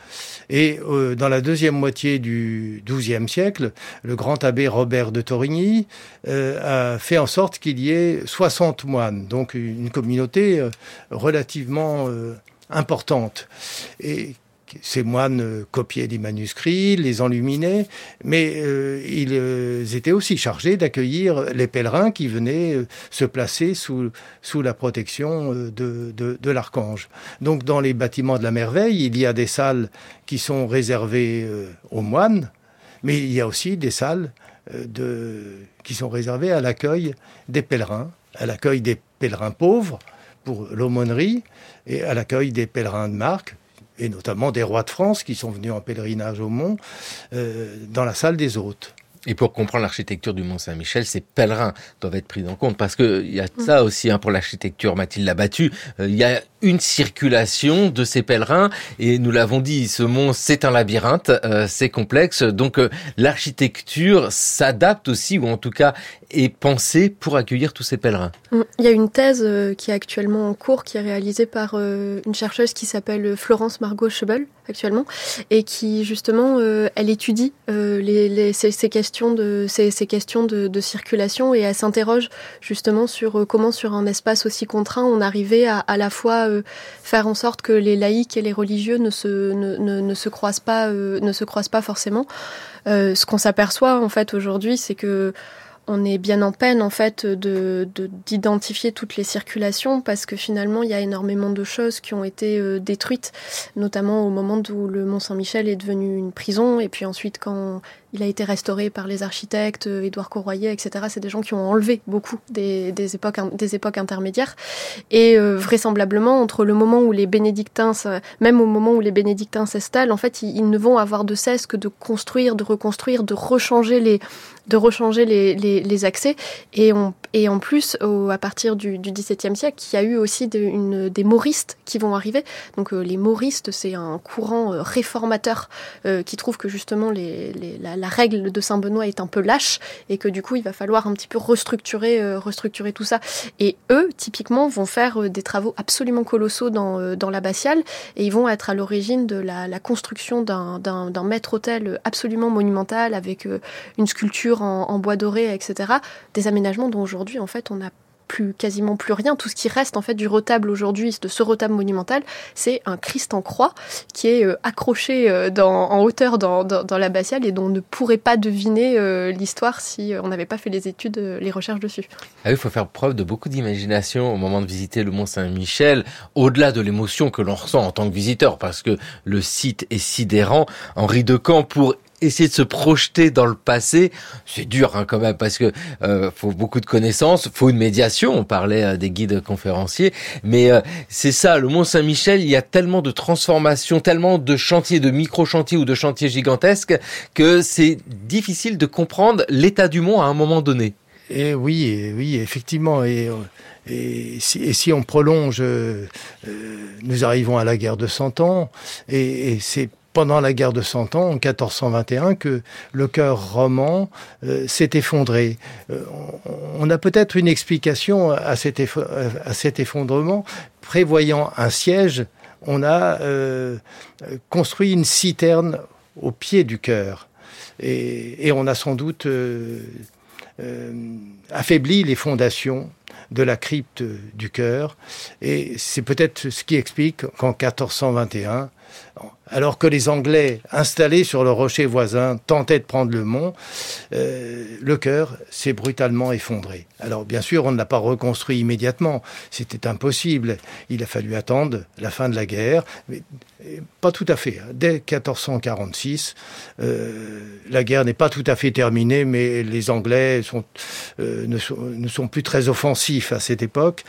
Et 0.50 0.80
euh, 0.80 1.16
dans 1.16 1.30
la 1.30 1.42
deuxième 1.42 1.76
moitié 1.76 2.18
du 2.18 2.84
XIIe 2.86 3.30
siècle, 3.30 3.72
le 4.04 4.16
grand 4.16 4.44
abbé 4.44 4.68
Robert 4.68 5.12
de 5.12 5.22
Torigny 5.22 5.88
euh, 6.28 6.96
a 6.96 7.00
fait 7.00 7.20
en 7.20 7.28
sorte 7.28 7.60
qu'il 7.60 7.80
y 7.80 7.92
ait 7.92 8.22
60 8.26 8.86
moines, 8.86 9.28
donc 9.28 9.54
une 9.54 9.92
communauté 9.92 10.68
relativement 11.12 12.10
importante. 12.70 13.48
Et 14.00 14.36
ces 14.82 15.04
moines 15.04 15.42
euh, 15.42 15.66
copiaient 15.72 16.08
des 16.08 16.18
manuscrits, 16.18 16.96
les 16.96 17.22
enluminaient, 17.22 17.88
mais 18.24 18.54
euh, 18.58 19.04
ils 19.08 19.34
euh, 19.34 19.86
étaient 19.86 20.12
aussi 20.12 20.38
chargés 20.38 20.78
d'accueillir 20.78 21.46
les 21.54 21.68
pèlerins 21.68 22.12
qui 22.12 22.28
venaient 22.28 22.78
se 23.10 23.26
placer 23.26 23.74
sous, 23.74 24.12
la 24.62 24.74
protection 24.74 25.54
de, 25.54 26.52
l'archange. 26.52 27.10
Donc 27.42 27.64
dans 27.64 27.80
les 27.80 27.94
bâtiments 27.94 28.38
de 28.38 28.44
la 28.44 28.52
merveille, 28.52 29.06
il 29.06 29.18
y 29.18 29.26
a 29.26 29.34
des 29.34 29.48
salles 29.48 29.90
qui 30.26 30.38
sont 30.38 30.68
réservées 30.68 31.48
aux 31.90 32.02
moines, 32.02 32.52
mais 33.04 33.18
il 33.18 33.32
y 33.32 33.42
a 33.42 33.48
aussi 33.48 33.78
des 33.78 33.92
salles 33.92 34.32
qui 35.84 35.94
sont 35.94 36.10
réservées 36.10 36.52
à 36.52 36.62
l'accueil 36.62 37.16
des 37.50 37.62
pèlerins, 37.62 38.12
à 38.36 38.46
l'accueil 38.46 38.82
des 38.82 39.00
pèlerins 39.20 39.52
pauvres 39.52 40.00
pour 40.44 40.68
l'aumônerie 40.72 41.44
et 41.88 42.04
à 42.04 42.14
l'accueil 42.14 42.52
des 42.52 42.68
pèlerins 42.68 43.10
de 43.10 43.16
marque 43.16 43.56
et 44.02 44.10
notamment 44.10 44.52
des 44.52 44.64
rois 44.64 44.84
de 44.84 44.90
France 44.90 45.24
qui 45.24 45.36
sont 45.36 45.52
venus 45.52 45.72
en 45.72 45.80
pèlerinage 45.80 46.40
au 46.40 46.50
Mont, 46.50 46.78
euh, 47.34 47.76
dans 47.90 48.04
la 48.04 48.16
salle 48.16 48.36
des 48.36 48.58
hôtes. 48.58 48.94
Et 49.28 49.36
pour 49.36 49.54
comprendre 49.54 49.84
l'architecture 49.84 50.34
du 50.34 50.42
Mont 50.42 50.58
Saint-Michel, 50.58 51.06
ces 51.06 51.22
pèlerins 51.22 51.74
doivent 52.00 52.16
être 52.16 52.28
pris 52.28 52.48
en 52.48 52.56
compte 52.56 52.76
parce 52.76 52.96
que 52.96 53.22
il 53.24 53.36
y 53.36 53.40
a 53.40 53.46
ça 53.60 53.84
aussi 53.84 54.10
hein, 54.10 54.18
pour 54.18 54.32
l'architecture. 54.32 54.96
Mathilde 54.96 55.28
l'a 55.28 55.36
battu. 55.36 55.72
Euh, 56.00 56.08
il 56.08 56.16
y 56.16 56.24
a 56.24 56.42
une 56.64 56.80
circulation 56.80 57.90
de 57.90 58.04
ces 58.04 58.24
pèlerins 58.24 58.72
et 58.98 59.20
nous 59.20 59.30
l'avons 59.30 59.60
dit, 59.60 59.88
ce 59.88 60.02
mont 60.02 60.34
c'est 60.34 60.66
un 60.66 60.72
labyrinthe, 60.72 61.30
euh, 61.30 61.68
c'est 61.68 61.90
complexe. 61.90 62.42
Donc 62.42 62.80
euh, 62.80 62.90
l'architecture 63.18 64.32
s'adapte 64.32 65.08
aussi 65.08 65.38
ou 65.38 65.48
en 65.48 65.58
tout 65.58 65.72
cas 65.72 65.94
est 66.32 66.50
pensée 66.50 67.10
pour 67.10 67.38
accueillir 67.38 67.74
tous 67.74 67.84
ces 67.84 67.98
pèlerins. 67.98 68.32
Mm. 68.52 68.62
Il 68.80 68.86
y 68.86 68.88
a 68.88 68.92
une 68.92 69.10
thèse 69.10 69.48
qui 69.78 69.92
est 69.92 69.94
actuellement 69.94 70.50
en 70.50 70.56
cours, 70.56 70.84
qui 70.84 70.98
est 70.98 71.02
réalisée 71.02 71.46
par 71.46 71.76
une 71.76 72.34
chercheuse 72.34 72.74
qui 72.74 72.88
s'appelle 72.88 73.38
Florence 73.38 73.82
Margot 73.82 74.10
Schebel 74.10 74.48
actuellement 74.72 75.06
et 75.50 75.64
qui 75.64 76.04
justement 76.04 76.60
elle 76.96 77.10
étudie 77.10 77.54
les, 77.68 78.54
ces, 78.54 78.90
questions 78.90 79.34
de 79.34 79.66
ces, 79.68 79.92
questions 80.08 80.44
de, 80.44 80.82
circulation 80.82 81.54
et 81.54 81.60
elle 81.60 81.76
s'interroge 81.76 82.30
justement 82.60 83.08
sur 83.08 83.40
euh, 83.40 83.46
comment 83.46 83.72
sur 83.72 83.94
un 83.94 84.06
espace 84.06 84.46
aussi 84.46 84.66
contraint 84.66 85.04
on 85.04 85.22
arrivait 85.22 85.68
à 85.68 85.80
à 85.80 85.98
la 85.98 86.10
fois 86.10 86.50
euh, 86.50 86.64
faire 87.04 87.28
en 87.28 87.36
sorte 87.36 87.62
que 87.62 87.74
les 87.74 87.96
laïcs 87.96 88.38
et 88.38 88.42
les 88.42 88.54
religieux 88.54 88.98
ne 88.98 89.10
se 89.10 89.52
ne, 89.54 90.14
se 90.14 90.30
croisent 90.30 90.60
pas 90.60 90.88
euh, 90.88 91.20
ne 91.20 91.32
se 91.32 91.44
croisent 91.44 91.70
pas 91.70 91.82
forcément. 91.82 92.26
ce 92.86 93.26
qu'on 93.26 93.38
s'aperçoit 93.38 94.02
en 94.02 94.10
fait 94.10 94.34
aujourd'hui, 94.34 94.78
c'est 94.78 94.96
que 94.96 95.34
on 95.88 96.06
est 96.06 96.18
bien 96.18 96.42
en 96.42 96.52
peine 96.52 96.82
en 96.82 96.90
fait 96.90 97.26
de 97.26 97.88
d'identifier 98.26 98.92
toutes 98.92 99.16
les 99.16 99.24
circulations 99.24 100.02
parce 100.02 100.26
que 100.26 100.36
finalement 100.36 100.84
il 100.84 100.90
y 100.90 100.94
a 100.94 101.00
énormément 101.00 101.50
de 101.50 101.64
choses 101.64 102.00
qui 102.00 102.14
ont 102.14 102.24
été 102.24 102.60
euh, 102.60 102.80
détruites, 102.80 103.32
notamment 103.76 104.26
au 104.26 104.30
moment 104.30 104.62
où 104.70 104.88
le 104.88 105.06
Mont 105.06 105.20
Saint-Michel 105.20 105.68
est 105.68 105.76
devenu 105.76 106.18
une 106.18 106.32
prison 106.32 106.80
et 106.80 106.88
puis 106.88 107.06
ensuite 107.06 107.40
quand 107.40 107.82
il 108.14 108.24
a 108.24 108.26
été 108.26 108.44
restauré 108.44 108.90
par 108.90 109.08
les 109.08 109.24
architectes, 109.24 109.88
euh, 109.88 110.04
Édouard 110.04 110.30
Courroyer, 110.30 110.72
etc. 110.72 111.06
C'est 111.10 111.20
des 111.20 111.30
gens 111.30 111.42
qui 111.42 111.54
ont 111.54 111.70
enlevé 111.70 112.02
beaucoup 112.08 112.38
des, 112.50 112.92
des 112.92 113.16
époques, 113.16 113.40
des 113.56 113.76
époques 113.76 113.98
intermédiaires. 113.98 114.56
Et 115.12 115.38
euh, 115.38 115.58
vraisemblablement, 115.58 116.42
entre 116.42 116.66
le 116.66 116.74
moment 116.74 117.02
où 117.02 117.12
les 117.12 117.26
bénédictins, 117.26 117.94
même 118.40 118.60
au 118.60 118.66
moment 118.66 118.92
où 118.94 119.00
les 119.00 119.12
bénédictins 119.12 119.66
s'installent, 119.66 120.12
en 120.12 120.18
fait, 120.18 120.42
ils, 120.42 120.58
ils, 120.58 120.70
ne 120.70 120.78
vont 120.78 120.98
avoir 120.98 121.24
de 121.24 121.36
cesse 121.36 121.66
que 121.68 121.78
de 121.78 121.88
construire, 121.88 122.56
de 122.56 122.64
reconstruire, 122.64 123.24
de 123.24 123.34
rechanger 123.34 124.00
les, 124.00 124.20
de 124.68 124.78
rechanger 124.78 125.26
les, 125.26 125.56
les, 125.56 125.82
les, 125.82 126.06
accès. 126.06 126.36
Et, 126.74 126.94
on, 126.94 127.14
et 127.34 127.48
en 127.48 127.60
plus, 127.60 127.98
à 128.30 128.38
partir 128.38 128.76
du, 128.76 128.98
du 128.98 129.12
XVIIe 129.12 129.56
siècle, 129.56 129.84
il 129.92 129.96
y 129.96 130.00
a 130.00 130.04
eu 130.04 130.18
aussi 130.18 130.48
de, 130.48 130.60
une, 130.60 131.10
des 131.10 131.24
mauristes 131.24 131.78
qui 131.86 131.98
vont 131.98 132.16
arriver. 132.16 132.44
Donc 132.78 132.94
euh, 132.94 133.02
les 133.02 133.18
mauristes, 133.18 133.72
c'est 133.72 133.96
un 133.96 134.18
courant 134.18 134.74
euh, 134.74 134.82
réformateur 134.82 135.70
euh, 136.06 136.24
qui 136.24 136.38
trouve 136.38 136.58
que 136.58 136.70
justement 136.70 137.12
les, 137.12 137.54
les, 137.54 137.78
la, 137.78 137.96
la, 137.96 138.08
règle 138.08 138.52
de 138.52 138.62
Saint-Benoît 138.62 139.08
est 139.08 139.20
un 139.20 139.28
peu 139.28 139.42
lâche 139.42 139.80
et 140.10 140.18
que 140.18 140.28
du 140.28 140.42
coup, 140.42 140.56
il 140.56 140.64
va 140.64 140.74
falloir 140.74 141.08
un 141.08 141.14
petit 141.14 141.28
peu 141.28 141.38
restructurer, 141.38 142.36
restructurer 142.36 142.94
tout 142.94 143.04
ça. 143.04 143.20
Et 143.60 143.78
eux, 143.92 144.10
typiquement, 144.16 144.68
vont 144.68 144.86
faire 144.86 145.30
des 145.30 145.44
travaux 145.44 145.74
absolument 145.78 146.24
colossaux 146.24 146.70
dans, 146.70 147.16
dans 147.16 147.30
l'abbatiale 147.30 147.80
et 148.16 148.26
ils 148.26 148.32
vont 148.32 148.48
être 148.48 148.70
à 148.70 148.74
l'origine 148.74 149.28
de 149.28 149.36
la, 149.36 149.68
la 149.68 149.80
construction 149.80 150.42
d'un 150.42 151.24
maître-autel 151.24 152.00
absolument 152.04 152.50
monumental 152.50 153.14
avec 153.14 153.48
une 153.98 154.08
sculpture 154.08 154.62
en, 154.62 155.00
bois 155.00 155.16
doré, 155.16 155.54
etc. 155.54 155.94
Des 156.34 156.48
aménagements 156.48 156.90
dont 156.90 157.02
aujourd'hui, 157.02 157.21
en 157.40 157.48
fait, 157.48 157.72
on 157.72 157.76
n'a 157.76 157.92
plus, 158.32 158.54
quasiment 158.54 158.96
plus 158.96 159.12
rien. 159.12 159.36
Tout 159.36 159.50
ce 159.50 159.56
qui 159.56 159.68
reste 159.68 159.98
en 159.98 160.02
fait 160.02 160.14
du 160.14 160.26
retable 160.26 160.70
aujourd'hui, 160.70 161.14
de 161.22 161.28
ce 161.28 161.44
retable 161.44 161.74
monumental, 161.74 162.24
c'est 162.56 162.82
un 162.86 162.96
Christ 162.96 163.34
en 163.34 163.42
croix 163.42 163.74
qui 164.14 164.28
est 164.28 164.46
euh, 164.46 164.56
accroché 164.64 165.30
euh, 165.30 165.50
en 165.62 166.02
hauteur 166.02 166.38
dans, 166.38 166.64
dans, 166.64 166.98
l'abbatiale 166.98 167.46
et 167.46 167.52
dont 167.52 167.66
on 167.66 167.70
ne 167.70 167.82
pourrait 167.82 168.18
pas 168.18 168.38
deviner 168.38 168.98
euh, 168.98 169.32
l'histoire 169.32 169.82
si 169.82 170.14
on 170.24 170.30
n'avait 170.30 170.46
pas 170.46 170.58
fait 170.58 170.70
les 170.70 170.88
études, 170.88 171.18
les 171.18 171.52
recherches 171.52 171.82
dessus. 171.82 172.08
Ah 172.46 172.52
il 172.52 172.58
faut 172.58 172.70
faire 172.70 172.88
preuve 172.88 173.16
de 173.16 173.24
beaucoup 173.24 173.50
d'imagination 173.50 174.34
au 174.34 174.38
moment 174.38 174.62
de 174.62 174.66
visiter 174.66 175.04
le 175.04 175.12
Mont 175.12 175.26
Saint-Michel, 175.26 176.06
au-delà 176.36 176.72
de 176.72 176.80
l'émotion 176.80 177.32
que 177.32 177.42
l'on 177.42 177.56
ressent 177.56 177.86
en 177.86 177.92
tant 177.92 178.10
que 178.10 178.16
visiteur, 178.16 178.58
parce 178.58 178.82
que 178.82 178.98
le 179.26 179.42
site 179.42 179.86
est 179.90 179.98
sidérant. 179.98 180.68
Henri 180.96 181.26
Decamp, 181.26 181.64
pour 181.64 181.96
essayer 182.22 182.48
de 182.48 182.54
se 182.54 182.62
projeter 182.62 183.32
dans 183.32 183.46
le 183.46 183.56
passé, 183.56 184.12
c'est 184.46 184.66
dur 184.66 184.96
hein, 184.96 185.06
quand 185.08 185.20
même 185.20 185.38
parce 185.38 185.58
que 185.58 185.72
euh, 186.04 186.32
faut 186.34 186.52
beaucoup 186.52 186.80
de 186.80 186.86
connaissances, 186.86 187.50
faut 187.54 187.70
une 187.70 187.78
médiation. 187.78 188.38
On 188.38 188.44
parlait 188.44 188.84
euh, 188.84 188.98
des 188.98 189.10
guides 189.10 189.42
conférenciers, 189.42 190.14
mais 190.44 190.72
euh, 190.72 190.82
c'est 191.10 191.32
ça. 191.32 191.58
Le 191.58 191.68
Mont 191.68 191.84
Saint-Michel, 191.84 192.42
il 192.42 192.50
y 192.50 192.56
a 192.56 192.62
tellement 192.62 193.02
de 193.02 193.12
transformations, 193.12 194.00
tellement 194.00 194.38
de 194.38 194.56
chantiers, 194.56 195.00
de 195.00 195.12
micro-chantiers 195.12 195.78
ou 195.78 195.86
de 195.86 195.96
chantiers 195.96 196.30
gigantesques 196.30 196.98
que 197.34 197.62
c'est 197.62 197.98
difficile 198.08 198.78
de 198.78 198.86
comprendre 198.86 199.44
l'état 199.50 199.88
du 199.88 200.02
mont 200.02 200.22
à 200.22 200.26
un 200.26 200.34
moment 200.34 200.62
donné. 200.62 200.94
Et 201.30 201.54
oui, 201.54 202.12
oui, 202.16 202.36
effectivement. 202.36 203.04
Et, 203.06 203.30
et, 203.88 204.38
si, 204.40 204.62
et 204.64 204.74
si, 204.74 204.92
on 204.92 205.02
prolonge, 205.02 205.62
euh, 205.62 206.08
nous 207.04 207.24
arrivons 207.24 207.58
à 207.58 207.64
la 207.64 207.78
guerre 207.78 207.98
de 207.98 208.08
Cent 208.08 208.40
Ans, 208.42 208.70
et 209.08 209.58
c'est 209.62 209.90
pendant 210.14 210.42
la 210.42 210.54
guerre 210.54 210.74
de 210.74 210.82
Cent 210.82 211.16
Ans, 211.16 211.30
en 211.30 211.34
1421, 211.34 212.36
que 212.36 212.62
le 212.92 213.08
cœur 213.08 213.54
roman 213.54 214.10
euh, 214.44 214.68
s'est 214.68 214.92
effondré. 214.94 215.58
Euh, 215.90 216.04
on 216.80 216.90
a 216.90 216.98
peut-être 216.98 217.36
une 217.36 217.48
explication 217.48 218.32
à 218.32 218.56
cet, 218.56 218.80
à 218.80 219.54
cet, 219.54 219.80
effondrement. 219.80 220.44
Prévoyant 220.82 221.52
un 221.58 221.70
siège, 221.70 222.26
on 222.64 222.84
a 222.84 223.22
euh, 223.22 223.78
construit 224.50 224.94
une 224.94 225.06
citerne 225.06 225.80
au 226.22 226.32
pied 226.32 226.64
du 226.64 226.80
cœur. 226.80 227.28
Et, 227.80 228.48
et 228.48 228.52
on 228.52 228.68
a 228.68 228.76
sans 228.76 228.96
doute 228.96 229.28
affaibli 231.50 232.04
les 232.04 232.16
fondations 232.16 232.90
de 233.32 233.44
la 233.44 233.58
crypte 233.58 234.04
du 234.36 234.50
cœur. 234.50 234.98
Et 235.42 235.74
c'est 235.78 236.02
peut-être 236.02 236.50
ce 236.50 236.64
qui 236.64 236.76
explique 236.76 237.26
qu'en 237.38 237.50
1421, 237.50 238.70
alors 239.52 239.78
que 239.78 239.88
les 239.88 240.10
Anglais, 240.10 240.62
installés 240.72 241.24
sur 241.24 241.44
le 241.44 241.52
rocher 241.52 241.86
voisin, 241.86 242.38
tentaient 242.48 242.80
de 242.80 242.86
prendre 242.86 243.12
le 243.12 243.24
mont, 243.24 243.54
euh, 244.14 244.66
le 244.82 244.98
chœur 244.98 245.38
s'est 245.50 245.74
brutalement 245.74 246.32
effondré. 246.32 246.88
Alors 247.00 247.26
bien 247.26 247.42
sûr, 247.42 247.66
on 247.66 247.72
ne 247.72 247.78
l'a 247.78 247.86
pas 247.86 247.98
reconstruit 247.98 248.60
immédiatement, 248.60 249.22
c'était 249.50 249.88
impossible. 249.88 250.58
Il 250.90 251.04
a 251.04 251.06
fallu 251.06 251.36
attendre 251.36 251.82
la 251.98 252.10
fin 252.10 252.30
de 252.30 252.36
la 252.36 252.46
guerre, 252.46 252.84
mais 253.10 253.22
pas 254.00 254.12
tout 254.12 254.26
à 254.28 254.38
fait. 254.38 254.60
Hein. 254.60 254.72
Dès 254.74 254.94
1446, 254.94 256.36
euh, 256.80 257.42
la 257.70 257.84
guerre 257.84 258.06
n'est 258.06 258.14
pas 258.14 258.30
tout 258.30 258.44
à 258.48 258.56
fait 258.56 258.72
terminée, 258.72 259.26
mais 259.26 259.64
les 259.64 259.90
Anglais 259.90 260.42
euh, 261.20 261.46
ne, 261.46 261.58
sont, 261.58 261.78
ne, 261.78 262.08
sont, 262.08 262.28
plus 262.28 262.44
très 262.44 262.70
offensifs 262.70 263.34
à 263.34 263.40
cette 263.40 263.62
époque. 263.62 264.04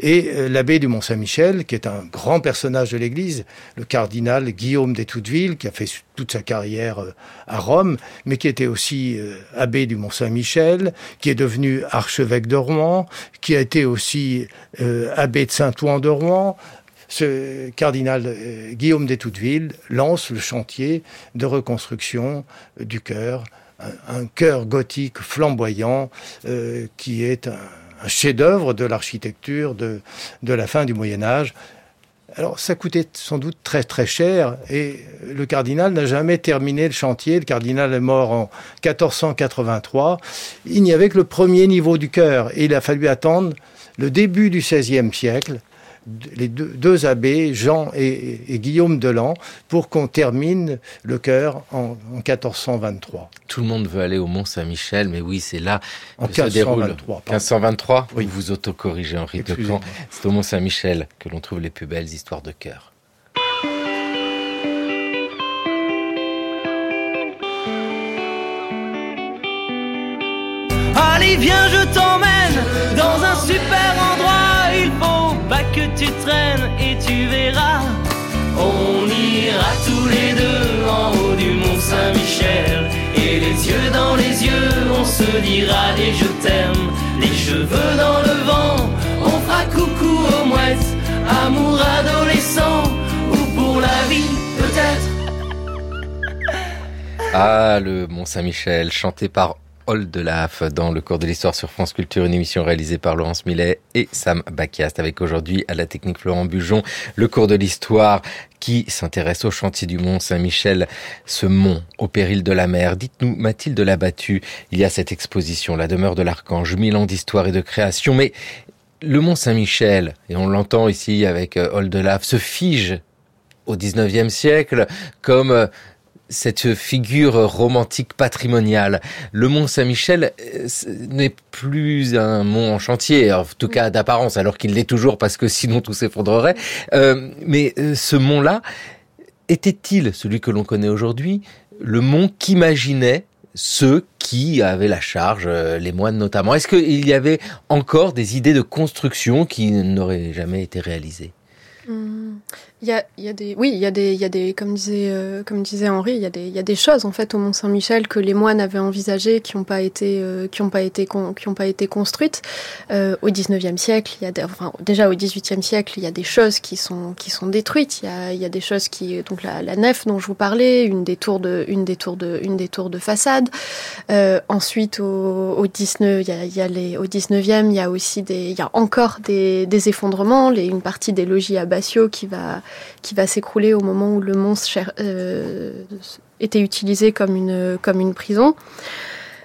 Et 0.00 0.48
l'abbé 0.48 0.78
du 0.78 0.88
Mont-Saint-Michel, 0.88 1.66
qui 1.66 1.74
est 1.74 1.86
un 1.86 2.04
grand 2.10 2.40
personnage 2.40 2.92
de 2.92 2.96
l'Église, 2.96 3.44
le 3.76 3.84
cardinal 3.84 4.48
Guillaume 4.56 4.94
d'Étouteville, 4.94 5.56
qui 5.56 5.68
a 5.68 5.70
fait 5.70 5.86
toute 6.16 6.32
sa 6.32 6.42
carrière 6.42 7.00
euh, 7.00 7.14
à 7.46 7.58
Rome, 7.58 7.96
mais 8.24 8.36
qui 8.38 8.48
était 8.48 8.66
aussi 8.66 9.16
euh, 9.18 9.36
abbé 9.54 9.86
du 9.86 9.96
Mont-Saint-Michel, 9.96 10.92
qui 11.20 11.30
est 11.30 11.34
devenu 11.34 11.84
archevêque 11.90 12.46
de 12.46 12.56
Rouen, 12.56 13.06
qui 13.40 13.54
a 13.54 13.60
été 13.60 13.84
aussi 13.84 14.48
euh, 14.80 15.12
abbé 15.16 15.46
de 15.46 15.50
Saint-Ouen 15.50 16.00
de 16.00 16.08
Rouen, 16.08 16.56
ce 17.08 17.70
cardinal 17.70 18.34
Guillaume 18.72 19.06
d'Étouteville 19.06 19.70
lance 19.88 20.30
le 20.30 20.40
chantier 20.40 21.04
de 21.36 21.46
reconstruction 21.46 22.44
du 22.80 23.00
chœur, 23.00 23.44
un, 24.08 24.26
chœur 24.26 24.66
gothique 24.66 25.20
flamboyant 25.20 26.10
qui 26.96 27.22
est 27.22 27.46
un, 27.46 28.08
chef-d'œuvre 28.08 28.74
de 28.74 28.84
l'architecture 28.84 29.76
de 29.76 30.00
la 30.42 30.66
fin 30.66 30.84
du 30.84 30.94
Moyen 30.94 31.22
Âge. 31.22 31.54
Alors 32.38 32.58
ça 32.58 32.74
coûtait 32.74 33.08
sans 33.14 33.38
doute 33.38 33.56
très 33.64 33.82
très 33.82 34.04
cher 34.04 34.58
et 34.68 35.00
le 35.26 35.46
cardinal 35.46 35.94
n'a 35.94 36.04
jamais 36.04 36.36
terminé 36.36 36.86
le 36.86 36.92
chantier. 36.92 37.38
Le 37.38 37.46
cardinal 37.46 37.94
est 37.94 38.00
mort 38.00 38.30
en 38.30 38.50
1483. 38.84 40.18
Il 40.66 40.82
n'y 40.82 40.92
avait 40.92 41.08
que 41.08 41.16
le 41.16 41.24
premier 41.24 41.66
niveau 41.66 41.96
du 41.96 42.10
chœur 42.10 42.50
et 42.54 42.66
il 42.66 42.74
a 42.74 42.82
fallu 42.82 43.08
attendre 43.08 43.54
le 43.96 44.10
début 44.10 44.50
du 44.50 44.58
XVIe 44.58 45.10
siècle 45.14 45.60
les 46.36 46.48
deux, 46.48 46.66
deux, 46.66 47.06
abbés, 47.06 47.54
Jean 47.54 47.90
et, 47.94 48.40
et 48.54 48.58
Guillaume 48.58 48.98
Delan, 48.98 49.34
pour 49.68 49.88
qu'on 49.88 50.06
termine 50.06 50.78
le 51.02 51.18
chœur 51.18 51.62
en, 51.72 51.96
en, 52.12 52.22
1423. 52.26 53.30
Tout 53.48 53.60
le 53.60 53.66
monde 53.66 53.88
veut 53.88 54.02
aller 54.02 54.18
au 54.18 54.26
Mont 54.26 54.44
Saint-Michel, 54.44 55.08
mais 55.08 55.20
oui, 55.20 55.40
c'est 55.40 55.58
là 55.58 55.80
en 56.18 56.26
que 56.28 56.42
1523. 56.42 57.22
1523 57.28 58.08
Oui. 58.14 58.28
Vous 58.30 58.50
autocorrigez, 58.50 59.18
Henri 59.18 59.42
Decamp. 59.42 59.80
C'est 60.10 60.26
au 60.26 60.30
Mont 60.30 60.42
Saint-Michel 60.42 61.08
que 61.18 61.28
l'on 61.28 61.40
trouve 61.40 61.60
les 61.60 61.70
plus 61.70 61.86
belles 61.86 62.06
histoires 62.06 62.42
de 62.42 62.52
chœur. 62.52 62.92
Allez, 70.94 71.36
viens, 71.36 71.68
je 71.68 71.84
t'emmène 71.94 72.96
dans 72.96 73.24
un 73.24 73.34
super 73.36 73.94
endroit. 74.12 74.74
Il 74.74 74.90
faut 75.00 75.15
pas 75.48 75.62
que 75.74 75.84
tu 75.98 76.06
traînes 76.24 76.68
et 76.80 76.96
tu 76.98 77.26
verras. 77.26 77.82
On 78.58 79.06
ira 79.06 79.72
tous 79.86 80.08
les 80.08 80.32
deux 80.32 80.88
en 80.88 81.12
haut 81.16 81.36
du 81.36 81.50
Mont 81.50 81.78
Saint-Michel. 81.78 82.90
Et 83.14 83.40
les 83.40 83.68
yeux 83.68 83.90
dans 83.92 84.16
les 84.16 84.44
yeux, 84.44 84.70
on 84.98 85.04
se 85.04 85.40
dira 85.40 85.92
des 85.96 86.12
je 86.14 86.26
t'aime. 86.42 86.90
Les 87.20 87.34
cheveux 87.34 87.96
dans 87.96 88.20
le 88.28 88.36
vent, 88.44 88.76
on 89.24 89.40
fera 89.40 89.64
coucou 89.64 90.14
aux 90.34 90.46
mouettes. 90.46 90.90
Amour 91.44 91.80
adolescent, 91.98 92.84
ou 93.32 93.36
pour 93.56 93.80
la 93.80 94.02
vie 94.08 94.30
peut-être. 94.58 95.08
Ah, 97.34 97.80
le 97.80 98.06
Mont 98.06 98.24
Saint-Michel, 98.24 98.90
chanté 98.92 99.28
par 99.28 99.56
Hall 99.86 100.10
de 100.10 100.20
Laf 100.20 100.62
dans 100.62 100.90
le 100.90 101.00
cours 101.00 101.18
de 101.18 101.26
l'histoire 101.26 101.54
sur 101.54 101.70
France 101.70 101.92
Culture, 101.92 102.24
une 102.24 102.34
émission 102.34 102.64
réalisée 102.64 102.98
par 102.98 103.14
Laurence 103.14 103.46
Millet 103.46 103.78
et 103.94 104.08
Sam 104.10 104.42
Bakiast, 104.50 104.98
avec 104.98 105.20
aujourd'hui 105.20 105.64
à 105.68 105.74
la 105.74 105.86
technique 105.86 106.18
Florent 106.18 106.44
Bujon, 106.44 106.82
le 107.14 107.28
cours 107.28 107.46
de 107.46 107.54
l'histoire 107.54 108.22
qui 108.58 108.84
s'intéresse 108.88 109.44
au 109.44 109.50
chantier 109.50 109.86
du 109.86 109.98
Mont 109.98 110.18
Saint-Michel, 110.18 110.88
ce 111.24 111.46
mont 111.46 111.82
au 111.98 112.08
péril 112.08 112.42
de 112.42 112.52
la 112.52 112.66
mer. 112.66 112.96
Dites-nous, 112.96 113.36
Mathilde 113.36 113.78
Labattu, 113.78 114.42
il 114.72 114.78
y 114.78 114.84
a 114.84 114.90
cette 114.90 115.12
exposition, 115.12 115.76
la 115.76 115.86
demeure 115.86 116.16
de 116.16 116.22
l'Archange, 116.22 116.74
mille 116.74 116.96
ans 116.96 117.06
d'histoire 117.06 117.46
et 117.46 117.52
de 117.52 117.60
création, 117.60 118.14
mais 118.14 118.32
le 119.02 119.20
Mont 119.20 119.36
Saint-Michel, 119.36 120.14
et 120.28 120.36
on 120.36 120.48
l'entend 120.48 120.88
ici 120.88 121.26
avec 121.26 121.56
Hall 121.56 121.90
de 121.90 121.98
Laf, 122.00 122.24
se 122.24 122.38
fige 122.38 122.98
au 123.66 123.76
19e 123.76 124.30
siècle 124.30 124.86
comme 125.22 125.68
cette 126.28 126.74
figure 126.74 127.34
romantique 127.34 128.14
patrimoniale. 128.14 129.00
Le 129.32 129.48
Mont 129.48 129.66
Saint-Michel 129.66 130.32
n'est 131.10 131.34
plus 131.50 132.16
un 132.16 132.42
mont 132.44 132.74
en 132.74 132.78
chantier, 132.78 133.32
en 133.32 133.44
tout 133.58 133.68
cas 133.68 133.90
d'apparence, 133.90 134.36
alors 134.36 134.58
qu'il 134.58 134.74
l'est 134.74 134.88
toujours 134.88 135.18
parce 135.18 135.36
que 135.36 135.48
sinon 135.48 135.80
tout 135.80 135.92
s'effondrerait. 135.92 136.56
Euh, 136.94 137.30
mais 137.46 137.74
ce 137.94 138.16
mont-là, 138.16 138.62
était-il 139.48 140.12
celui 140.12 140.40
que 140.40 140.50
l'on 140.50 140.64
connaît 140.64 140.88
aujourd'hui, 140.88 141.42
le 141.80 142.00
mont 142.00 142.30
qu'imaginaient 142.38 143.24
ceux 143.54 144.04
qui 144.18 144.60
avaient 144.62 144.88
la 144.88 145.00
charge, 145.00 145.48
les 145.48 145.92
moines 145.92 146.18
notamment? 146.18 146.54
Est-ce 146.54 146.68
qu'il 146.68 147.06
y 147.06 147.12
avait 147.12 147.38
encore 147.68 148.12
des 148.12 148.36
idées 148.36 148.54
de 148.54 148.62
construction 148.62 149.46
qui 149.46 149.70
n'auraient 149.70 150.32
jamais 150.32 150.62
été 150.62 150.80
réalisées? 150.80 151.32
Mmh. 151.88 152.38
Il 152.82 152.88
y 152.88 152.92
a, 152.92 153.06
y 153.16 153.26
a 153.26 153.32
des, 153.32 153.54
oui, 153.56 153.70
il 153.72 153.78
y 153.78 153.86
a 153.86 153.90
des, 153.90 154.12
il 154.12 154.20
y 154.20 154.24
a 154.26 154.28
des, 154.28 154.52
comme 154.52 154.74
disait, 154.74 155.08
euh, 155.08 155.42
comme 155.42 155.62
disait 155.62 155.88
Henri, 155.88 156.12
il 156.12 156.20
y 156.20 156.26
a 156.26 156.30
des, 156.30 156.46
il 156.46 156.54
y 156.54 156.58
a 156.58 156.62
des 156.62 156.76
choses 156.76 157.06
en 157.06 157.10
fait 157.10 157.32
au 157.32 157.38
Mont 157.38 157.54
Saint-Michel 157.54 158.06
que 158.06 158.20
les 158.20 158.34
moines 158.34 158.60
avaient 158.60 158.78
envisagées 158.78 159.40
qui 159.40 159.56
n'ont 159.56 159.64
pas 159.64 159.80
été, 159.80 160.18
euh, 160.20 160.46
qui 160.46 160.62
n'ont 160.62 160.68
pas 160.68 160.82
été, 160.82 161.06
qui 161.06 161.48
ont 161.48 161.54
pas 161.54 161.64
été 161.64 161.86
construites. 161.86 162.42
Euh, 162.90 163.16
au 163.22 163.30
19e 163.30 163.78
siècle, 163.78 164.18
il 164.20 164.24
y 164.26 164.28
a, 164.28 164.30
des, 164.30 164.44
enfin, 164.44 164.74
déjà 164.80 165.08
au 165.08 165.14
18e 165.14 165.62
siècle, 165.62 165.94
il 165.96 166.02
y 166.02 166.06
a 166.06 166.10
des 166.10 166.22
choses 166.22 166.60
qui 166.60 166.76
sont, 166.76 167.14
qui 167.14 167.30
sont 167.30 167.46
détruites. 167.46 168.02
Il 168.02 168.06
y 168.06 168.12
a, 168.12 168.32
il 168.34 168.42
y 168.42 168.44
a 168.44 168.50
des 168.50 168.60
choses 168.60 168.88
qui, 168.88 169.22
donc 169.22 169.42
la, 169.42 169.62
la 169.62 169.76
nef 169.76 170.04
dont 170.06 170.18
je 170.18 170.26
vous 170.26 170.34
parlais, 170.34 170.84
une 170.84 171.02
des 171.02 171.16
tours 171.16 171.40
de, 171.40 171.64
une 171.68 171.86
des 171.86 171.96
tours 171.96 172.18
de, 172.18 172.40
une 172.42 172.58
des 172.58 172.68
tours 172.68 172.90
de 172.90 172.98
façade. 172.98 173.48
Euh, 174.10 174.38
ensuite, 174.50 175.00
au, 175.00 175.54
au 175.56 175.66
19, 175.66 176.20
il 176.20 176.28
y 176.28 176.30
a, 176.30 176.44
il 176.44 176.54
y 176.54 176.60
a 176.60 176.68
les, 176.68 176.98
au 176.98 177.06
19e, 177.06 177.68
il 177.70 177.72
y 177.72 177.80
a 177.80 177.90
aussi 177.90 178.22
des, 178.22 178.50
il 178.50 178.58
y 178.58 178.62
a 178.62 178.68
encore 178.74 179.16
des, 179.24 179.64
des 179.64 179.88
effondrements, 179.88 180.50
les, 180.50 180.66
une 180.66 180.82
partie 180.82 181.14
des 181.14 181.24
logis 181.24 181.56
Batio 181.66 182.10
qui 182.10 182.26
va, 182.26 182.60
qui 183.02 183.14
va 183.14 183.26
s'écrouler 183.26 183.74
au 183.74 183.80
moment 183.80 184.14
où 184.14 184.20
le 184.20 184.34
monstre 184.34 184.78
euh, 185.00 185.84
était 186.40 186.60
utilisé 186.60 187.12
comme 187.12 187.36
une 187.36 188.14
prison. 188.14 188.54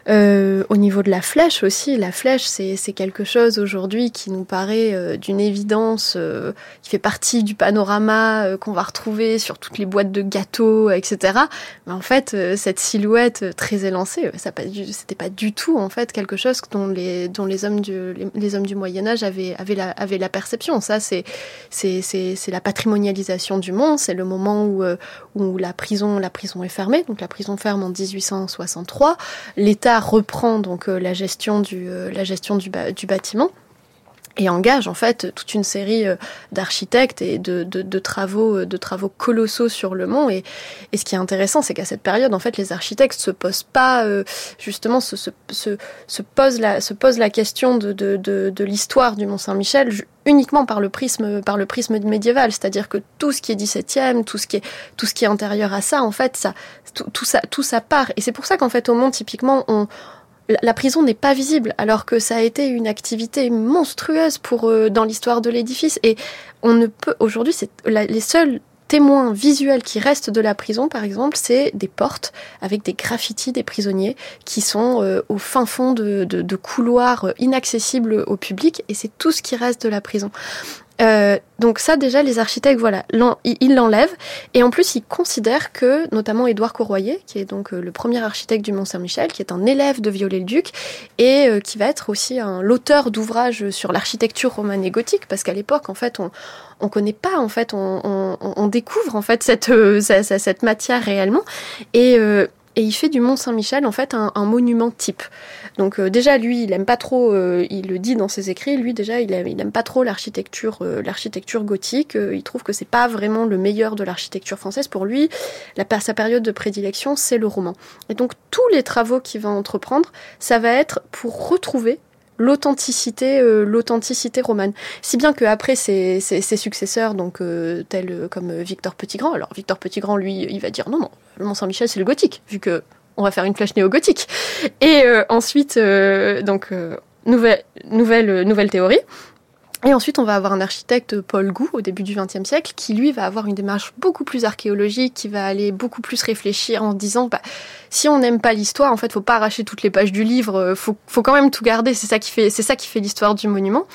Euh, 0.09 0.63
au 0.69 0.77
niveau 0.77 1.03
de 1.03 1.11
la 1.11 1.21
flèche 1.21 1.63
aussi, 1.63 1.97
la 1.97 2.11
flèche 2.11 2.45
c'est 2.45 2.93
quelque 2.93 3.23
chose 3.23 3.59
aujourd'hui 3.59 4.11
qui 4.11 4.31
nous 4.31 4.43
paraît 4.43 4.93
euh, 4.93 5.17
d'une 5.17 5.39
évidence, 5.39 6.15
euh, 6.15 6.53
qui 6.81 6.89
fait 6.89 6.99
partie 6.99 7.43
du 7.43 7.55
panorama 7.55 8.57
qu'on 8.59 8.71
va 8.71 8.83
retrouver 8.83 9.37
sur 9.37 9.57
toutes 9.57 9.77
les 9.77 9.85
boîtes 9.85 10.11
de 10.11 10.21
gâteaux, 10.21 10.89
etc. 10.89 11.39
Mais 11.85 11.93
en 11.93 12.01
fait, 12.01 12.35
cette 12.55 12.79
silhouette 12.79 13.55
très 13.55 13.85
élancée, 13.85 14.31
ça 14.37 14.51
c'était 14.91 15.15
pas 15.15 15.29
du 15.29 15.53
tout 15.53 15.77
en 15.77 15.89
fait 15.89 16.11
quelque 16.11 16.35
chose 16.35 16.61
dont 16.71 16.87
les, 16.87 17.27
dont 17.27 17.45
les 17.45 17.65
hommes 17.65 17.81
du, 17.81 18.13
les, 18.35 18.55
hommes 18.55 18.65
du 18.65 18.75
Moyen 18.75 19.07
Âge 19.07 19.23
avaient, 19.23 19.55
avaient, 19.57 20.17
la, 20.17 20.29
perception. 20.29 20.81
Ça 20.81 20.99
c'est 20.99 21.23
la 22.47 22.61
patrimonialisation 22.61 23.57
du 23.57 23.71
monde, 23.71 23.99
c'est 23.99 24.13
le 24.13 24.25
moment 24.25 24.65
où, 24.65 24.83
où 25.35 25.57
la 25.57 25.73
prison 25.73 26.19
la 26.19 26.29
prison 26.29 26.63
est 26.63 26.69
fermée, 26.69 27.03
donc 27.07 27.21
la 27.21 27.27
prison 27.27 27.57
ferme 27.57 27.83
en 27.83 27.89
1863, 27.89 29.17
l'État 29.57 29.90
reprend 29.99 30.59
donc 30.59 30.89
euh, 30.89 30.99
la 30.99 31.13
gestion 31.13 31.59
du 31.59 31.89
euh, 31.89 32.11
la 32.11 32.23
gestion 32.23 32.55
du, 32.55 32.71
du 32.95 33.05
bâtiment 33.05 33.49
et 34.37 34.49
engage 34.49 34.87
en 34.87 34.93
fait 34.93 35.33
toute 35.35 35.53
une 35.53 35.63
série 35.63 36.07
euh, 36.07 36.15
d'architectes 36.51 37.21
et 37.21 37.37
de, 37.37 37.63
de, 37.63 37.81
de, 37.81 37.99
travaux 37.99 38.65
de 38.65 38.77
travaux 38.77 39.09
colossaux 39.09 39.69
sur 39.69 39.95
le 39.95 40.07
mont 40.07 40.29
et, 40.29 40.43
et 40.91 40.97
ce 40.97 41.05
qui 41.05 41.15
est 41.15 41.17
intéressant 41.17 41.61
c'est 41.61 41.73
qu'à 41.73 41.85
cette 41.85 42.01
période 42.01 42.33
en 42.33 42.39
fait 42.39 42.57
les 42.57 42.71
architectes 42.71 43.19
se 43.19 43.31
posent 43.31 43.63
pas 43.63 44.05
euh, 44.05 44.23
justement 44.57 44.99
se, 44.99 45.15
se, 45.15 45.29
se, 45.49 45.77
se 46.07 46.21
posent 46.21 46.59
la 46.59 46.81
se 46.81 46.93
posent 46.93 47.17
la 47.17 47.29
question 47.29 47.77
de, 47.77 47.91
de, 47.91 48.17
de, 48.17 48.51
de 48.53 48.63
l'histoire 48.63 49.15
du 49.15 49.25
Mont 49.25 49.37
Saint-Michel 49.37 49.91
uniquement 50.25 50.65
par 50.65 50.79
le 50.79 50.89
prisme 50.89 51.41
par 51.41 51.57
le 51.57 51.65
prisme 51.65 51.97
médiéval. 51.99 52.51
C'est-à-dire 52.51 52.89
que 52.89 52.99
tout 53.17 53.31
ce 53.31 53.41
qui 53.41 53.51
est 53.51 53.55
17e 53.55 54.23
tout 54.23 54.37
ce 54.37 54.47
qui 54.47 54.57
est 54.57 54.63
tout 54.97 55.05
ce 55.05 55.13
qui 55.13 55.25
est 55.25 55.27
antérieur 55.27 55.73
à 55.73 55.81
ça 55.81 56.03
en 56.03 56.11
fait 56.11 56.37
ça 56.37 56.53
tout, 56.93 57.09
tout 57.11 57.25
ça 57.25 57.41
tout 57.49 57.63
ça 57.63 57.81
part. 57.81 58.11
Et 58.15 58.21
c'est 58.21 58.31
pour 58.31 58.45
ça 58.45 58.57
qu'en 58.57 58.69
fait 58.69 58.89
au 58.89 58.93
Mont 58.93 59.11
typiquement 59.11 59.65
on 59.67 59.87
la 60.61 60.73
prison 60.73 61.03
n'est 61.03 61.13
pas 61.13 61.33
visible, 61.33 61.73
alors 61.77 62.05
que 62.05 62.19
ça 62.19 62.37
a 62.37 62.41
été 62.41 62.67
une 62.67 62.87
activité 62.87 63.49
monstrueuse 63.49 64.39
euh, 64.63 64.89
dans 64.89 65.03
l'histoire 65.03 65.41
de 65.41 65.49
l'édifice. 65.49 65.99
Et 66.03 66.15
on 66.61 66.73
ne 66.73 66.87
peut 66.87 67.15
aujourd'hui, 67.19 67.53
c'est 67.53 67.69
les 67.85 68.21
seuls 68.21 68.59
témoins 68.87 69.31
visuels 69.31 69.83
qui 69.83 69.99
restent 69.99 70.29
de 70.29 70.41
la 70.41 70.53
prison, 70.53 70.89
par 70.89 71.05
exemple, 71.05 71.37
c'est 71.37 71.71
des 71.73 71.87
portes 71.87 72.33
avec 72.61 72.83
des 72.83 72.91
graffitis 72.93 73.53
des 73.53 73.63
prisonniers 73.63 74.17
qui 74.43 74.59
sont 74.59 75.01
euh, 75.01 75.21
au 75.29 75.37
fin 75.37 75.65
fond 75.65 75.93
de 75.93 76.55
couloirs 76.57 77.33
inaccessibles 77.39 78.25
au 78.27 78.35
public, 78.35 78.83
et 78.89 78.93
c'est 78.93 79.11
tout 79.17 79.31
ce 79.31 79.41
qui 79.41 79.55
reste 79.55 79.83
de 79.83 79.89
la 79.89 80.01
prison. 80.01 80.29
Euh, 81.01 81.37
donc 81.59 81.79
ça 81.79 81.95
déjà 81.95 82.21
les 82.23 82.39
architectes 82.39 82.79
voilà 82.79 83.05
ils 83.43 83.75
l'enlèvent. 83.75 84.15
Et 84.53 84.63
en 84.63 84.69
plus 84.69 84.95
ils 84.95 85.03
considèrent 85.03 85.71
que 85.71 86.13
notamment 86.13 86.47
Édouard 86.47 86.73
Courroyer 86.73 87.21
qui 87.25 87.39
est 87.39 87.45
donc 87.45 87.73
euh, 87.73 87.81
le 87.81 87.91
premier 87.91 88.21
architecte 88.21 88.63
du 88.63 88.71
Mont 88.71 88.85
Saint-Michel 88.85 89.31
qui 89.31 89.41
est 89.41 89.51
un 89.51 89.65
élève 89.65 90.01
de 90.01 90.09
Viollet-le-Duc 90.09 90.71
et 91.17 91.47
euh, 91.47 91.59
qui 91.59 91.77
va 91.77 91.87
être 91.87 92.09
aussi 92.09 92.39
l'auteur 92.61 93.11
d'ouvrages 93.11 93.69
sur 93.69 93.91
l'architecture 93.91 94.53
romane 94.53 94.83
et 94.83 94.91
gothique 94.91 95.27
parce 95.27 95.43
qu'à 95.43 95.53
l'époque 95.53 95.89
en 95.89 95.93
fait 95.95 96.19
on 96.19 96.31
on 96.79 96.89
connaît 96.89 97.13
pas 97.13 97.37
en 97.37 97.49
fait 97.49 97.73
on, 97.73 98.37
on, 98.41 98.67
découvre 98.67 99.15
en 99.15 99.21
fait 99.21 99.43
cette 99.43 99.71
cette 100.01 100.63
matière 100.63 101.03
réellement. 101.03 101.43
Et 101.93 102.17
et 102.75 102.83
il 102.83 102.91
fait 102.91 103.09
du 103.09 103.19
Mont 103.19 103.35
Saint-Michel 103.35 103.85
en 103.85 103.91
fait 103.91 104.13
un, 104.13 104.45
monument 104.45 104.91
type. 104.91 105.23
Donc 105.77 105.99
euh, 105.99 106.09
déjà 106.09 106.37
lui, 106.37 106.63
il 106.63 106.73
aime 106.73 106.85
pas 106.85 106.97
trop, 106.97 107.33
euh, 107.33 107.65
il 107.69 107.87
le 107.87 107.99
dit 107.99 108.15
dans 108.15 108.27
ses 108.27 108.49
écrits, 108.49 108.77
lui 108.77 108.93
déjà 108.93 109.19
il 109.19 109.33
aime 109.33 109.71
pas 109.71 109.83
trop 109.83 110.03
l'architecture, 110.03 110.79
euh, 110.81 111.01
l'architecture 111.01 111.63
gothique. 111.63 112.15
il 112.15 112.43
trouve 112.43 112.63
que 112.63 112.73
c'est 112.73 112.85
pas 112.85 113.07
vraiment 113.07 113.45
le 113.45 113.57
meilleur 113.57 113.95
de 113.95 114.03
l'architecture 114.03 114.57
française. 114.57 114.87
Pour 114.87 115.05
lui, 115.05 115.29
la, 115.77 115.85
sa 115.99 116.13
période 116.13 116.43
de 116.43 116.51
prédilection, 116.51 117.15
c'est 117.15 117.37
le 117.37 117.47
roman. 117.47 117.73
Et 118.09 118.13
donc 118.13 118.33
tous 118.49 118.67
les 118.71 118.83
travaux 118.83 119.19
qu'il 119.19 119.41
va 119.41 119.49
entreprendre, 119.49 120.11
ça 120.39 120.59
va 120.59 120.71
être 120.71 121.01
pour 121.11 121.49
retrouver 121.49 121.99
l'authenticité 122.41 123.39
euh, 123.39 123.63
l'authenticité 123.63 124.41
romane. 124.41 124.73
Si 125.01 125.17
bien 125.17 125.33
que 125.33 125.45
après 125.45 125.75
ses, 125.75 126.19
ses, 126.19 126.57
successeurs 126.57 127.13
donc 127.13 127.39
euh, 127.41 127.83
tels 127.87 128.11
euh, 128.11 128.27
comme 128.27 128.51
Victor 128.61 128.95
Petitgrand 128.95 129.33
alors 129.33 129.49
Victor 129.55 129.77
Petitgrand 129.77 130.17
lui 130.17 130.47
il 130.49 130.59
va 130.59 130.69
dire 130.69 130.89
non 130.89 130.99
non 130.99 131.11
le 131.37 131.45
Mont 131.45 131.53
Saint-Michel 131.53 131.87
c'est 131.87 131.99
le 131.99 132.05
gothique 132.05 132.41
vu 132.49 132.59
que 132.59 132.83
on 133.17 133.23
va 133.23 133.31
faire 133.31 133.43
une 133.43 133.55
flèche 133.55 133.75
néo-gothique. 133.75 134.27
Et 134.79 135.03
ensuite 135.29 135.77
donc 135.77 136.73
nouvelle 137.25 137.63
nouvelle 137.85 138.43
nouvelle 138.43 138.69
théorie 138.69 138.99
et 139.83 139.93
ensuite, 139.93 140.19
on 140.19 140.23
va 140.23 140.35
avoir 140.35 140.53
un 140.53 140.61
architecte, 140.61 141.21
Paul 141.21 141.51
Gou, 141.51 141.67
au 141.73 141.81
début 141.81 142.03
du 142.03 142.15
XXe 142.15 142.47
siècle, 142.47 142.73
qui 142.75 142.93
lui 142.93 143.11
va 143.11 143.25
avoir 143.25 143.47
une 143.47 143.55
démarche 143.55 143.93
beaucoup 143.97 144.23
plus 144.23 144.45
archéologique, 144.45 145.15
qui 145.15 145.27
va 145.27 145.45
aller 145.45 145.71
beaucoup 145.71 146.01
plus 146.01 146.21
réfléchir 146.21 146.83
en 146.83 146.93
disant, 146.93 147.27
bah, 147.27 147.41
si 147.89 148.07
on 148.07 148.19
n'aime 148.19 148.39
pas 148.39 148.53
l'histoire, 148.53 148.93
en 148.93 148.97
fait, 148.97 149.11
faut 149.11 149.21
pas 149.21 149.37
arracher 149.37 149.63
toutes 149.63 149.81
les 149.81 149.89
pages 149.89 150.11
du 150.11 150.23
livre, 150.23 150.75
faut, 150.75 150.95
faut 151.07 151.23
quand 151.23 151.33
même 151.33 151.49
tout 151.49 151.63
garder. 151.63 151.95
C'est 151.95 152.07
ça 152.07 152.19
qui 152.19 152.29
fait, 152.29 152.51
c'est 152.51 152.61
ça 152.61 152.75
qui 152.75 152.87
fait 152.87 152.99
l'histoire 152.99 153.33
du 153.33 153.47
monument. 153.47 153.85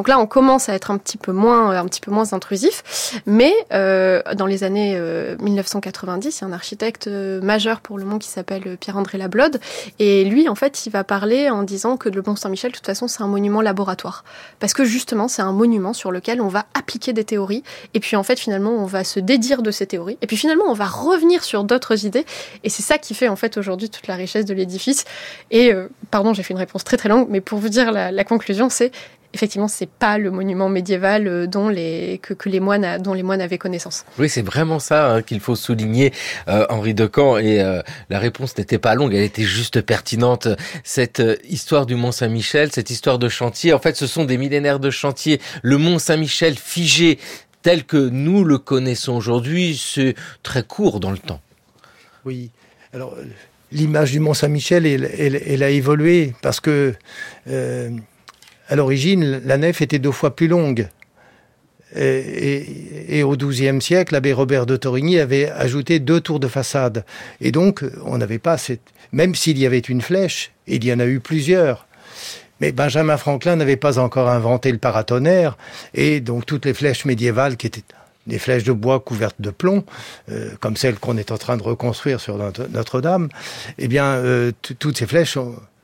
Donc 0.00 0.08
là, 0.08 0.18
on 0.18 0.24
commence 0.24 0.70
à 0.70 0.74
être 0.74 0.90
un 0.90 0.96
petit 0.96 1.18
peu 1.18 1.30
moins, 1.30 1.76
un 1.76 1.86
peu 1.86 2.10
moins 2.10 2.32
intrusif. 2.32 3.20
Mais 3.26 3.52
euh, 3.70 4.22
dans 4.34 4.46
les 4.46 4.64
années 4.64 4.98
1990, 5.38 6.26
euh, 6.26 6.30
il 6.30 6.40
y 6.40 6.44
a 6.44 6.48
un 6.48 6.52
architecte 6.54 7.06
euh, 7.06 7.42
majeur 7.42 7.82
pour 7.82 7.98
le 7.98 8.06
monde 8.06 8.20
qui 8.20 8.30
s'appelle 8.30 8.78
Pierre-André 8.78 9.18
Lablode. 9.18 9.60
Et 9.98 10.24
lui, 10.24 10.48
en 10.48 10.54
fait, 10.54 10.86
il 10.86 10.90
va 10.90 11.04
parler 11.04 11.50
en 11.50 11.64
disant 11.64 11.98
que 11.98 12.08
le 12.08 12.22
Mont 12.26 12.34
Saint-Michel, 12.34 12.70
de 12.70 12.76
toute 12.76 12.86
façon, 12.86 13.08
c'est 13.08 13.22
un 13.22 13.26
monument 13.26 13.60
laboratoire. 13.60 14.24
Parce 14.58 14.72
que 14.72 14.86
justement, 14.86 15.28
c'est 15.28 15.42
un 15.42 15.52
monument 15.52 15.92
sur 15.92 16.12
lequel 16.12 16.40
on 16.40 16.48
va 16.48 16.64
appliquer 16.72 17.12
des 17.12 17.24
théories. 17.24 17.62
Et 17.92 18.00
puis, 18.00 18.16
en 18.16 18.22
fait, 18.22 18.38
finalement, 18.38 18.70
on 18.70 18.86
va 18.86 19.04
se 19.04 19.20
dédire 19.20 19.60
de 19.60 19.70
ces 19.70 19.84
théories. 19.84 20.16
Et 20.22 20.26
puis, 20.26 20.38
finalement, 20.38 20.64
on 20.66 20.72
va 20.72 20.86
revenir 20.86 21.44
sur 21.44 21.62
d'autres 21.62 22.06
idées. 22.06 22.24
Et 22.64 22.70
c'est 22.70 22.82
ça 22.82 22.96
qui 22.96 23.12
fait, 23.12 23.28
en 23.28 23.36
fait, 23.36 23.58
aujourd'hui, 23.58 23.90
toute 23.90 24.06
la 24.06 24.14
richesse 24.14 24.46
de 24.46 24.54
l'édifice. 24.54 25.04
Et, 25.50 25.74
pardon, 26.10 26.32
j'ai 26.32 26.42
fait 26.42 26.54
une 26.54 26.58
réponse 26.58 26.84
très 26.84 26.96
très 26.96 27.10
longue, 27.10 27.26
mais 27.28 27.42
pour 27.42 27.58
vous 27.58 27.68
dire 27.68 27.92
la 27.92 28.24
conclusion, 28.24 28.70
c'est 28.70 28.92
effectivement, 29.32 29.68
c'est 29.68 29.88
pas 29.88 30.18
le 30.18 30.30
monument 30.30 30.68
médiéval 30.68 31.26
euh, 31.26 31.46
dont 31.46 31.68
les 31.68 32.18
que, 32.22 32.34
que, 32.34 32.48
les 32.48 32.60
moines 32.60 33.00
dont 33.00 33.14
les 33.14 33.22
moines 33.22 33.40
avaient 33.40 33.58
connaissance. 33.58 34.04
Oui, 34.18 34.28
c'est 34.28 34.42
vraiment 34.42 34.78
ça 34.78 35.12
hein, 35.12 35.22
qu'il 35.22 35.40
faut 35.40 35.56
souligner, 35.56 36.12
euh, 36.48 36.66
Henri 36.68 36.94
Decamp. 36.94 37.38
Et 37.38 37.60
euh, 37.60 37.82
la 38.08 38.18
réponse 38.18 38.56
n'était 38.58 38.78
pas 38.78 38.94
longue, 38.94 39.14
elle 39.14 39.22
était 39.22 39.44
juste 39.44 39.80
pertinente. 39.82 40.48
Cette 40.84 41.22
histoire 41.48 41.86
du 41.86 41.94
Mont 41.94 42.12
Saint-Michel, 42.12 42.72
cette 42.72 42.90
histoire 42.90 43.18
de 43.18 43.28
chantier, 43.28 43.72
en 43.72 43.78
fait, 43.78 43.96
ce 43.96 44.06
sont 44.06 44.24
des 44.24 44.38
millénaires 44.38 44.80
de 44.80 44.90
chantier. 44.90 45.40
Le 45.62 45.78
Mont 45.78 45.98
Saint-Michel 45.98 46.56
figé 46.56 47.18
tel 47.62 47.84
que 47.84 48.08
nous 48.08 48.44
le 48.44 48.58
connaissons 48.58 49.12
aujourd'hui, 49.12 49.80
c'est 49.80 50.14
très 50.42 50.62
court 50.62 50.98
dans 50.98 51.10
le 51.10 51.18
temps. 51.18 51.40
Oui. 52.24 52.50
Alors 52.92 53.14
l'image 53.70 54.10
du 54.12 54.18
Mont 54.18 54.34
Saint-Michel, 54.34 54.86
elle, 54.86 55.40
elle, 55.46 55.62
a 55.62 55.70
évolué 55.70 56.32
parce 56.42 56.58
que 56.58 56.94
à 58.70 58.76
l'origine, 58.76 59.42
la 59.44 59.58
nef 59.58 59.82
était 59.82 59.98
deux 59.98 60.12
fois 60.12 60.34
plus 60.34 60.48
longue. 60.48 60.88
Et, 61.96 63.24
au 63.24 63.36
XIIe 63.36 63.82
siècle, 63.82 64.14
l'abbé 64.14 64.32
Robert 64.32 64.64
de 64.64 64.76
Torigny 64.76 65.18
avait 65.18 65.50
ajouté 65.50 65.98
deux 65.98 66.20
tours 66.20 66.38
de 66.38 66.46
façade. 66.46 67.04
Et 67.40 67.50
donc, 67.50 67.84
on 68.04 68.16
n'avait 68.16 68.38
pas 68.38 68.56
cette... 68.58 68.80
Même 69.10 69.34
s'il 69.34 69.58
y 69.58 69.66
avait 69.66 69.80
une 69.80 70.00
flèche, 70.00 70.52
il 70.68 70.84
y 70.84 70.92
en 70.92 71.00
a 71.00 71.06
eu 71.06 71.18
plusieurs. 71.18 71.88
Mais 72.60 72.70
Benjamin 72.70 73.16
Franklin 73.16 73.56
n'avait 73.56 73.76
pas 73.76 73.98
encore 73.98 74.28
inventé 74.28 74.70
le 74.70 74.78
paratonnerre, 74.78 75.56
et 75.94 76.20
donc 76.20 76.46
toutes 76.46 76.64
les 76.64 76.74
flèches 76.74 77.06
médiévales 77.06 77.56
qui 77.56 77.66
étaient 77.66 77.82
des 78.26 78.38
flèches 78.38 78.64
de 78.64 78.72
bois 78.72 79.00
couvertes 79.00 79.40
de 79.40 79.50
plomb, 79.50 79.82
euh, 80.30 80.50
comme 80.60 80.76
celles 80.76 80.98
qu'on 80.98 81.16
est 81.16 81.32
en 81.32 81.38
train 81.38 81.56
de 81.56 81.62
reconstruire 81.62 82.20
sur 82.20 82.36
Notre-Dame, 82.36 83.28
eh 83.78 83.88
bien, 83.88 84.04
euh, 84.04 84.52
toutes 84.78 84.98
ces 84.98 85.06
flèches 85.06 85.38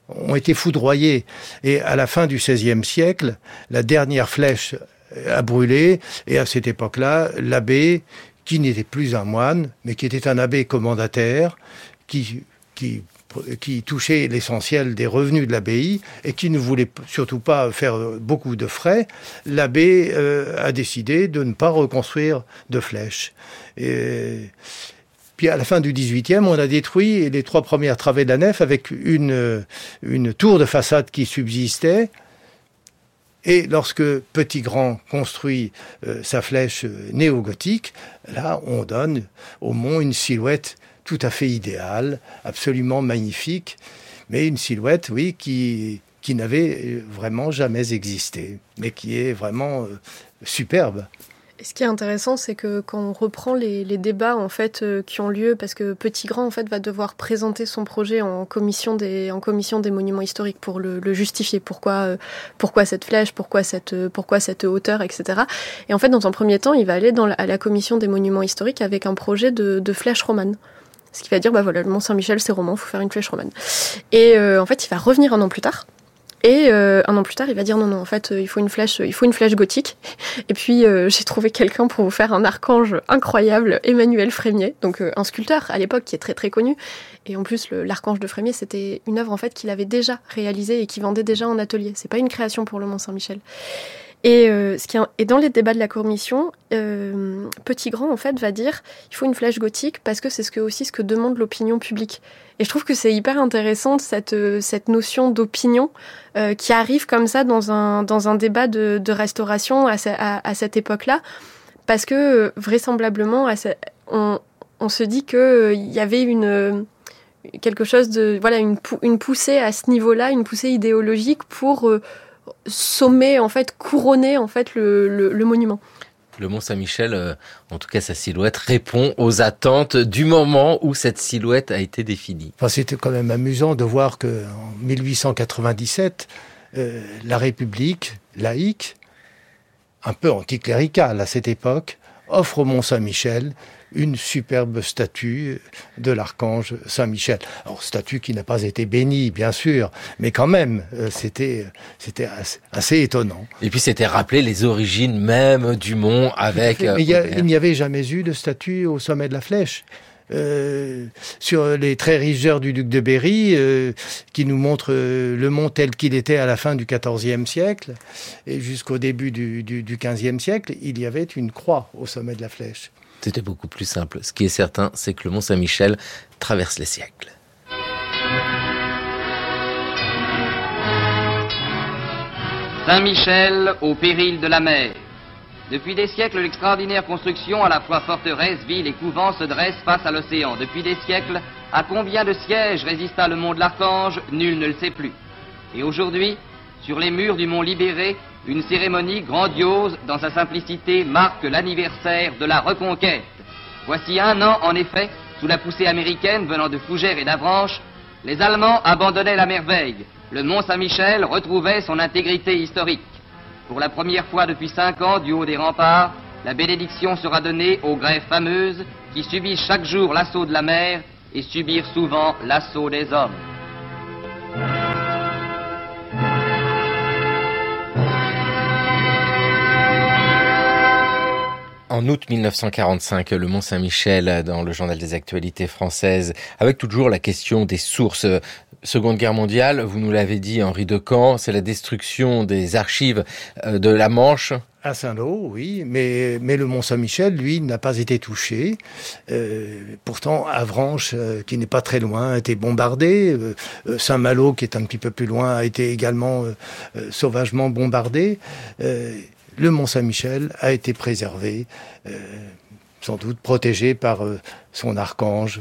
ont 0.08 0.36
été 0.36 0.54
foudroyés. 0.54 1.24
Et 1.64 1.80
à 1.80 1.96
la 1.96 2.06
fin 2.06 2.26
du 2.26 2.36
XVIe 2.36 2.84
siècle, 2.84 3.36
la 3.70 3.82
dernière 3.82 4.28
flèche 4.28 4.74
a 5.28 5.42
brûlé, 5.42 6.00
et 6.26 6.38
à 6.38 6.46
cette 6.46 6.66
époque-là, 6.66 7.30
l'abbé, 7.38 8.02
qui 8.44 8.60
n'était 8.60 8.84
plus 8.84 9.14
un 9.14 9.24
moine, 9.24 9.70
mais 9.84 9.94
qui 9.94 10.06
était 10.06 10.28
un 10.28 10.38
abbé 10.38 10.64
commandataire, 10.64 11.56
qui, 12.06 12.44
touchait 13.84 14.28
l'essentiel 14.28 14.94
des 14.94 15.06
revenus 15.06 15.46
de 15.46 15.52
l'abbaye 15.52 16.00
et 16.24 16.32
qui 16.32 16.48
ne 16.48 16.58
voulait 16.58 16.88
surtout 17.06 17.40
pas 17.40 17.70
faire 17.72 17.98
beaucoup 18.20 18.56
de 18.56 18.66
frais, 18.66 19.08
l'abbé 19.44 20.10
euh, 20.14 20.54
a 20.58 20.72
décidé 20.72 21.28
de 21.28 21.42
ne 21.42 21.52
pas 21.52 21.68
reconstruire 21.68 22.44
de 22.70 22.80
flèches. 22.80 23.34
Et, 23.76 24.50
puis 25.36 25.48
à 25.48 25.56
la 25.56 25.64
fin 25.64 25.80
du 25.80 25.92
18e, 25.92 26.44
on 26.44 26.58
a 26.58 26.66
détruit 26.66 27.28
les 27.28 27.42
trois 27.42 27.62
premières 27.62 27.96
travées 27.96 28.24
de 28.24 28.30
la 28.30 28.38
nef 28.38 28.60
avec 28.60 28.90
une, 28.90 29.64
une 30.02 30.32
tour 30.32 30.58
de 30.58 30.64
façade 30.64 31.10
qui 31.10 31.26
subsistait. 31.26 32.10
Et 33.46 33.68
lorsque 33.68 34.02
Petit 34.02 34.60
Grand 34.60 34.98
construit 35.08 35.72
euh, 36.04 36.20
sa 36.24 36.42
flèche 36.42 36.84
euh, 36.84 37.10
néo-gothique, 37.12 37.94
là, 38.26 38.60
on 38.66 38.82
donne 38.82 39.22
au 39.60 39.72
mont 39.72 40.00
une 40.00 40.12
silhouette 40.12 40.76
tout 41.04 41.18
à 41.22 41.30
fait 41.30 41.48
idéale, 41.48 42.18
absolument 42.44 43.02
magnifique, 43.02 43.76
mais 44.30 44.48
une 44.48 44.56
silhouette, 44.56 45.10
oui, 45.10 45.36
qui, 45.38 46.00
qui 46.22 46.34
n'avait 46.34 46.76
euh, 46.84 47.04
vraiment 47.08 47.52
jamais 47.52 47.92
existé, 47.92 48.58
mais 48.78 48.90
qui 48.90 49.16
est 49.16 49.32
vraiment 49.32 49.86
superbe 50.42 51.06
ce 51.62 51.74
qui 51.74 51.82
est 51.82 51.86
intéressant, 51.86 52.36
c'est 52.36 52.54
que 52.54 52.80
quand 52.80 52.98
on 52.98 53.12
reprend 53.12 53.54
les, 53.54 53.84
débats 53.96 54.36
en 54.36 54.48
fait 54.48 54.82
euh, 54.82 55.02
qui 55.02 55.20
ont 55.20 55.28
lieu, 55.28 55.56
parce 55.56 55.74
que 55.74 55.94
Petit 55.94 56.26
Grand 56.26 56.44
en 56.44 56.50
fait 56.50 56.68
va 56.68 56.80
devoir 56.80 57.14
présenter 57.14 57.64
son 57.64 57.84
projet 57.84 58.20
en 58.20 58.44
commission 58.44 58.94
des 58.94 59.30
en 59.30 59.40
commission 59.40 59.80
des 59.80 59.90
monuments 59.90 60.20
historiques 60.20 60.58
pour 60.60 60.80
le, 60.80 61.00
justifier. 61.14 61.60
Pourquoi 61.60 61.92
euh, 61.92 62.16
pourquoi 62.58 62.84
cette 62.84 63.04
flèche, 63.04 63.32
pourquoi 63.32 63.62
cette 63.62 63.94
euh, 63.94 64.08
pourquoi 64.10 64.38
cette 64.38 64.64
hauteur, 64.64 65.00
etc. 65.00 65.42
Et 65.88 65.94
en 65.94 65.98
fait, 65.98 66.10
dans 66.10 66.26
un 66.26 66.30
premier 66.30 66.58
temps, 66.58 66.74
il 66.74 66.84
va 66.84 66.94
aller 66.94 67.12
à 67.38 67.46
la 67.46 67.58
commission 67.58 67.96
des 67.96 68.08
monuments 68.08 68.42
historiques 68.42 68.82
avec 68.82 69.06
un 69.06 69.14
projet 69.14 69.50
de, 69.50 69.78
de 69.78 69.92
flèche 69.92 70.22
romane. 70.22 70.56
Ce 71.12 71.22
qui 71.22 71.30
va 71.30 71.38
dire, 71.38 71.52
bah 71.52 71.62
voilà, 71.62 71.82
le 71.82 71.88
Mont 71.88 72.00
Saint-Michel, 72.00 72.40
c'est 72.40 72.52
roman, 72.52 72.76
faut 72.76 72.88
faire 72.88 73.00
une 73.00 73.10
flèche 73.10 73.30
romane. 73.30 73.48
Et 74.12 74.38
en 74.38 74.66
fait, 74.66 74.84
il 74.84 74.88
va 74.90 74.98
revenir 74.98 75.32
un 75.32 75.40
an 75.40 75.48
plus 75.48 75.62
tard 75.62 75.86
et 76.46 76.68
euh, 76.70 77.02
un 77.08 77.16
an 77.16 77.24
plus 77.24 77.34
tard, 77.34 77.48
il 77.48 77.56
va 77.56 77.64
dire 77.64 77.76
non, 77.76 77.88
non, 77.88 77.96
en 77.96 78.04
fait, 78.04 78.30
euh, 78.30 78.40
il 78.40 78.46
faut 78.46 78.60
une 78.60 78.68
flèche, 78.68 79.00
il 79.04 79.12
faut 79.12 79.24
une 79.24 79.32
flèche 79.32 79.56
gothique. 79.56 79.96
Et 80.48 80.54
puis 80.54 80.86
euh, 80.86 81.08
j'ai 81.08 81.24
trouvé 81.24 81.50
quelqu'un 81.50 81.88
pour 81.88 82.04
vous 82.04 82.10
faire 82.12 82.32
un 82.32 82.44
archange 82.44 82.94
incroyable, 83.08 83.80
Emmanuel 83.82 84.30
Frémier, 84.30 84.76
donc 84.80 85.02
un 85.16 85.24
sculpteur 85.24 85.66
à 85.70 85.78
l'époque 85.78 86.04
qui 86.04 86.14
est 86.14 86.20
très 86.20 86.34
très 86.34 86.50
connu. 86.50 86.76
Et 87.26 87.34
en 87.34 87.42
plus, 87.42 87.70
l'archange 87.72 88.20
de 88.20 88.28
Frémier, 88.28 88.52
c'était 88.52 89.02
une 89.08 89.18
œuvre 89.18 89.32
en 89.32 89.36
fait 89.36 89.54
qu'il 89.54 89.70
avait 89.70 89.86
déjà 89.86 90.20
réalisée 90.28 90.80
et 90.80 90.86
qui 90.86 91.00
vendait 91.00 91.24
déjà 91.24 91.48
en 91.48 91.58
atelier. 91.58 91.94
C'est 91.96 92.06
pas 92.06 92.18
une 92.18 92.28
création 92.28 92.64
pour 92.64 92.78
le 92.78 92.86
Mont 92.86 92.98
Saint-Michel. 92.98 93.40
Et, 94.26 94.50
euh, 94.50 94.76
est, 95.18 95.24
dans 95.24 95.38
les 95.38 95.50
débats 95.50 95.72
de 95.72 95.78
la 95.78 95.86
commission, 95.86 96.50
euh, 96.72 97.46
Petit 97.64 97.90
Grand 97.90 98.10
en 98.10 98.16
fait 98.16 98.36
va 98.40 98.50
dire 98.50 98.82
il 99.08 99.14
faut 99.14 99.24
une 99.24 99.36
flèche 99.36 99.60
gothique 99.60 100.00
parce 100.02 100.20
que 100.20 100.28
c'est 100.28 100.58
aussi 100.58 100.84
ce 100.84 100.90
que 100.90 101.00
demande 101.00 101.38
l'opinion 101.38 101.78
publique. 101.78 102.20
Et 102.58 102.64
je 102.64 102.68
trouve 102.68 102.82
que 102.82 102.94
c'est 102.94 103.12
hyper 103.12 103.40
intéressant 103.40 104.00
cette 104.00 104.32
euh, 104.32 104.60
notion 104.88 105.30
d'opinion 105.30 105.90
qui 106.58 106.72
arrive 106.72 107.06
comme 107.06 107.28
ça 107.28 107.44
dans 107.44 107.70
un 107.70 108.34
débat 108.34 108.66
de, 108.66 109.12
restauration 109.12 109.86
à, 109.86 110.54
cette 110.54 110.76
époque-là, 110.76 111.22
parce 111.86 112.04
que 112.04 112.52
vraisemblablement 112.56 113.48
on, 114.08 114.88
se 114.88 115.02
dit 115.02 115.24
que 115.24 115.72
il 115.72 115.90
y 115.92 116.00
avait 116.00 116.26
quelque 117.62 117.84
chose 117.84 118.10
voilà 118.40 118.58
une 118.58 119.18
poussée 119.18 119.56
à 119.56 119.72
ce 119.72 119.88
niveau-là, 119.88 120.30
une 120.30 120.44
poussée 120.44 120.68
idéologique 120.68 121.44
pour 121.44 121.90
sommet, 122.66 123.38
en 123.38 123.48
fait, 123.48 123.76
couronner 123.78 124.38
en 124.38 124.46
fait 124.46 124.74
le, 124.74 125.08
le, 125.08 125.44
monument. 125.44 125.80
Le 126.38 126.48
Mont 126.48 126.60
Saint-Michel, 126.60 127.14
euh, 127.14 127.34
en 127.70 127.78
tout 127.78 127.88
cas 127.88 128.00
sa 128.00 128.14
silhouette, 128.14 128.56
répond 128.56 129.14
aux 129.16 129.40
attentes 129.40 129.96
du 129.96 130.24
moment 130.24 130.78
où 130.84 130.94
cette 130.94 131.18
silhouette 131.18 131.70
a 131.70 131.78
été 131.78 132.04
définie. 132.04 132.52
Enfin, 132.56 132.68
C'était 132.68 132.96
quand 132.96 133.10
même 133.10 133.30
amusant 133.30 133.74
de 133.74 133.84
voir 133.84 134.18
que 134.18 134.44
en 134.44 134.72
1897, 134.82 136.28
euh, 136.76 137.02
la 137.24 137.38
République 137.38 138.18
laïque 138.36 138.96
un 140.06 140.12
peu 140.12 140.30
anticlérical 140.30 141.20
à 141.20 141.26
cette 141.26 141.48
époque, 141.48 141.98
offre 142.28 142.60
au 142.60 142.64
Mont 142.64 142.82
Saint-Michel 142.82 143.52
une 143.96 144.16
superbe 144.16 144.80
statue 144.80 145.60
de 145.98 146.12
l'archange 146.12 146.74
Saint-Michel. 146.86 147.38
Alors, 147.64 147.82
statue 147.82 148.20
qui 148.20 148.34
n'a 148.34 148.44
pas 148.44 148.62
été 148.62 148.86
bénie, 148.86 149.30
bien 149.30 149.52
sûr, 149.52 149.90
mais 150.18 150.30
quand 150.30 150.46
même, 150.46 150.84
euh, 150.94 151.08
c'était, 151.10 151.66
c'était 151.98 152.28
assez, 152.72 153.00
étonnant. 153.00 153.46
Et 153.62 153.70
puis, 153.70 153.80
c'était 153.80 154.06
rappeler 154.06 154.42
les 154.42 154.64
origines 154.64 155.18
même 155.18 155.76
du 155.76 155.94
mont 155.94 156.30
avec... 156.36 156.80
Mais 156.80 157.02
il 157.02 157.44
n'y 157.44 157.54
avait 157.54 157.74
jamais 157.74 158.08
eu 158.10 158.22
de 158.22 158.32
statue 158.32 158.86
au 158.86 158.98
sommet 158.98 159.28
de 159.28 159.34
la 159.34 159.40
flèche. 159.40 159.84
Euh, 160.32 161.06
sur 161.38 161.76
les 161.76 161.94
très 161.94 162.16
riches 162.16 162.46
du 162.60 162.72
duc 162.72 162.88
de 162.88 163.00
Berry, 163.00 163.54
euh, 163.54 163.92
qui 164.32 164.44
nous 164.44 164.56
montre 164.56 164.88
euh, 164.90 165.36
le 165.36 165.50
mont 165.50 165.68
tel 165.68 165.90
qu'il 165.90 166.14
était 166.14 166.36
à 166.36 166.46
la 166.46 166.56
fin 166.56 166.74
du 166.74 166.84
XIVe 166.84 167.46
siècle 167.46 167.94
et 168.46 168.60
jusqu'au 168.60 168.98
début 168.98 169.30
du, 169.30 169.62
du, 169.62 169.84
du 169.84 169.96
XVe 169.96 170.40
siècle, 170.40 170.74
il 170.82 170.98
y 170.98 171.06
avait 171.06 171.22
une 171.22 171.52
croix 171.52 171.90
au 171.96 172.06
sommet 172.06 172.34
de 172.34 172.42
la 172.42 172.48
flèche. 172.48 172.90
C'était 173.26 173.42
beaucoup 173.42 173.66
plus 173.66 173.88
simple. 173.88 174.20
Ce 174.22 174.32
qui 174.32 174.44
est 174.44 174.48
certain, 174.48 174.92
c'est 174.94 175.12
que 175.12 175.24
le 175.24 175.30
mont 175.32 175.40
Saint-Michel 175.40 175.96
traverse 176.38 176.78
les 176.78 176.84
siècles. 176.84 177.32
Saint-Michel 182.86 183.74
au 183.80 183.96
péril 183.96 184.38
de 184.38 184.46
la 184.46 184.60
mer. 184.60 184.92
Depuis 185.72 185.96
des 185.96 186.06
siècles, 186.06 186.38
l'extraordinaire 186.38 187.04
construction, 187.04 187.64
à 187.64 187.68
la 187.68 187.80
fois 187.80 188.00
forteresse, 188.02 188.60
ville 188.68 188.86
et 188.86 188.92
couvent, 188.92 189.32
se 189.32 189.42
dresse 189.42 189.82
face 189.84 190.06
à 190.06 190.12
l'océan. 190.12 190.56
Depuis 190.56 190.84
des 190.84 190.94
siècles, 191.04 191.40
à 191.72 191.82
combien 191.82 192.24
de 192.24 192.32
sièges 192.32 192.84
résista 192.84 193.26
le 193.26 193.34
mont 193.34 193.54
de 193.54 193.58
l'Archange, 193.58 194.20
nul 194.30 194.56
ne 194.56 194.68
le 194.68 194.74
sait 194.74 194.92
plus. 194.92 195.10
Et 195.74 195.82
aujourd'hui, 195.82 196.38
sur 196.86 197.00
les 197.00 197.10
murs 197.10 197.34
du 197.34 197.48
mont 197.48 197.62
Libéré, 197.62 198.16
une 198.46 198.62
cérémonie 198.62 199.22
grandiose, 199.22 199.98
dans 200.06 200.18
sa 200.18 200.30
simplicité, 200.30 201.02
marque 201.02 201.42
l'anniversaire 201.42 202.34
de 202.38 202.46
la 202.46 202.60
reconquête. 202.60 203.24
Voici 203.86 204.20
un 204.20 204.40
an, 204.40 204.58
en 204.62 204.74
effet, 204.76 205.10
sous 205.40 205.48
la 205.48 205.58
poussée 205.58 205.86
américaine 205.86 206.46
venant 206.46 206.68
de 206.68 206.78
Fougères 206.78 207.18
et 207.18 207.24
d'Avranches, 207.24 207.80
les 208.24 208.40
Allemands 208.40 208.80
abandonnaient 208.84 209.34
la 209.34 209.46
merveille. 209.46 210.06
Le 210.30 210.44
Mont 210.44 210.62
Saint-Michel 210.62 211.24
retrouvait 211.24 211.80
son 211.80 211.98
intégrité 211.98 212.56
historique. 212.56 213.00
Pour 213.66 213.80
la 213.80 213.88
première 213.88 214.26
fois 214.26 214.46
depuis 214.46 214.68
cinq 214.68 215.02
ans, 215.02 215.18
du 215.18 215.32
haut 215.32 215.44
des 215.44 215.56
remparts, 215.56 216.12
la 216.44 216.54
bénédiction 216.54 217.16
sera 217.16 217.40
donnée 217.40 217.80
aux 217.82 217.96
grèves 217.96 218.26
fameuses 218.28 218.84
qui 219.12 219.24
subissent 219.24 219.66
chaque 219.66 219.84
jour 219.84 220.14
l'assaut 220.14 220.46
de 220.46 220.52
la 220.52 220.62
mer 220.62 221.02
et 221.34 221.42
subirent 221.42 221.86
souvent 221.86 222.36
l'assaut 222.44 222.88
des 222.88 223.12
hommes. 223.12 223.55
En 231.96 232.06
août 232.10 232.24
1945, 232.28 233.30
le 233.30 233.46
Mont 233.46 233.62
Saint-Michel 233.62 234.42
dans 234.44 234.62
le 234.62 234.70
journal 234.72 234.98
des 234.98 235.14
actualités 235.14 235.66
françaises, 235.66 236.34
avec 236.58 236.76
toujours 236.76 237.08
la 237.08 237.18
question 237.18 237.64
des 237.64 237.78
sources. 237.78 238.26
Seconde 238.82 239.16
Guerre 239.16 239.32
mondiale, 239.32 239.80
vous 239.80 239.98
nous 239.98 240.10
l'avez 240.12 240.38
dit, 240.38 240.62
Henri 240.62 240.84
de 240.84 241.02
c'est 241.38 241.52
la 241.52 241.62
destruction 241.62 242.44
des 242.44 242.76
archives 242.76 243.24
euh, 243.64 243.78
de 243.78 243.88
la 243.88 244.10
Manche. 244.10 244.52
À 244.82 244.92
Saint-Lô, 244.92 245.48
oui, 245.50 245.84
mais, 245.86 246.38
mais 246.42 246.58
le 246.58 246.66
Mont 246.66 246.82
Saint-Michel, 246.82 247.34
lui, 247.34 247.62
n'a 247.62 247.78
pas 247.78 247.96
été 247.96 248.18
touché. 248.18 248.76
Euh, 249.30 249.80
pourtant, 250.04 250.46
Avranches, 250.46 251.12
euh, 251.14 251.42
qui 251.46 251.56
n'est 251.56 251.64
pas 251.64 251.80
très 251.80 251.98
loin, 251.98 252.32
a 252.32 252.38
été 252.38 252.56
bombardé. 252.56 253.34
Saint-Malo, 253.96 254.52
qui 254.52 254.66
est 254.66 254.76
un 254.76 254.84
petit 254.84 254.98
peu 254.98 255.10
plus 255.10 255.26
loin, 255.26 255.56
a 255.56 255.64
été 255.64 255.92
également 255.92 256.44
sauvagement 257.10 257.70
bombardé 257.70 258.38
le 259.56 259.70
Mont 259.70 259.86
Saint-Michel 259.86 260.50
a 260.60 260.72
été 260.72 260.92
préservé, 260.92 261.66
euh, 262.06 262.18
sans 263.00 263.16
doute 263.16 263.38
protégé 263.38 263.94
par 263.94 264.24
euh, 264.24 264.40
son 264.72 264.96
archange. 264.96 265.60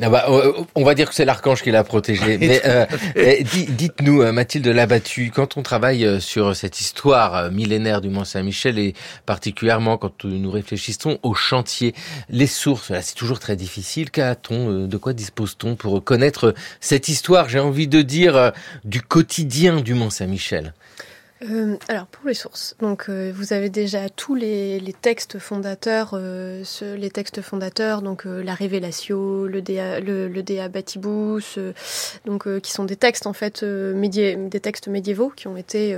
Ah 0.00 0.08
bah, 0.08 0.24
euh, 0.30 0.52
on 0.74 0.84
va 0.84 0.94
dire 0.94 1.08
que 1.08 1.14
c'est 1.14 1.26
l'archange 1.26 1.62
qui 1.62 1.70
l'a 1.70 1.84
protégé. 1.84 2.38
Mais 3.16 3.42
dites-nous, 3.42 4.32
Mathilde 4.32 4.66
Labattu, 4.68 5.30
quand 5.34 5.58
on 5.58 5.62
travaille 5.62 6.18
sur 6.18 6.56
cette 6.56 6.80
histoire 6.80 7.50
millénaire 7.50 8.00
du 8.00 8.08
Mont 8.08 8.24
Saint-Michel 8.24 8.78
et 8.78 8.94
particulièrement 9.26 9.98
quand 9.98 10.24
nous 10.24 10.50
réfléchissons 10.50 11.18
au 11.22 11.34
chantier, 11.34 11.94
les 12.30 12.46
sources, 12.46 12.90
c'est 13.02 13.16
toujours 13.16 13.38
très 13.38 13.54
difficile. 13.54 14.10
Qu'a-t-on, 14.10 14.86
de 14.86 14.96
quoi 14.96 15.12
dispose-t-on 15.12 15.74
pour 15.74 16.02
connaître 16.02 16.54
cette 16.80 17.08
histoire 17.10 17.50
J'ai 17.50 17.60
envie 17.60 17.88
de 17.88 18.00
dire 18.00 18.52
du 18.84 19.02
quotidien 19.02 19.80
du 19.82 19.92
Mont 19.92 20.10
Saint-Michel. 20.10 20.72
Euh, 21.50 21.76
alors 21.88 22.06
pour 22.06 22.26
les 22.28 22.34
sources, 22.34 22.76
donc 22.80 23.06
euh, 23.08 23.32
vous 23.34 23.52
avez 23.52 23.68
déjà 23.68 24.08
tous 24.08 24.34
les, 24.34 24.78
les 24.78 24.92
textes 24.92 25.38
fondateurs, 25.38 26.10
euh, 26.12 26.62
ce, 26.64 26.94
les 26.94 27.10
textes 27.10 27.40
fondateurs, 27.40 28.00
donc 28.02 28.26
euh, 28.26 28.42
la 28.44 28.54
Révélation, 28.54 29.42
le 29.44 29.60
Dea, 29.60 29.98
le, 30.00 30.28
le 30.28 30.68
Batibus, 30.68 31.58
donc 32.26 32.60
qui 32.60 32.70
sont 32.70 32.84
des 32.84 32.96
textes 32.96 33.26
en 33.26 33.32
fait 33.32 33.62
médié, 33.62 34.36
des 34.36 34.60
textes 34.60 34.86
médiévaux 34.86 35.30
qui 35.30 35.48
ont 35.48 35.56
été 35.56 35.96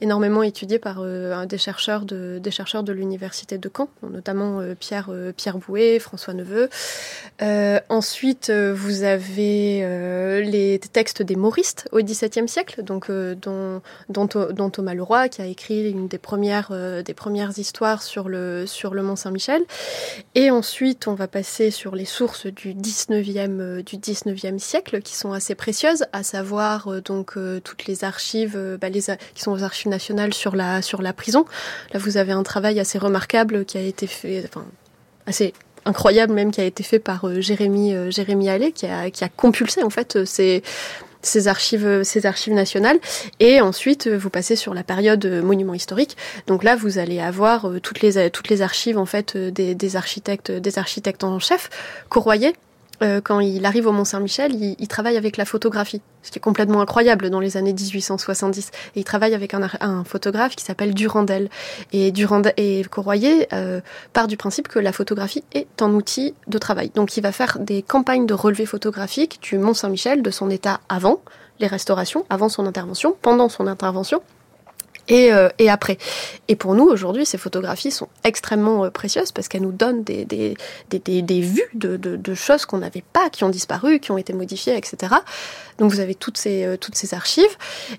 énormément 0.00 0.42
étudiés 0.42 0.78
par 0.78 1.04
des 1.46 1.58
chercheurs 1.58 2.04
de 2.04 2.38
des 2.38 2.50
chercheurs 2.50 2.82
de 2.82 2.92
l'université 2.92 3.58
de 3.58 3.70
Caen, 3.74 3.88
notamment 4.02 4.62
Pierre 4.78 5.10
Pierre 5.36 5.58
Bouet, 5.58 5.98
François 5.98 6.34
Neveu. 6.34 6.70
ensuite, 7.88 8.50
vous 8.50 9.02
avez 9.02 10.42
les 10.44 10.78
textes 10.78 11.22
des 11.22 11.36
Mauristes 11.36 11.88
au 11.92 11.98
XVIIe 11.98 12.48
siècle, 12.48 12.82
donc 12.82 13.10
dont, 13.10 13.82
dont, 14.08 14.28
dont 14.52 14.63
Thomas 14.70 14.94
Leroy, 14.94 15.28
qui 15.28 15.42
a 15.42 15.46
écrit 15.46 15.90
une 15.90 16.08
des 16.08 16.18
premières, 16.18 16.68
euh, 16.70 17.02
des 17.02 17.14
premières 17.14 17.58
histoires 17.58 18.02
sur 18.02 18.28
le, 18.28 18.66
sur 18.66 18.94
le 18.94 19.02
Mont 19.02 19.16
Saint-Michel. 19.16 19.62
Et 20.34 20.50
ensuite, 20.50 21.08
on 21.08 21.14
va 21.14 21.28
passer 21.28 21.70
sur 21.70 21.94
les 21.94 22.04
sources 22.04 22.46
du 22.46 22.74
19e, 22.74 23.60
euh, 23.60 23.82
du 23.82 23.96
19e 23.96 24.58
siècle, 24.58 25.02
qui 25.02 25.14
sont 25.14 25.32
assez 25.32 25.54
précieuses, 25.54 26.04
à 26.12 26.22
savoir 26.22 26.88
euh, 26.88 27.00
donc 27.00 27.38
toutes 27.64 27.86
les 27.86 28.04
archives 28.04 28.78
bah, 28.80 28.90
qui 28.90 29.42
sont 29.42 29.52
aux 29.52 29.62
archives 29.62 29.88
nationales 29.88 30.34
sur 30.34 30.56
la, 30.56 30.82
sur 30.82 31.02
la 31.02 31.12
prison. 31.12 31.44
Là, 31.92 31.98
vous 31.98 32.16
avez 32.16 32.32
un 32.32 32.42
travail 32.42 32.80
assez 32.80 32.98
remarquable 32.98 33.64
qui 33.64 33.78
a 33.78 33.82
été 33.82 34.06
fait, 34.06 34.44
enfin, 34.44 34.66
assez 35.26 35.52
incroyable 35.86 36.32
même 36.32 36.50
qui 36.50 36.62
a 36.62 36.64
été 36.64 36.82
fait 36.82 36.98
par 36.98 37.28
Jérémy 37.42 37.94
Jérémy 38.10 38.48
Allais 38.48 38.72
qui 38.72 38.86
a 38.86 39.10
qui 39.10 39.22
a 39.22 39.28
compulsé 39.28 39.82
en 39.82 39.90
fait 39.90 40.24
ces 40.24 40.62
ces 41.26 41.48
archives, 41.48 42.02
ces 42.02 42.26
archives 42.26 42.54
nationales. 42.54 42.98
Et 43.40 43.60
ensuite, 43.60 44.08
vous 44.08 44.30
passez 44.30 44.56
sur 44.56 44.74
la 44.74 44.82
période 44.82 45.24
monument 45.42 45.74
historique. 45.74 46.16
Donc 46.46 46.64
là, 46.64 46.76
vous 46.76 46.98
allez 46.98 47.20
avoir 47.20 47.68
euh, 47.68 47.80
toutes 47.80 48.00
les 48.00 48.30
toutes 48.30 48.48
les 48.48 48.62
archives 48.62 48.98
en 48.98 49.06
fait 49.06 49.36
euh, 49.36 49.50
des, 49.50 49.74
des 49.74 49.96
architectes, 49.96 50.50
des 50.50 50.78
architectes 50.78 51.24
en 51.24 51.38
chef. 51.38 51.70
Courroyer, 52.08 52.54
euh, 53.04 53.20
quand 53.22 53.40
il 53.40 53.64
arrive 53.66 53.86
au 53.86 53.92
Mont-Saint-Michel, 53.92 54.54
il, 54.54 54.76
il, 54.78 54.88
travaille 54.88 55.16
avec 55.16 55.36
la 55.36 55.44
photographie, 55.44 56.00
ce 56.22 56.30
qui 56.30 56.38
est 56.38 56.42
complètement 56.42 56.80
incroyable 56.80 57.30
dans 57.30 57.40
les 57.40 57.56
années 57.56 57.72
1870. 57.72 58.70
Et 58.96 59.00
il 59.00 59.04
travaille 59.04 59.34
avec 59.34 59.54
un, 59.54 59.68
un 59.80 60.04
photographe 60.04 60.56
qui 60.56 60.64
s'appelle 60.64 60.94
Durandel. 60.94 61.50
Et, 61.92 62.12
Durandel, 62.12 62.54
et 62.56 62.82
Corroyer 62.90 63.48
euh, 63.52 63.80
part 64.12 64.26
du 64.26 64.36
principe 64.36 64.68
que 64.68 64.78
la 64.78 64.92
photographie 64.92 65.44
est 65.52 65.82
un 65.82 65.92
outil 65.92 66.34
de 66.46 66.58
travail. 66.58 66.90
Donc 66.94 67.16
il 67.16 67.22
va 67.22 67.32
faire 67.32 67.58
des 67.58 67.82
campagnes 67.82 68.26
de 68.26 68.34
relevés 68.34 68.66
photographiques 68.66 69.38
du 69.42 69.58
Mont-Saint-Michel, 69.58 70.22
de 70.22 70.30
son 70.30 70.50
état 70.50 70.80
avant 70.88 71.20
les 71.60 71.66
restaurations, 71.66 72.24
avant 72.30 72.48
son 72.48 72.66
intervention, 72.66 73.16
pendant 73.22 73.48
son 73.48 73.66
intervention, 73.66 74.22
et, 75.08 75.32
euh, 75.32 75.48
et, 75.58 75.70
après. 75.70 75.98
Et 76.48 76.56
pour 76.56 76.74
nous, 76.74 76.84
aujourd'hui, 76.84 77.26
ces 77.26 77.38
photographies 77.38 77.90
sont 77.90 78.08
extrêmement 78.24 78.84
euh, 78.84 78.90
précieuses 78.90 79.32
parce 79.32 79.48
qu'elles 79.48 79.62
nous 79.62 79.72
donnent 79.72 80.02
des, 80.02 80.24
des, 80.24 80.56
des, 80.90 81.22
des 81.22 81.40
vues 81.40 81.62
de, 81.74 81.96
de, 81.96 82.16
de 82.16 82.34
choses 82.34 82.64
qu'on 82.66 82.78
n'avait 82.78 83.04
pas, 83.12 83.30
qui 83.30 83.44
ont 83.44 83.50
disparu, 83.50 84.00
qui 84.00 84.10
ont 84.10 84.18
été 84.18 84.32
modifiées, 84.32 84.76
etc. 84.76 85.14
Donc 85.78 85.90
vous 85.90 86.00
avez 86.00 86.14
toutes 86.14 86.38
ces, 86.38 86.64
euh, 86.64 86.76
toutes 86.76 86.94
ces 86.94 87.14
archives. 87.14 87.44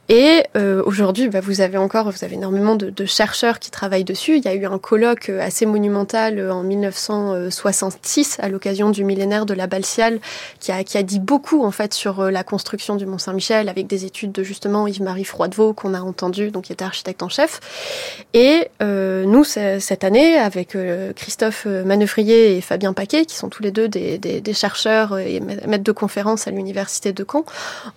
Et 0.10 0.44
euh, 0.56 0.82
aujourd'hui, 0.86 1.30
bah, 1.30 1.42
vous 1.42 1.62
avez 1.62 1.78
encore, 1.78 2.12
vous 2.12 2.24
avez 2.24 2.36
énormément 2.36 2.76
de, 2.76 2.90
de, 2.90 3.06
chercheurs 3.06 3.60
qui 3.60 3.72
travaillent 3.72 4.04
dessus. 4.04 4.38
Il 4.38 4.46
y 4.46 4.48
a 4.48 4.54
eu 4.54 4.66
un 4.66 4.78
colloque 4.78 5.30
assez 5.30 5.66
monumental 5.66 6.52
en 6.52 6.64
1966 6.64 8.38
à 8.40 8.50
l'occasion 8.50 8.90
du 8.90 9.04
millénaire 9.04 9.46
de 9.46 9.54
la 9.54 9.68
Balsiale 9.68 10.20
qui 10.60 10.72
a, 10.72 10.84
qui 10.84 10.98
a 10.98 11.04
dit 11.04 11.20
beaucoup 11.20 11.64
en 11.64 11.72
fait 11.72 11.94
sur 11.94 12.24
la 12.24 12.44
construction 12.44 12.96
du 12.96 13.06
Mont 13.06 13.18
Saint-Michel 13.18 13.70
avec 13.70 13.88
des 13.88 14.06
études 14.06 14.32
de 14.32 14.44
justement 14.44 14.88
Yves-Marie 14.88 15.26
Froidevaux 15.26 15.74
qu'on 15.74 15.94
a 15.94 16.02
entendu, 16.02 16.52
donc 16.52 16.66
qui 16.66 16.74
était 16.74 16.86
architecte 16.86 17.24
en 17.24 17.30
chef. 17.30 17.60
Et 18.34 18.70
euh, 18.82 19.26
nous, 19.26 19.44
cette 19.44 20.04
année, 20.04 20.38
avec 20.38 20.76
euh, 20.76 21.14
Christophe 21.14 21.66
Manœuvrier 21.66 22.58
et 22.58 22.62
Fabien 22.62 22.94
Paquet, 22.94 23.26
qui 23.26 23.36
sont 23.36 23.50
tous 23.50 23.64
les 23.64 23.72
deux 23.72 23.88
des, 23.88 24.18
des, 24.18 24.42
des 24.42 24.54
chercheurs 24.54 25.18
et 25.18 25.40
maîtres 25.40 25.84
de 25.84 25.92
conférences 25.92 26.48
à 26.48 26.52
l'université 26.52 27.14
de 27.14 27.26
Caen, 27.30 27.46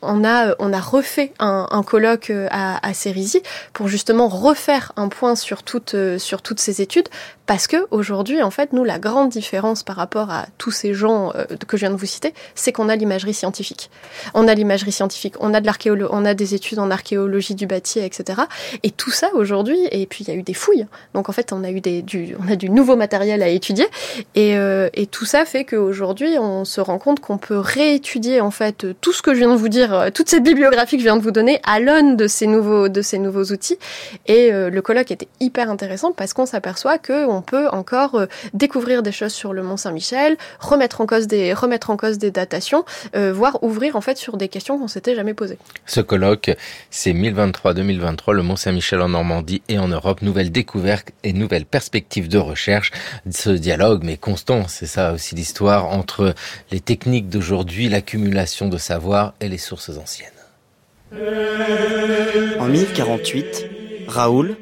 on 0.02 0.24
a, 0.24 0.54
on 0.58 0.72
a 0.72 0.80
refait 0.80 1.32
un, 1.38 1.82
colloque 1.86 2.32
à, 2.50 2.86
à 2.86 2.92
Cérisy 2.94 3.42
pour 3.72 3.88
justement 3.88 4.28
refaire 4.28 4.92
un 4.96 5.08
point 5.08 5.34
sur 5.36 5.62
toutes, 5.62 5.96
sur 6.18 6.42
toutes 6.42 6.60
ces 6.60 6.82
études, 6.82 7.08
parce 7.48 7.66
que 7.66 7.76
aujourd'hui, 7.90 8.42
en 8.42 8.50
fait, 8.50 8.74
nous, 8.74 8.84
la 8.84 8.98
grande 8.98 9.30
différence 9.30 9.82
par 9.82 9.96
rapport 9.96 10.30
à 10.30 10.46
tous 10.58 10.70
ces 10.70 10.92
gens 10.92 11.32
euh, 11.34 11.46
que 11.66 11.78
je 11.78 11.86
viens 11.86 11.90
de 11.90 11.96
vous 11.96 12.04
citer, 12.04 12.34
c'est 12.54 12.72
qu'on 12.72 12.90
a 12.90 12.94
l'imagerie 12.94 13.32
scientifique. 13.32 13.90
On 14.34 14.46
a 14.48 14.54
l'imagerie 14.54 14.92
scientifique, 14.92 15.34
on 15.40 15.54
a 15.54 15.62
de 15.62 15.68
on 16.10 16.24
a 16.26 16.34
des 16.34 16.54
études 16.54 16.78
en 16.78 16.90
archéologie 16.90 17.54
du 17.54 17.66
bâti, 17.66 18.00
etc. 18.00 18.42
Et 18.82 18.90
tout 18.90 19.10
ça 19.10 19.30
aujourd'hui, 19.32 19.78
et 19.90 20.04
puis 20.06 20.24
il 20.24 20.28
y 20.28 20.30
a 20.30 20.34
eu 20.34 20.42
des 20.42 20.52
fouilles. 20.52 20.86
Donc 21.14 21.30
en 21.30 21.32
fait, 21.32 21.54
on 21.54 21.64
a 21.64 21.70
eu 21.70 21.80
des, 21.80 22.02
du, 22.02 22.36
on 22.38 22.52
a 22.52 22.56
du 22.56 22.68
nouveau 22.68 22.96
matériel 22.96 23.42
à 23.42 23.48
étudier. 23.48 23.86
Et, 24.34 24.58
euh, 24.58 24.90
et 24.92 25.06
tout 25.06 25.24
ça 25.24 25.46
fait 25.46 25.64
qu'aujourd'hui, 25.64 26.38
on 26.38 26.66
se 26.66 26.82
rend 26.82 26.98
compte 26.98 27.20
qu'on 27.20 27.38
peut 27.38 27.58
réétudier 27.58 28.42
en 28.42 28.50
fait 28.50 28.86
tout 29.00 29.14
ce 29.14 29.22
que 29.22 29.32
je 29.32 29.38
viens 29.38 29.48
de 29.48 29.57
vous 29.58 29.68
dire, 29.68 29.92
euh, 29.92 30.10
toute 30.10 30.28
cette 30.28 30.42
bibliographie 30.42 30.96
que 30.96 31.02
je 31.02 31.06
viens 31.06 31.16
de 31.16 31.22
vous 31.22 31.30
donner 31.30 31.60
à 31.64 31.80
l'aune 31.80 32.16
de 32.16 32.26
ces 32.26 32.46
nouveaux, 32.46 32.88
de 32.88 33.02
ces 33.02 33.18
nouveaux 33.18 33.44
outils. 33.44 33.78
Et 34.26 34.52
euh, 34.52 34.70
le 34.70 34.82
colloque 34.82 35.10
était 35.10 35.28
hyper 35.40 35.70
intéressant 35.70 36.12
parce 36.12 36.32
qu'on 36.32 36.46
s'aperçoit 36.46 36.98
qu'on 36.98 37.42
peut 37.42 37.68
encore 37.68 38.26
découvrir 38.54 39.02
des 39.02 39.12
choses 39.12 39.32
sur 39.32 39.52
le 39.52 39.62
Mont 39.62 39.76
Saint-Michel, 39.76 40.36
remettre 40.60 41.00
en 41.00 41.06
cause 41.06 41.26
des, 41.26 41.52
remettre 41.52 41.90
en 41.90 41.96
cause 41.96 42.18
des 42.18 42.30
datations, 42.30 42.84
voire 43.14 43.62
ouvrir 43.62 43.96
en 43.96 44.00
fait 44.00 44.16
sur 44.16 44.36
des 44.36 44.48
questions 44.48 44.78
qu'on 44.78 44.88
s'était 44.88 45.14
jamais 45.14 45.34
posées. 45.34 45.58
Ce 45.86 46.00
colloque, 46.00 46.50
c'est 46.90 47.12
1023-2023, 47.12 48.32
le 48.32 48.42
Mont 48.42 48.56
Saint-Michel 48.56 49.00
en 49.00 49.08
Normandie 49.08 49.62
et 49.68 49.78
en 49.78 49.88
Europe, 49.88 50.22
nouvelles 50.22 50.52
découvertes 50.52 51.10
et 51.24 51.32
nouvelles 51.32 51.66
perspectives 51.66 52.28
de 52.28 52.38
recherche. 52.38 52.90
Ce 53.30 53.50
dialogue, 53.50 54.02
mais 54.04 54.16
constant, 54.16 54.68
c'est 54.68 54.86
ça 54.86 55.12
aussi 55.12 55.34
l'histoire 55.34 55.86
entre 55.86 56.34
les 56.70 56.80
techniques 56.80 57.28
d'aujourd'hui, 57.28 57.88
l'accumulation 57.88 58.68
de 58.68 58.78
savoir 58.78 59.34
et 59.40 59.47
les 59.48 59.58
sources 59.58 59.90
anciennes. 59.90 60.30
En 62.60 62.66
1048, 62.66 63.66
Raoul, 64.06 64.56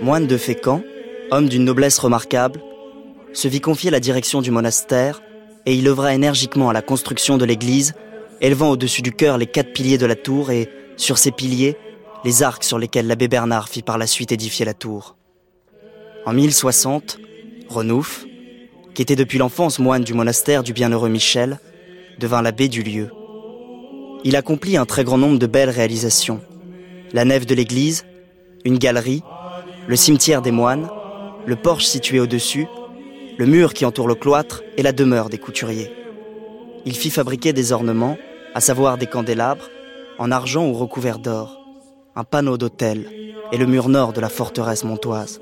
moine 0.00 0.26
de 0.26 0.36
Fécamp, 0.36 0.82
homme 1.30 1.48
d'une 1.48 1.64
noblesse 1.64 1.98
remarquable, 1.98 2.60
se 3.32 3.48
vit 3.48 3.60
confier 3.60 3.90
la 3.90 4.00
direction 4.00 4.40
du 4.40 4.50
monastère 4.50 5.22
et 5.66 5.74
il 5.74 5.86
œuvra 5.88 6.14
énergiquement 6.14 6.70
à 6.70 6.72
la 6.72 6.82
construction 6.82 7.36
de 7.36 7.44
l'église, 7.44 7.94
élevant 8.40 8.70
au-dessus 8.70 9.02
du 9.02 9.12
chœur 9.12 9.38
les 9.38 9.46
quatre 9.46 9.72
piliers 9.72 9.98
de 9.98 10.06
la 10.06 10.16
tour 10.16 10.50
et, 10.50 10.68
sur 10.96 11.18
ces 11.18 11.30
piliers, 11.30 11.76
les 12.24 12.42
arcs 12.42 12.64
sur 12.64 12.78
lesquels 12.78 13.06
l'abbé 13.06 13.28
Bernard 13.28 13.68
fit 13.68 13.82
par 13.82 13.98
la 13.98 14.06
suite 14.06 14.32
édifier 14.32 14.64
la 14.64 14.74
tour. 14.74 15.16
En 16.26 16.32
1060, 16.32 17.18
Renouf, 17.68 18.24
qui 18.94 19.02
était 19.02 19.16
depuis 19.16 19.38
l'enfance 19.38 19.78
moine 19.78 20.04
du 20.04 20.14
monastère 20.14 20.62
du 20.62 20.72
bienheureux 20.72 21.08
Michel, 21.08 21.58
devint 22.18 22.42
l'abbé 22.42 22.68
du 22.68 22.82
lieu. 22.82 23.10
Il 24.24 24.36
accomplit 24.36 24.76
un 24.76 24.84
très 24.84 25.04
grand 25.04 25.18
nombre 25.18 25.38
de 25.38 25.46
belles 25.46 25.70
réalisations. 25.70 26.40
La 27.12 27.24
nef 27.24 27.46
de 27.46 27.54
l'église, 27.54 28.04
une 28.64 28.78
galerie, 28.78 29.22
le 29.86 29.96
cimetière 29.96 30.42
des 30.42 30.50
moines, 30.50 30.88
le 31.46 31.56
porche 31.56 31.84
situé 31.84 32.20
au-dessus, 32.20 32.66
le 33.38 33.46
mur 33.46 33.72
qui 33.72 33.84
entoure 33.84 34.08
le 34.08 34.14
cloître 34.14 34.62
et 34.76 34.82
la 34.82 34.92
demeure 34.92 35.28
des 35.28 35.38
couturiers. 35.38 35.92
Il 36.84 36.96
fit 36.96 37.10
fabriquer 37.10 37.52
des 37.52 37.72
ornements, 37.72 38.18
à 38.54 38.60
savoir 38.60 38.98
des 38.98 39.06
candélabres, 39.06 39.70
en 40.18 40.32
argent 40.32 40.66
ou 40.66 40.74
recouverts 40.74 41.20
d'or, 41.20 41.60
un 42.16 42.24
panneau 42.24 42.58
d'autel 42.58 43.08
et 43.52 43.56
le 43.56 43.66
mur 43.66 43.88
nord 43.88 44.12
de 44.12 44.20
la 44.20 44.28
forteresse 44.28 44.84
montoise. 44.84 45.40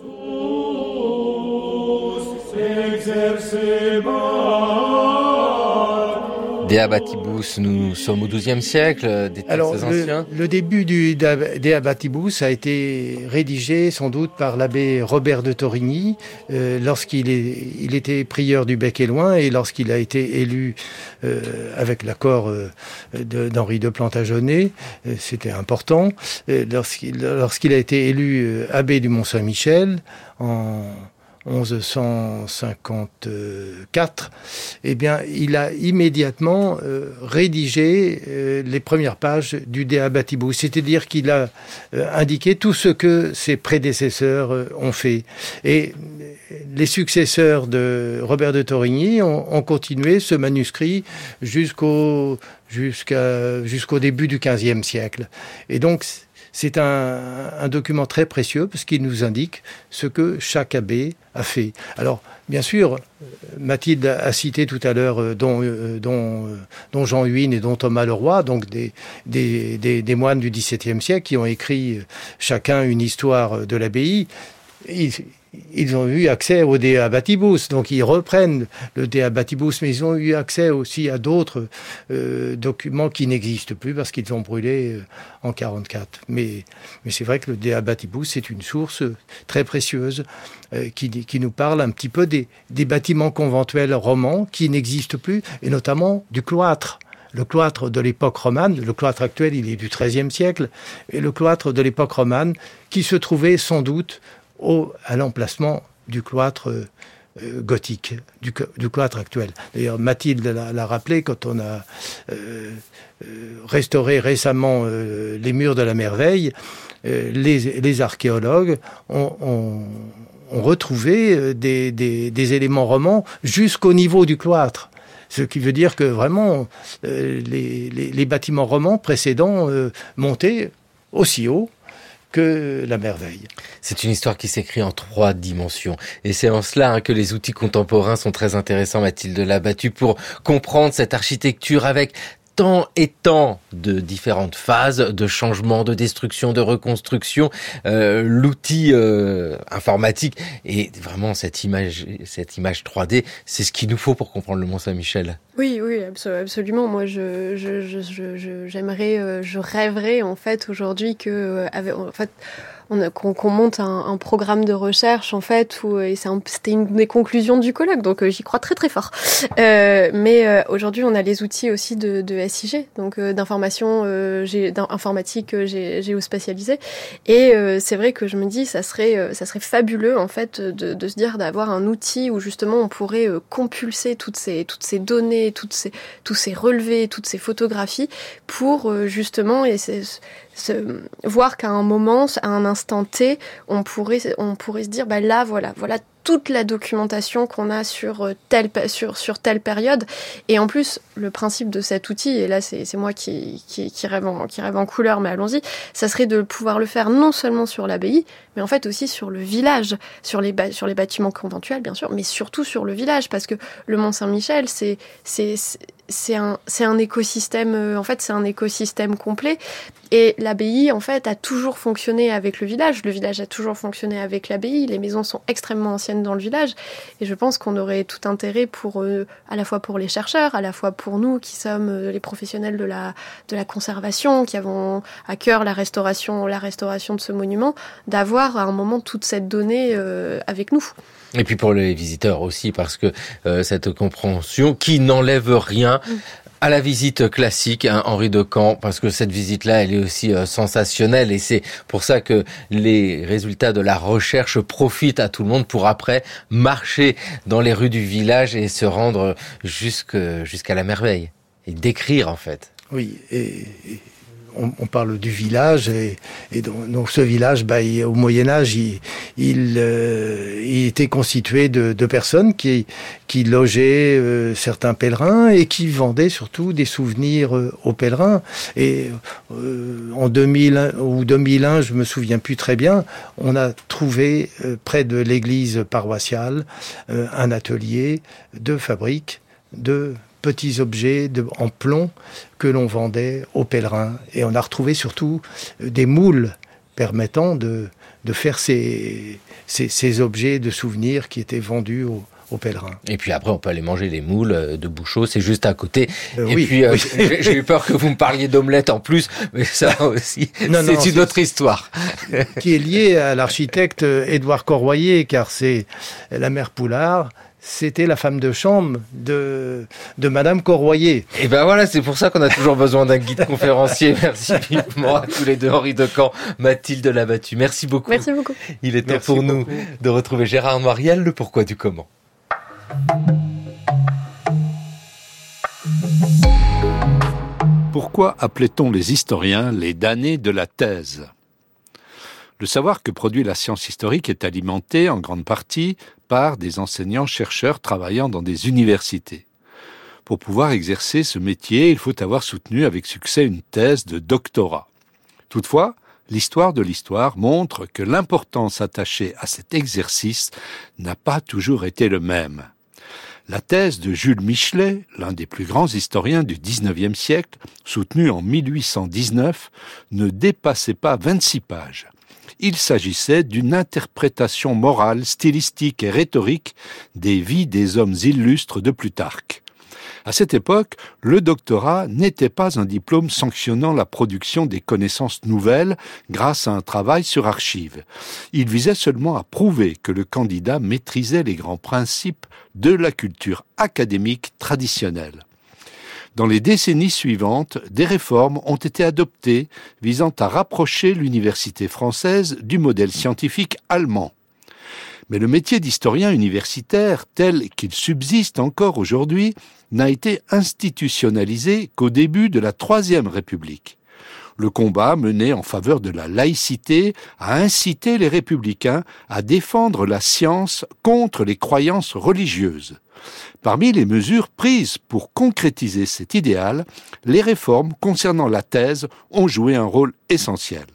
De 6.68 6.78
Abatibus, 6.78 7.58
nous 7.58 7.94
sommes 7.94 8.24
au 8.24 8.26
XIIe 8.26 8.60
siècle, 8.60 9.06
des 9.28 9.34
textes 9.42 9.50
Alors, 9.50 9.74
anciens. 9.74 10.26
Le, 10.32 10.38
le 10.38 10.48
début 10.48 10.84
du 10.84 11.14
De 11.14 11.72
Abatibus 11.72 12.42
a 12.42 12.50
été 12.50 13.20
rédigé 13.28 13.92
sans 13.92 14.10
doute 14.10 14.32
par 14.36 14.56
l'abbé 14.56 15.00
Robert 15.00 15.44
de 15.44 15.52
Torigny 15.52 16.16
euh, 16.50 16.80
lorsqu'il 16.80 17.28
il 17.28 17.94
était 17.94 18.24
prieur 18.24 18.66
du 18.66 18.76
Bec 18.76 19.00
et 19.00 19.06
Loin 19.06 19.34
et 19.36 19.50
lorsqu'il 19.50 19.92
a 19.92 19.98
été 19.98 20.40
élu 20.40 20.74
euh, 21.24 21.40
avec 21.76 22.02
l'accord 22.02 22.48
euh, 22.48 22.70
d'Henri 23.14 23.78
de, 23.78 23.88
Plantagenet, 23.88 24.70
euh, 25.06 25.14
c'était 25.18 25.52
important, 25.52 26.10
euh, 26.48 26.64
lorsqu'il 26.70 27.20
lorsqu'il 27.20 27.72
a 27.72 27.76
été 27.76 28.08
élu 28.08 28.44
euh, 28.44 28.66
abbé 28.72 28.98
du 29.00 29.08
Mont-Saint-Michel 29.08 29.98
en 30.40 30.82
1154, 31.46 34.30
eh 34.84 34.94
bien, 34.94 35.20
il 35.32 35.56
a 35.56 35.72
immédiatement 35.72 36.76
euh, 36.82 37.12
rédigé 37.22 38.20
euh, 38.26 38.62
les 38.64 38.80
premières 38.80 39.16
pages 39.16 39.56
du 39.66 39.84
De 39.84 39.96
c'est-à-dire 40.52 41.06
qu'il 41.06 41.30
a 41.30 41.50
euh, 41.94 42.08
indiqué 42.12 42.56
tout 42.56 42.74
ce 42.74 42.88
que 42.88 43.32
ses 43.34 43.56
prédécesseurs 43.56 44.66
ont 44.78 44.92
fait. 44.92 45.24
Et 45.64 45.94
les 46.74 46.86
successeurs 46.86 47.68
de 47.68 48.20
Robert 48.22 48.52
de 48.52 48.62
Torigny 48.62 49.22
ont, 49.22 49.54
ont 49.54 49.62
continué 49.62 50.18
ce 50.20 50.34
manuscrit 50.34 51.04
jusqu'au 51.42 52.38
jusqu'au 52.68 53.98
début 54.00 54.28
du 54.28 54.38
XVe 54.38 54.82
siècle. 54.82 55.28
Et 55.68 55.78
donc, 55.78 56.04
c'est 56.58 56.78
un, 56.78 57.68
document 57.68 58.06
très 58.06 58.24
précieux 58.24 58.66
parce 58.66 58.86
qu'il 58.86 59.02
nous 59.02 59.24
indique 59.24 59.62
ce 59.90 60.06
que 60.06 60.38
chaque 60.40 60.74
abbé 60.74 61.12
a 61.34 61.42
fait. 61.42 61.74
Alors, 61.98 62.22
bien 62.48 62.62
sûr, 62.62 62.98
Mathilde 63.58 64.06
a 64.06 64.32
cité 64.32 64.64
tout 64.64 64.80
à 64.82 64.94
l'heure 64.94 65.36
dont, 65.36 65.60
dont, 66.00 66.48
dont, 66.92 67.04
Jean 67.04 67.26
Huynh 67.26 67.52
et 67.52 67.60
dont 67.60 67.76
Thomas 67.76 68.06
Leroy, 68.06 68.42
donc 68.42 68.64
des, 68.70 70.14
moines 70.14 70.40
du 70.40 70.50
XVIIe 70.50 71.02
siècle 71.02 71.26
qui 71.26 71.36
ont 71.36 71.44
écrit 71.44 72.00
chacun 72.38 72.84
une 72.84 73.02
histoire 73.02 73.66
de 73.66 73.76
l'abbaye. 73.76 74.26
Ils 75.72 75.96
ont 75.96 76.06
eu 76.06 76.28
accès 76.28 76.62
au 76.62 76.78
De 76.78 76.98
Abatibus, 76.98 77.68
donc 77.68 77.90
ils 77.90 78.02
reprennent 78.02 78.66
le 78.94 79.06
De 79.06 79.20
Abatibus, 79.20 79.80
mais 79.82 79.90
ils 79.90 80.04
ont 80.04 80.16
eu 80.16 80.34
accès 80.34 80.70
aussi 80.70 81.08
à 81.08 81.18
d'autres 81.18 81.68
euh, 82.10 82.56
documents 82.56 83.08
qui 83.08 83.26
n'existent 83.26 83.74
plus 83.74 83.94
parce 83.94 84.10
qu'ils 84.10 84.32
ont 84.34 84.40
brûlé 84.40 84.94
euh, 84.94 85.04
en 85.42 85.52
44. 85.52 86.20
Mais, 86.28 86.64
mais 87.04 87.10
c'est 87.10 87.24
vrai 87.24 87.38
que 87.38 87.50
le 87.52 87.56
De 87.56 87.72
Abatibus 87.72 88.30
c'est 88.30 88.50
une 88.50 88.62
source 88.62 89.02
très 89.46 89.64
précieuse 89.64 90.24
euh, 90.72 90.88
qui, 90.94 91.08
qui, 91.10 91.40
nous 91.40 91.50
parle 91.50 91.80
un 91.80 91.90
petit 91.90 92.08
peu 92.08 92.26
des, 92.26 92.48
des 92.70 92.84
bâtiments 92.84 93.30
conventuels 93.30 93.94
romans 93.94 94.46
qui 94.50 94.68
n'existent 94.68 95.18
plus, 95.18 95.42
et 95.62 95.70
notamment 95.70 96.24
du 96.30 96.42
cloître 96.42 96.98
le 97.36 97.44
cloître 97.44 97.90
de 97.90 98.00
l'époque 98.00 98.36
romane, 98.38 98.80
le 98.80 98.92
cloître 98.94 99.20
actuel 99.22 99.54
il 99.54 99.68
est 99.68 99.76
du 99.76 99.88
XIIIe 99.88 100.30
siècle, 100.30 100.70
et 101.12 101.20
le 101.20 101.32
cloître 101.32 101.72
de 101.72 101.82
l'époque 101.82 102.12
romane 102.12 102.54
qui 102.88 103.02
se 103.02 103.14
trouvait 103.14 103.58
sans 103.58 103.82
doute 103.82 104.22
au, 104.58 104.92
à 105.04 105.16
l'emplacement 105.16 105.82
du 106.08 106.22
cloître 106.22 106.70
euh, 107.42 107.60
gothique, 107.60 108.14
du, 108.40 108.52
cloître 108.90 109.18
actuel. 109.18 109.50
D'ailleurs, 109.74 109.98
Mathilde 109.98 110.46
l'a 110.46 110.86
rappelé 110.86 111.22
quand 111.22 111.44
on 111.44 111.58
a 111.58 111.84
euh, 112.32 112.70
restauré 113.66 114.20
récemment 114.20 114.84
euh, 114.84 115.36
les 115.36 115.52
murs 115.52 115.74
de 115.74 115.82
la 115.82 115.92
merveille, 115.92 116.52
les, 117.04 118.00
archéologues 118.00 118.78
ont, 119.10 119.84
retrouvé 120.50 121.54
des, 121.54 122.52
éléments 122.52 122.86
romans 122.86 123.24
jusqu'au 123.44 123.92
niveau 123.92 124.26
du 124.26 124.36
cloître. 124.36 124.90
Ce 125.28 125.42
qui 125.42 125.60
veut 125.60 125.72
dire 125.72 125.94
que 125.94 126.02
vraiment, 126.02 126.66
les 127.04 128.26
bâtiments 128.26 128.66
romans 128.66 128.98
précédents 128.98 129.68
montaient 130.16 130.72
aussi 131.12 131.46
haut 131.46 131.70
que 132.32 132.84
la 132.86 132.98
merveille. 132.98 133.46
C'est 133.80 134.04
une 134.04 134.10
histoire 134.10 134.36
qui 134.36 134.48
s'écrit 134.48 134.82
en 134.82 134.92
trois 134.92 135.32
dimensions. 135.32 135.96
Et 136.24 136.32
c'est 136.32 136.50
en 136.50 136.62
cela 136.62 136.92
hein, 136.92 137.00
que 137.00 137.12
les 137.12 137.32
outils 137.32 137.52
contemporains 137.52 138.16
sont 138.16 138.32
très 138.32 138.54
intéressants, 138.54 139.00
Mathilde 139.00 139.38
Labattu, 139.38 139.90
pour 139.90 140.16
comprendre 140.44 140.92
cette 140.92 141.14
architecture 141.14 141.86
avec 141.86 142.12
tant 142.56 142.88
et 142.96 143.08
tant 143.08 143.60
de 143.72 144.00
différentes 144.00 144.54
phases 144.54 144.98
de 144.98 145.26
changement, 145.26 145.84
de 145.84 145.94
destruction, 145.94 146.52
de 146.52 146.60
reconstruction. 146.60 147.50
Euh, 147.86 148.22
L'outil 148.22 148.92
euh, 148.92 149.56
informatique 149.70 150.38
et 150.64 150.90
vraiment 151.00 151.34
cette 151.34 151.64
image, 151.64 152.06
cette 152.24 152.56
image 152.56 152.82
3D, 152.82 153.24
c'est 153.44 153.62
ce 153.62 153.72
qu'il 153.72 153.90
nous 153.90 153.98
faut 153.98 154.14
pour 154.14 154.32
comprendre 154.32 154.58
le 154.60 154.66
Mont 154.66 154.78
Saint-Michel. 154.78 155.38
Oui, 155.58 155.80
oui, 155.82 156.02
absolument. 156.02 156.86
Moi, 156.86 157.06
je, 157.06 157.56
je, 157.56 157.80
je, 157.82 158.00
je, 158.36 158.66
j'aimerais, 158.66 159.18
euh, 159.18 159.42
je 159.42 159.58
rêverais 159.58 160.22
en 160.22 160.36
fait 160.36 160.68
aujourd'hui 160.68 161.16
que, 161.16 161.30
euh, 161.30 161.94
en 161.94 162.12
fait, 162.12 162.30
qu'on 162.88 163.34
qu 163.34 163.46
monte 163.48 163.80
un, 163.80 164.06
un, 164.06 164.16
programme 164.16 164.64
de 164.64 164.72
recherche 164.72 165.34
en 165.34 165.40
fait 165.40 165.82
où 165.82 165.98
et 165.98 166.14
c'était 166.14 166.70
une 166.70 166.86
des 166.86 167.06
conclusions 167.06 167.58
du 167.58 167.72
colloque 167.72 168.02
donc 168.02 168.22
euh, 168.22 168.30
j'y 168.30 168.42
crois 168.42 168.60
très 168.60 168.74
très 168.74 168.88
fort. 168.88 169.10
Euh, 169.58 170.10
mais 170.14 170.46
euh, 170.46 170.62
aujourd'hui 170.68 171.02
on 171.04 171.14
a 171.14 171.22
les 171.22 171.42
outils 171.42 171.70
aussi 171.70 171.96
de, 171.96 172.20
de 172.20 172.46
SIG 172.48 172.86
donc 172.96 173.18
euh, 173.18 173.32
d'information 173.32 174.04
informatique 174.88 175.56
géospatialisée. 175.64 176.78
Et 177.26 177.54
c'est 177.80 177.96
vrai 177.96 178.12
que 178.12 178.26
je 178.26 178.36
me 178.36 178.46
dis 178.46 178.66
ça 178.66 178.82
serait 178.82 179.34
ça 179.34 179.46
serait 179.46 179.60
fabuleux 179.60 180.18
en 180.18 180.28
fait 180.28 180.60
de, 180.60 180.94
de 180.94 181.08
se 181.08 181.14
dire 181.14 181.38
d'avoir 181.38 181.70
un 181.70 181.86
outil 181.86 182.30
où 182.30 182.40
justement 182.40 182.76
on 182.76 182.88
pourrait 182.88 183.28
compulser 183.50 184.16
toutes 184.16 184.36
ces 184.36 184.64
toutes 184.64 184.84
ces 184.84 184.98
données 184.98 185.52
toutes 185.52 185.72
ces 185.72 185.92
tous 186.24 186.34
ces 186.34 186.52
relevés 186.52 187.08
toutes 187.08 187.26
ces 187.26 187.38
photographies 187.38 188.08
pour 188.46 188.92
justement 189.06 189.64
et 189.64 189.78
se, 190.56 191.02
voir 191.24 191.56
qu'à 191.56 191.70
un 191.70 191.82
moment, 191.82 192.26
à 192.42 192.48
un 192.48 192.64
instant 192.64 193.04
T, 193.04 193.38
on 193.68 193.82
pourrait, 193.82 194.20
on 194.38 194.56
pourrait 194.56 194.84
se 194.84 194.88
dire, 194.88 195.06
bah 195.06 195.20
là, 195.20 195.44
voilà, 195.44 195.72
voilà 195.76 195.98
toute 196.26 196.48
la 196.48 196.64
documentation 196.64 197.46
qu'on 197.46 197.70
a 197.70 197.84
sur 197.84 198.22
euh, 198.22 198.32
telle, 198.48 198.68
sur, 198.88 199.16
sur 199.16 199.38
telle 199.38 199.60
période. 199.60 200.04
Et 200.48 200.58
en 200.58 200.66
plus, 200.66 200.98
le 201.14 201.30
principe 201.30 201.70
de 201.70 201.80
cet 201.80 202.10
outil, 202.10 202.30
et 202.30 202.48
là 202.48 202.60
c'est 202.60 202.92
moi 202.94 203.12
qui, 203.12 203.62
qui, 203.68 203.92
qui, 203.92 204.06
rêve 204.08 204.26
en, 204.26 204.48
qui 204.48 204.60
rêve 204.60 204.76
en 204.76 204.86
couleur, 204.86 205.20
mais 205.20 205.28
allons-y, 205.28 205.62
ça 205.92 206.08
serait 206.08 206.26
de 206.26 206.42
pouvoir 206.42 206.80
le 206.80 206.86
faire 206.86 207.10
non 207.10 207.30
seulement 207.30 207.64
sur 207.64 207.86
l'abbaye, 207.86 208.26
mais 208.56 208.62
en 208.62 208.66
fait 208.66 208.86
aussi 208.86 209.06
sur 209.06 209.30
le 209.30 209.38
village, 209.38 209.96
sur 210.24 210.40
les, 210.40 210.52
sur 210.72 210.88
les 210.88 210.94
bâtiments 210.94 211.30
conventuels 211.30 211.80
bien 211.80 211.94
sûr, 211.94 212.10
mais 212.10 212.24
surtout 212.24 212.64
sur 212.64 212.84
le 212.84 212.92
village, 212.92 213.28
parce 213.28 213.46
que 213.46 213.54
le 213.86 213.96
Mont 213.96 214.10
Saint-Michel, 214.10 214.68
c'est 214.68 214.98
c'est 216.08 216.36
un, 216.36 216.58
un 216.80 216.98
écosystème, 216.98 217.74
euh, 217.74 217.98
en 217.98 218.02
fait, 218.02 218.22
c'est 218.22 218.32
un 218.32 218.44
écosystème 218.44 219.16
complet. 219.16 219.58
Et 220.12 220.36
l'abbaye, 220.38 220.92
en 220.92 221.00
fait, 221.00 221.26
a 221.26 221.34
toujours 221.34 221.78
fonctionné 221.78 222.30
avec 222.30 222.60
le 222.60 222.66
village. 222.66 223.02
Le 223.04 223.10
village 223.10 223.40
a 223.40 223.46
toujours 223.46 223.76
fonctionné 223.76 224.20
avec 224.20 224.48
l'abbaye. 224.48 224.86
Les 224.86 225.00
maisons 225.00 225.24
sont 225.24 225.40
extrêmement 225.48 225.94
anciennes 225.94 226.22
dans 226.22 226.34
le 226.34 226.40
village. 226.40 226.74
Et 227.20 227.26
je 227.26 227.34
pense 227.34 227.58
qu'on 227.58 227.76
aurait 227.76 228.04
tout 228.04 228.28
intérêt 228.28 228.66
pour, 228.66 229.02
euh, 229.02 229.26
à 229.48 229.56
la 229.56 229.64
fois 229.64 229.80
pour 229.80 229.98
les 229.98 230.06
chercheurs, 230.06 230.54
à 230.54 230.60
la 230.60 230.72
fois 230.72 230.92
pour 230.92 231.18
nous 231.18 231.40
qui 231.40 231.56
sommes 231.56 231.88
euh, 231.88 232.12
les 232.12 232.20
professionnels 232.20 232.76
de 232.76 232.84
la, 232.84 233.14
de 233.48 233.56
la 233.56 233.64
conservation, 233.64 234.44
qui 234.44 234.56
avons 234.56 235.02
à 235.26 235.34
cœur 235.34 235.64
la 235.64 235.72
restauration, 235.72 236.46
la 236.46 236.60
restauration 236.60 237.16
de 237.16 237.20
ce 237.20 237.32
monument, 237.32 237.74
d'avoir 238.06 238.56
à 238.56 238.62
un 238.62 238.72
moment 238.72 239.00
toute 239.00 239.24
cette 239.24 239.48
donnée 239.48 239.96
avec 240.46 240.72
nous. 240.72 240.84
Et 241.34 241.44
puis 241.44 241.56
pour 241.56 241.72
les 241.72 241.94
visiteurs 241.94 242.42
aussi, 242.42 242.72
parce 242.72 242.96
que 242.96 243.12
cette 243.62 243.92
compréhension 243.92 244.74
qui 244.74 245.00
n'enlève 245.00 245.56
rien 245.56 245.95
mm. 246.06 246.18
à 246.60 246.70
la 246.70 246.80
visite 246.80 247.28
classique, 247.28 247.84
hein, 247.84 248.02
Henri 248.04 248.30
de 248.30 248.42
Camp, 248.42 248.76
parce 248.76 249.00
que 249.00 249.10
cette 249.10 249.32
visite-là, 249.32 249.82
elle 249.82 249.94
est 249.94 249.98
aussi 249.98 250.32
euh, 250.32 250.46
sensationnelle 250.46 251.32
et 251.32 251.38
c'est 251.38 251.62
pour 251.88 252.02
ça 252.02 252.20
que 252.20 252.44
les 252.70 253.24
résultats 253.24 253.72
de 253.72 253.80
la 253.80 253.96
recherche 253.96 254.60
profitent 254.60 255.20
à 255.20 255.28
tout 255.28 255.42
le 255.42 255.48
monde 255.48 255.66
pour 255.66 255.86
après 255.86 256.22
marcher 256.50 257.16
dans 257.46 257.60
les 257.60 257.72
rues 257.72 257.90
du 257.90 258.04
village 258.04 258.56
et 258.56 258.68
se 258.68 258.84
rendre 258.84 259.34
jusqu'à 259.64 260.74
la 260.74 260.84
merveille 260.84 261.30
et 261.66 261.72
décrire 261.72 262.28
en 262.28 262.36
fait. 262.36 262.72
Oui, 262.92 263.18
et 263.30 263.64
on, 264.56 264.86
parle 264.86 265.18
du 265.18 265.30
village 265.30 265.88
et, 265.88 266.16
donc, 266.62 267.10
ce 267.10 267.20
village, 267.20 267.64
bah, 267.64 267.78
au 268.04 268.14
Moyen 268.14 268.48
Âge, 268.48 268.76
il, 268.76 269.74
euh, 269.76 270.86
était 270.86 271.08
constitué 271.08 271.68
de, 271.68 272.06
personnes 272.06 272.54
qui, 272.54 272.86
qui 273.26 273.44
logeaient 273.44 274.16
euh, 274.16 274.54
certains 274.54 274.94
pèlerins 274.94 275.48
et 275.48 275.66
qui 275.66 275.88
vendaient 275.88 276.28
surtout 276.28 276.72
des 276.72 276.84
souvenirs 276.84 277.56
euh, 277.56 277.72
aux 277.84 277.92
pèlerins. 277.92 278.42
Et 278.76 279.10
en 280.14 280.28
2000 280.28 280.94
ou 281.00 281.24
2001, 281.24 281.80
je 281.80 281.94
me 281.94 282.04
souviens 282.04 282.38
plus 282.38 282.56
très 282.56 282.76
bien, 282.76 283.04
on 283.38 283.56
a 283.56 283.72
trouvé 283.88 284.50
près 284.84 285.04
de 285.04 285.16
l'église 285.16 285.84
paroissiale 285.88 286.64
un 287.08 287.50
atelier 287.50 288.22
de 288.58 288.76
fabrique 288.76 289.40
de 289.72 290.14
petits 290.46 290.80
objets 290.80 291.26
de, 291.26 291.44
en 291.58 291.68
plomb 291.68 292.08
que 292.58 292.68
l'on 292.68 292.86
vendait 292.86 293.44
aux 293.52 293.64
pèlerins. 293.64 294.16
Et 294.32 294.44
on 294.44 294.54
a 294.54 294.60
retrouvé 294.60 294.94
surtout 294.94 295.42
euh, 295.82 295.90
des 295.90 296.06
moules 296.06 296.54
permettant 296.94 297.56
de, 297.56 297.88
de 298.24 298.32
faire 298.32 298.60
ces, 298.60 299.40
ces, 299.66 300.20
objets 300.20 300.60
de 300.60 300.70
souvenirs 300.70 301.28
qui 301.28 301.40
étaient 301.40 301.58
vendus 301.58 302.04
aux, 302.04 302.22
aux 302.52 302.58
pèlerins. 302.58 302.94
Et 303.08 303.16
puis 303.16 303.32
après, 303.32 303.50
on 303.50 303.58
peut 303.58 303.70
aller 303.70 303.82
manger 303.82 304.08
les 304.08 304.20
moules 304.20 304.52
euh, 304.52 304.76
de 304.76 304.86
Bouchot, 304.86 305.26
c'est 305.26 305.40
juste 305.40 305.66
à 305.66 305.74
côté. 305.74 306.08
Euh, 306.38 306.46
et 306.46 306.54
puis, 306.54 306.84
j'ai 307.40 307.54
eu 307.54 307.64
peur 307.64 307.84
que 307.84 307.92
vous 307.92 308.08
me 308.08 308.16
parliez 308.16 308.46
d'omelette 308.46 308.88
en 308.88 309.00
plus, 309.00 309.28
mais 309.52 309.64
ça 309.64 310.00
aussi, 310.00 310.52
c'est 310.60 311.10
une 311.10 311.18
autre 311.18 311.38
histoire. 311.38 311.90
qui 312.60 312.76
est 312.76 312.78
liée 312.78 313.16
à 313.16 313.34
l'architecte 313.34 314.04
Édouard 314.04 314.64
Corroyer, 314.64 315.24
car 315.24 315.50
c'est 315.50 315.86
la 316.30 316.50
mère 316.50 316.70
Poulard 316.70 317.30
c'était 317.68 318.06
la 318.06 318.14
femme 318.14 318.38
de 318.38 318.52
chambre 318.52 319.00
de, 319.12 319.86
de 320.18 320.28
Madame 320.28 320.62
Corroyer. 320.62 321.26
Et 321.40 321.48
ben 321.48 321.64
voilà, 321.64 321.86
c'est 321.86 322.00
pour 322.00 322.16
ça 322.16 322.30
qu'on 322.30 322.40
a 322.40 322.48
toujours 322.48 322.76
besoin 322.76 323.06
d'un 323.06 323.18
guide 323.18 323.44
conférencier. 323.46 324.14
Merci 324.22 324.54
vivement 324.70 325.16
à 325.16 325.26
tous 325.26 325.44
les 325.44 325.56
deux, 325.56 325.68
Henri 325.68 325.92
Decamp, 325.92 326.32
Mathilde 326.58 327.06
Labattu. 327.08 327.56
Merci 327.56 327.88
beaucoup. 327.88 328.10
Merci 328.10 328.32
beaucoup. 328.32 328.54
Il 328.82 328.94
est 328.94 329.02
temps 329.02 329.18
pour 329.18 329.42
nous 329.42 329.66
de 330.00 330.08
retrouver 330.08 330.46
Gérard 330.46 330.78
Mariel, 330.78 331.24
le 331.24 331.32
pourquoi 331.32 331.64
du 331.64 331.74
comment. 331.74 332.06
Pourquoi 337.92 338.36
appelait-on 338.38 338.92
les 338.92 339.12
historiens 339.12 339.72
les 339.72 339.92
damnés 339.92 340.38
de 340.38 340.52
la 340.52 340.68
thèse? 340.68 341.26
Le 342.58 342.66
savoir 342.66 343.02
que 343.02 343.10
produit 343.10 343.44
la 343.44 343.54
science 343.54 343.90
historique 343.90 344.30
est 344.30 344.44
alimenté 344.44 345.10
en 345.10 345.18
grande 345.18 345.44
partie 345.44 345.98
par 346.28 346.56
des 346.56 346.78
enseignants-chercheurs 346.78 347.80
travaillant 347.80 348.28
dans 348.28 348.42
des 348.42 348.68
universités. 348.68 349.46
Pour 350.24 350.38
pouvoir 350.38 350.72
exercer 350.72 351.22
ce 351.22 351.38
métier, 351.38 351.90
il 351.90 351.98
faut 351.98 352.20
avoir 352.22 352.42
soutenu 352.42 352.84
avec 352.84 353.06
succès 353.06 353.44
une 353.44 353.62
thèse 353.62 354.06
de 354.06 354.18
doctorat. 354.18 354.88
Toutefois, 355.48 355.94
l'histoire 356.30 356.72
de 356.72 356.82
l'histoire 356.82 357.38
montre 357.38 357.86
que 357.86 358.02
l'importance 358.02 358.80
attachée 358.80 359.34
à 359.38 359.46
cet 359.46 359.72
exercice 359.72 360.50
n'a 360.98 361.14
pas 361.14 361.40
toujours 361.40 361.84
été 361.84 362.08
le 362.08 362.18
même. 362.18 362.64
La 363.48 363.60
thèse 363.60 364.00
de 364.00 364.12
Jules 364.12 364.40
Michelet, 364.40 365.04
l'un 365.16 365.32
des 365.32 365.46
plus 365.46 365.64
grands 365.64 365.86
historiens 365.86 366.42
du 366.42 366.56
XIXe 366.56 367.16
siècle, 367.16 367.60
soutenue 367.84 368.28
en 368.28 368.42
1819, 368.42 369.70
ne 370.10 370.28
dépassait 370.28 370.94
pas 370.94 371.16
26 371.16 371.60
pages 371.60 372.08
il 372.60 372.76
s'agissait 372.76 373.44
d'une 373.44 373.74
interprétation 373.74 374.74
morale, 374.74 375.24
stylistique 375.24 376.02
et 376.02 376.10
rhétorique 376.10 376.74
des 377.14 377.40
vies 377.40 377.66
des 377.66 377.98
hommes 377.98 378.14
illustres 378.14 378.80
de 378.80 378.90
Plutarque. 378.90 379.62
À 380.26 380.32
cette 380.32 380.54
époque, 380.54 380.96
le 381.20 381.40
doctorat 381.40 382.08
n'était 382.08 382.48
pas 382.48 382.80
un 382.80 382.84
diplôme 382.84 383.30
sanctionnant 383.30 383.92
la 383.92 384.04
production 384.04 384.66
des 384.66 384.80
connaissances 384.80 385.44
nouvelles 385.44 385.96
grâce 386.30 386.66
à 386.66 386.72
un 386.72 386.80
travail 386.80 387.22
sur 387.22 387.46
archives. 387.46 388.02
Il 388.52 388.68
visait 388.68 388.96
seulement 388.96 389.36
à 389.36 389.44
prouver 389.44 389.94
que 389.94 390.10
le 390.10 390.24
candidat 390.24 390.80
maîtrisait 390.80 391.44
les 391.44 391.54
grands 391.54 391.76
principes 391.76 392.46
de 392.74 392.92
la 392.92 393.12
culture 393.12 393.64
académique 393.76 394.50
traditionnelle. 394.58 395.45
Dans 396.36 396.46
les 396.46 396.60
décennies 396.60 397.08
suivantes, 397.08 397.78
des 397.90 398.04
réformes 398.04 398.60
ont 398.66 398.76
été 398.76 399.02
adoptées 399.02 399.68
visant 400.02 400.34
à 400.38 400.48
rapprocher 400.48 401.14
l'université 401.14 401.88
française 401.88 402.58
du 402.62 402.76
modèle 402.76 403.10
scientifique 403.10 403.78
allemand. 403.88 404.34
Mais 405.30 405.38
le 405.38 405.48
métier 405.48 405.80
d'historien 405.80 406.30
universitaire, 406.30 407.24
tel 407.34 407.70
qu'il 407.70 407.94
subsiste 407.94 408.58
encore 408.58 408.98
aujourd'hui, 408.98 409.54
n'a 409.92 410.10
été 410.10 410.40
institutionnalisé 410.50 411.88
qu'au 411.96 412.10
début 412.10 412.50
de 412.50 412.60
la 412.60 412.72
Troisième 412.72 413.28
République. 413.28 413.96
Le 414.58 414.68
combat 414.68 415.16
mené 415.16 415.54
en 415.54 415.62
faveur 415.62 416.00
de 416.00 416.10
la 416.10 416.28
laïcité 416.28 417.14
a 417.38 417.56
incité 417.56 418.18
les 418.18 418.28
républicains 418.28 419.04
à 419.30 419.40
défendre 419.40 420.04
la 420.04 420.20
science 420.20 420.84
contre 421.02 421.46
les 421.46 421.56
croyances 421.56 422.14
religieuses. 422.14 422.98
Parmi 423.62 423.92
les 423.92 424.04
mesures 424.04 424.48
prises 424.48 424.98
pour 424.98 425.32
concrétiser 425.32 426.06
cet 426.06 426.34
idéal, 426.34 426.84
les 427.24 427.42
réformes 427.42 427.92
concernant 428.00 428.48
la 428.48 428.62
thèse 428.62 429.08
ont 429.30 429.48
joué 429.48 429.74
un 429.74 429.84
rôle 429.84 430.12
essentiel. 430.28 430.86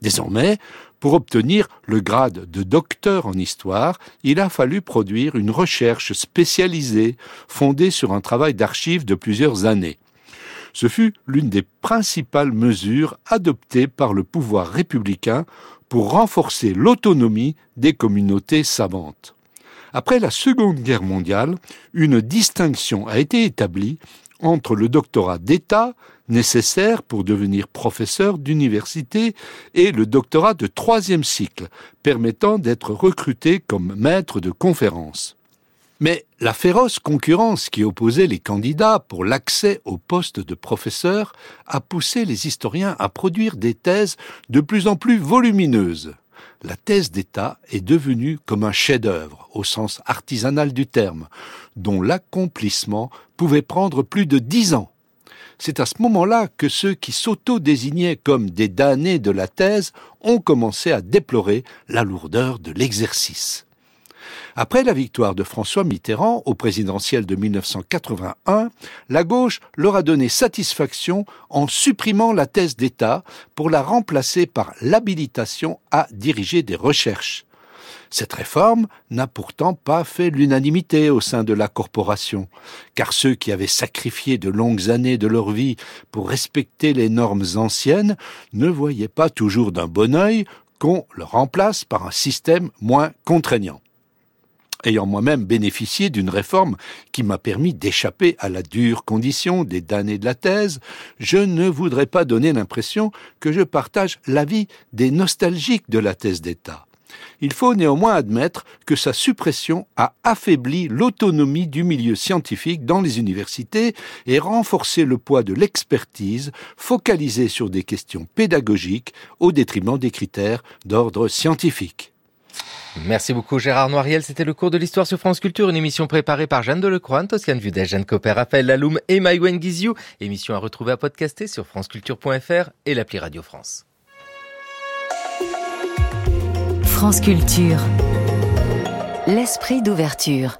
Désormais, 0.00 0.58
pour 1.00 1.14
obtenir 1.14 1.68
le 1.86 2.00
grade 2.00 2.50
de 2.50 2.62
docteur 2.62 3.26
en 3.26 3.32
histoire, 3.34 3.98
il 4.24 4.40
a 4.40 4.48
fallu 4.48 4.80
produire 4.80 5.36
une 5.36 5.50
recherche 5.50 6.12
spécialisée 6.12 7.16
fondée 7.46 7.90
sur 7.90 8.12
un 8.12 8.20
travail 8.20 8.54
d'archives 8.54 9.04
de 9.04 9.14
plusieurs 9.14 9.64
années. 9.64 9.98
Ce 10.72 10.88
fut 10.88 11.14
l'une 11.26 11.48
des 11.48 11.62
principales 11.62 12.52
mesures 12.52 13.18
adoptées 13.26 13.86
par 13.86 14.12
le 14.12 14.24
pouvoir 14.24 14.68
républicain 14.68 15.46
pour 15.88 16.10
renforcer 16.10 16.74
l'autonomie 16.74 17.56
des 17.76 17.94
communautés 17.94 18.64
savantes. 18.64 19.34
Après 19.92 20.18
la 20.18 20.30
Seconde 20.30 20.80
Guerre 20.80 21.02
mondiale, 21.02 21.56
une 21.94 22.20
distinction 22.20 23.06
a 23.06 23.18
été 23.18 23.44
établie 23.44 23.98
entre 24.40 24.76
le 24.76 24.88
doctorat 24.88 25.38
d'État, 25.38 25.94
nécessaire 26.28 27.02
pour 27.02 27.24
devenir 27.24 27.68
professeur 27.68 28.38
d'université, 28.38 29.34
et 29.74 29.92
le 29.92 30.06
doctorat 30.06 30.54
de 30.54 30.66
troisième 30.66 31.24
cycle, 31.24 31.68
permettant 32.02 32.58
d'être 32.58 32.92
recruté 32.92 33.60
comme 33.60 33.94
maître 33.96 34.40
de 34.40 34.50
conférence. 34.50 35.36
Mais 36.00 36.26
la 36.38 36.52
féroce 36.52 37.00
concurrence 37.00 37.70
qui 37.70 37.82
opposait 37.82 38.28
les 38.28 38.38
candidats 38.38 39.00
pour 39.00 39.24
l'accès 39.24 39.80
au 39.84 39.98
poste 39.98 40.38
de 40.38 40.54
professeur 40.54 41.32
a 41.66 41.80
poussé 41.80 42.24
les 42.24 42.46
historiens 42.46 42.94
à 43.00 43.08
produire 43.08 43.56
des 43.56 43.74
thèses 43.74 44.16
de 44.48 44.60
plus 44.60 44.86
en 44.86 44.94
plus 44.94 45.18
volumineuses 45.18 46.14
la 46.62 46.76
thèse 46.76 47.10
d'État 47.10 47.58
est 47.70 47.80
devenue 47.80 48.38
comme 48.44 48.64
un 48.64 48.72
chef-d'œuvre, 48.72 49.48
au 49.52 49.64
sens 49.64 50.00
artisanal 50.06 50.72
du 50.72 50.86
terme, 50.86 51.28
dont 51.76 52.02
l'accomplissement 52.02 53.10
pouvait 53.36 53.62
prendre 53.62 54.02
plus 54.02 54.26
de 54.26 54.38
dix 54.38 54.74
ans. 54.74 54.90
C'est 55.58 55.80
à 55.80 55.86
ce 55.86 56.00
moment-là 56.00 56.48
que 56.56 56.68
ceux 56.68 56.94
qui 56.94 57.12
s'auto-désignaient 57.12 58.16
comme 58.16 58.50
des 58.50 58.68
damnés 58.68 59.18
de 59.18 59.30
la 59.30 59.48
thèse 59.48 59.92
ont 60.20 60.38
commencé 60.38 60.92
à 60.92 61.00
déplorer 61.00 61.64
la 61.88 62.04
lourdeur 62.04 62.58
de 62.58 62.72
l'exercice. 62.72 63.66
Après 64.60 64.82
la 64.82 64.92
victoire 64.92 65.36
de 65.36 65.44
François 65.44 65.84
Mitterrand 65.84 66.42
au 66.44 66.52
présidentiel 66.52 67.26
de 67.26 67.36
1981, 67.36 68.70
la 69.08 69.22
gauche 69.22 69.60
leur 69.76 69.94
a 69.94 70.02
donné 70.02 70.28
satisfaction 70.28 71.26
en 71.48 71.68
supprimant 71.68 72.32
la 72.32 72.46
thèse 72.46 72.74
d'État 72.74 73.22
pour 73.54 73.70
la 73.70 73.82
remplacer 73.82 74.46
par 74.46 74.74
l'habilitation 74.80 75.78
à 75.92 76.08
diriger 76.10 76.64
des 76.64 76.74
recherches. 76.74 77.46
Cette 78.10 78.32
réforme 78.32 78.88
n'a 79.10 79.28
pourtant 79.28 79.74
pas 79.74 80.02
fait 80.02 80.30
l'unanimité 80.30 81.08
au 81.08 81.20
sein 81.20 81.44
de 81.44 81.52
la 81.52 81.68
corporation, 81.68 82.48
car 82.96 83.12
ceux 83.12 83.36
qui 83.36 83.52
avaient 83.52 83.68
sacrifié 83.68 84.38
de 84.38 84.50
longues 84.50 84.90
années 84.90 85.18
de 85.18 85.28
leur 85.28 85.52
vie 85.52 85.76
pour 86.10 86.28
respecter 86.28 86.94
les 86.94 87.10
normes 87.10 87.44
anciennes 87.54 88.16
ne 88.52 88.66
voyaient 88.66 89.06
pas 89.06 89.30
toujours 89.30 89.70
d'un 89.70 89.86
bon 89.86 90.16
œil 90.16 90.46
qu'on 90.80 91.06
le 91.14 91.22
remplace 91.22 91.84
par 91.84 92.08
un 92.08 92.10
système 92.10 92.70
moins 92.80 93.12
contraignant 93.24 93.80
ayant 94.88 95.06
moi-même 95.06 95.44
bénéficié 95.44 96.10
d'une 96.10 96.30
réforme 96.30 96.76
qui 97.12 97.22
m'a 97.22 97.38
permis 97.38 97.74
d'échapper 97.74 98.36
à 98.38 98.48
la 98.48 98.62
dure 98.62 99.04
condition 99.04 99.64
des 99.64 99.80
damnés 99.80 100.18
de 100.18 100.24
la 100.24 100.34
thèse, 100.34 100.80
je 101.18 101.38
ne 101.38 101.68
voudrais 101.68 102.06
pas 102.06 102.24
donner 102.24 102.52
l'impression 102.52 103.12
que 103.40 103.52
je 103.52 103.62
partage 103.62 104.18
l'avis 104.26 104.66
des 104.92 105.10
nostalgiques 105.10 105.88
de 105.88 105.98
la 105.98 106.14
thèse 106.14 106.40
d'État. 106.40 106.86
Il 107.40 107.52
faut 107.52 107.74
néanmoins 107.74 108.14
admettre 108.14 108.64
que 108.84 108.96
sa 108.96 109.12
suppression 109.12 109.86
a 109.96 110.14
affaibli 110.24 110.88
l'autonomie 110.88 111.68
du 111.68 111.84
milieu 111.84 112.14
scientifique 112.14 112.84
dans 112.84 113.00
les 113.00 113.18
universités 113.18 113.94
et 114.26 114.38
renforcé 114.38 115.04
le 115.04 115.18
poids 115.18 115.42
de 115.42 115.54
l'expertise 115.54 116.50
focalisée 116.76 117.48
sur 117.48 117.70
des 117.70 117.84
questions 117.84 118.26
pédagogiques 118.34 119.14
au 119.38 119.52
détriment 119.52 119.98
des 119.98 120.10
critères 120.10 120.62
d'ordre 120.84 121.28
scientifique. 121.28 122.12
Merci 123.04 123.32
beaucoup 123.32 123.58
Gérard 123.58 123.88
Noiriel. 123.88 124.22
C'était 124.22 124.44
le 124.44 124.54
cours 124.54 124.70
de 124.70 124.78
l'histoire 124.78 125.06
sur 125.06 125.18
France 125.18 125.40
Culture, 125.40 125.68
une 125.68 125.76
émission 125.76 126.06
préparée 126.06 126.46
par 126.46 126.62
Jeanne 126.62 126.80
Delecroix, 126.80 127.24
Toscane 127.24 127.58
Vudel, 127.58 127.86
Jeanne 127.86 128.04
Copper, 128.04 128.32
Raphaël 128.32 128.66
Laloum 128.66 128.98
et 129.08 129.20
Maïwen 129.20 129.58
Guizou. 129.58 129.94
Émission 130.20 130.54
à 130.54 130.58
retrouver 130.58 130.92
à 130.92 130.96
podcaster 130.96 131.46
sur 131.46 131.66
franceculture.fr 131.66 132.70
et 132.86 132.94
l'appli 132.94 133.18
Radio 133.18 133.42
France. 133.42 133.84
France 136.82 137.20
Culture. 137.20 137.78
L'esprit 139.26 139.82
d'ouverture. 139.82 140.58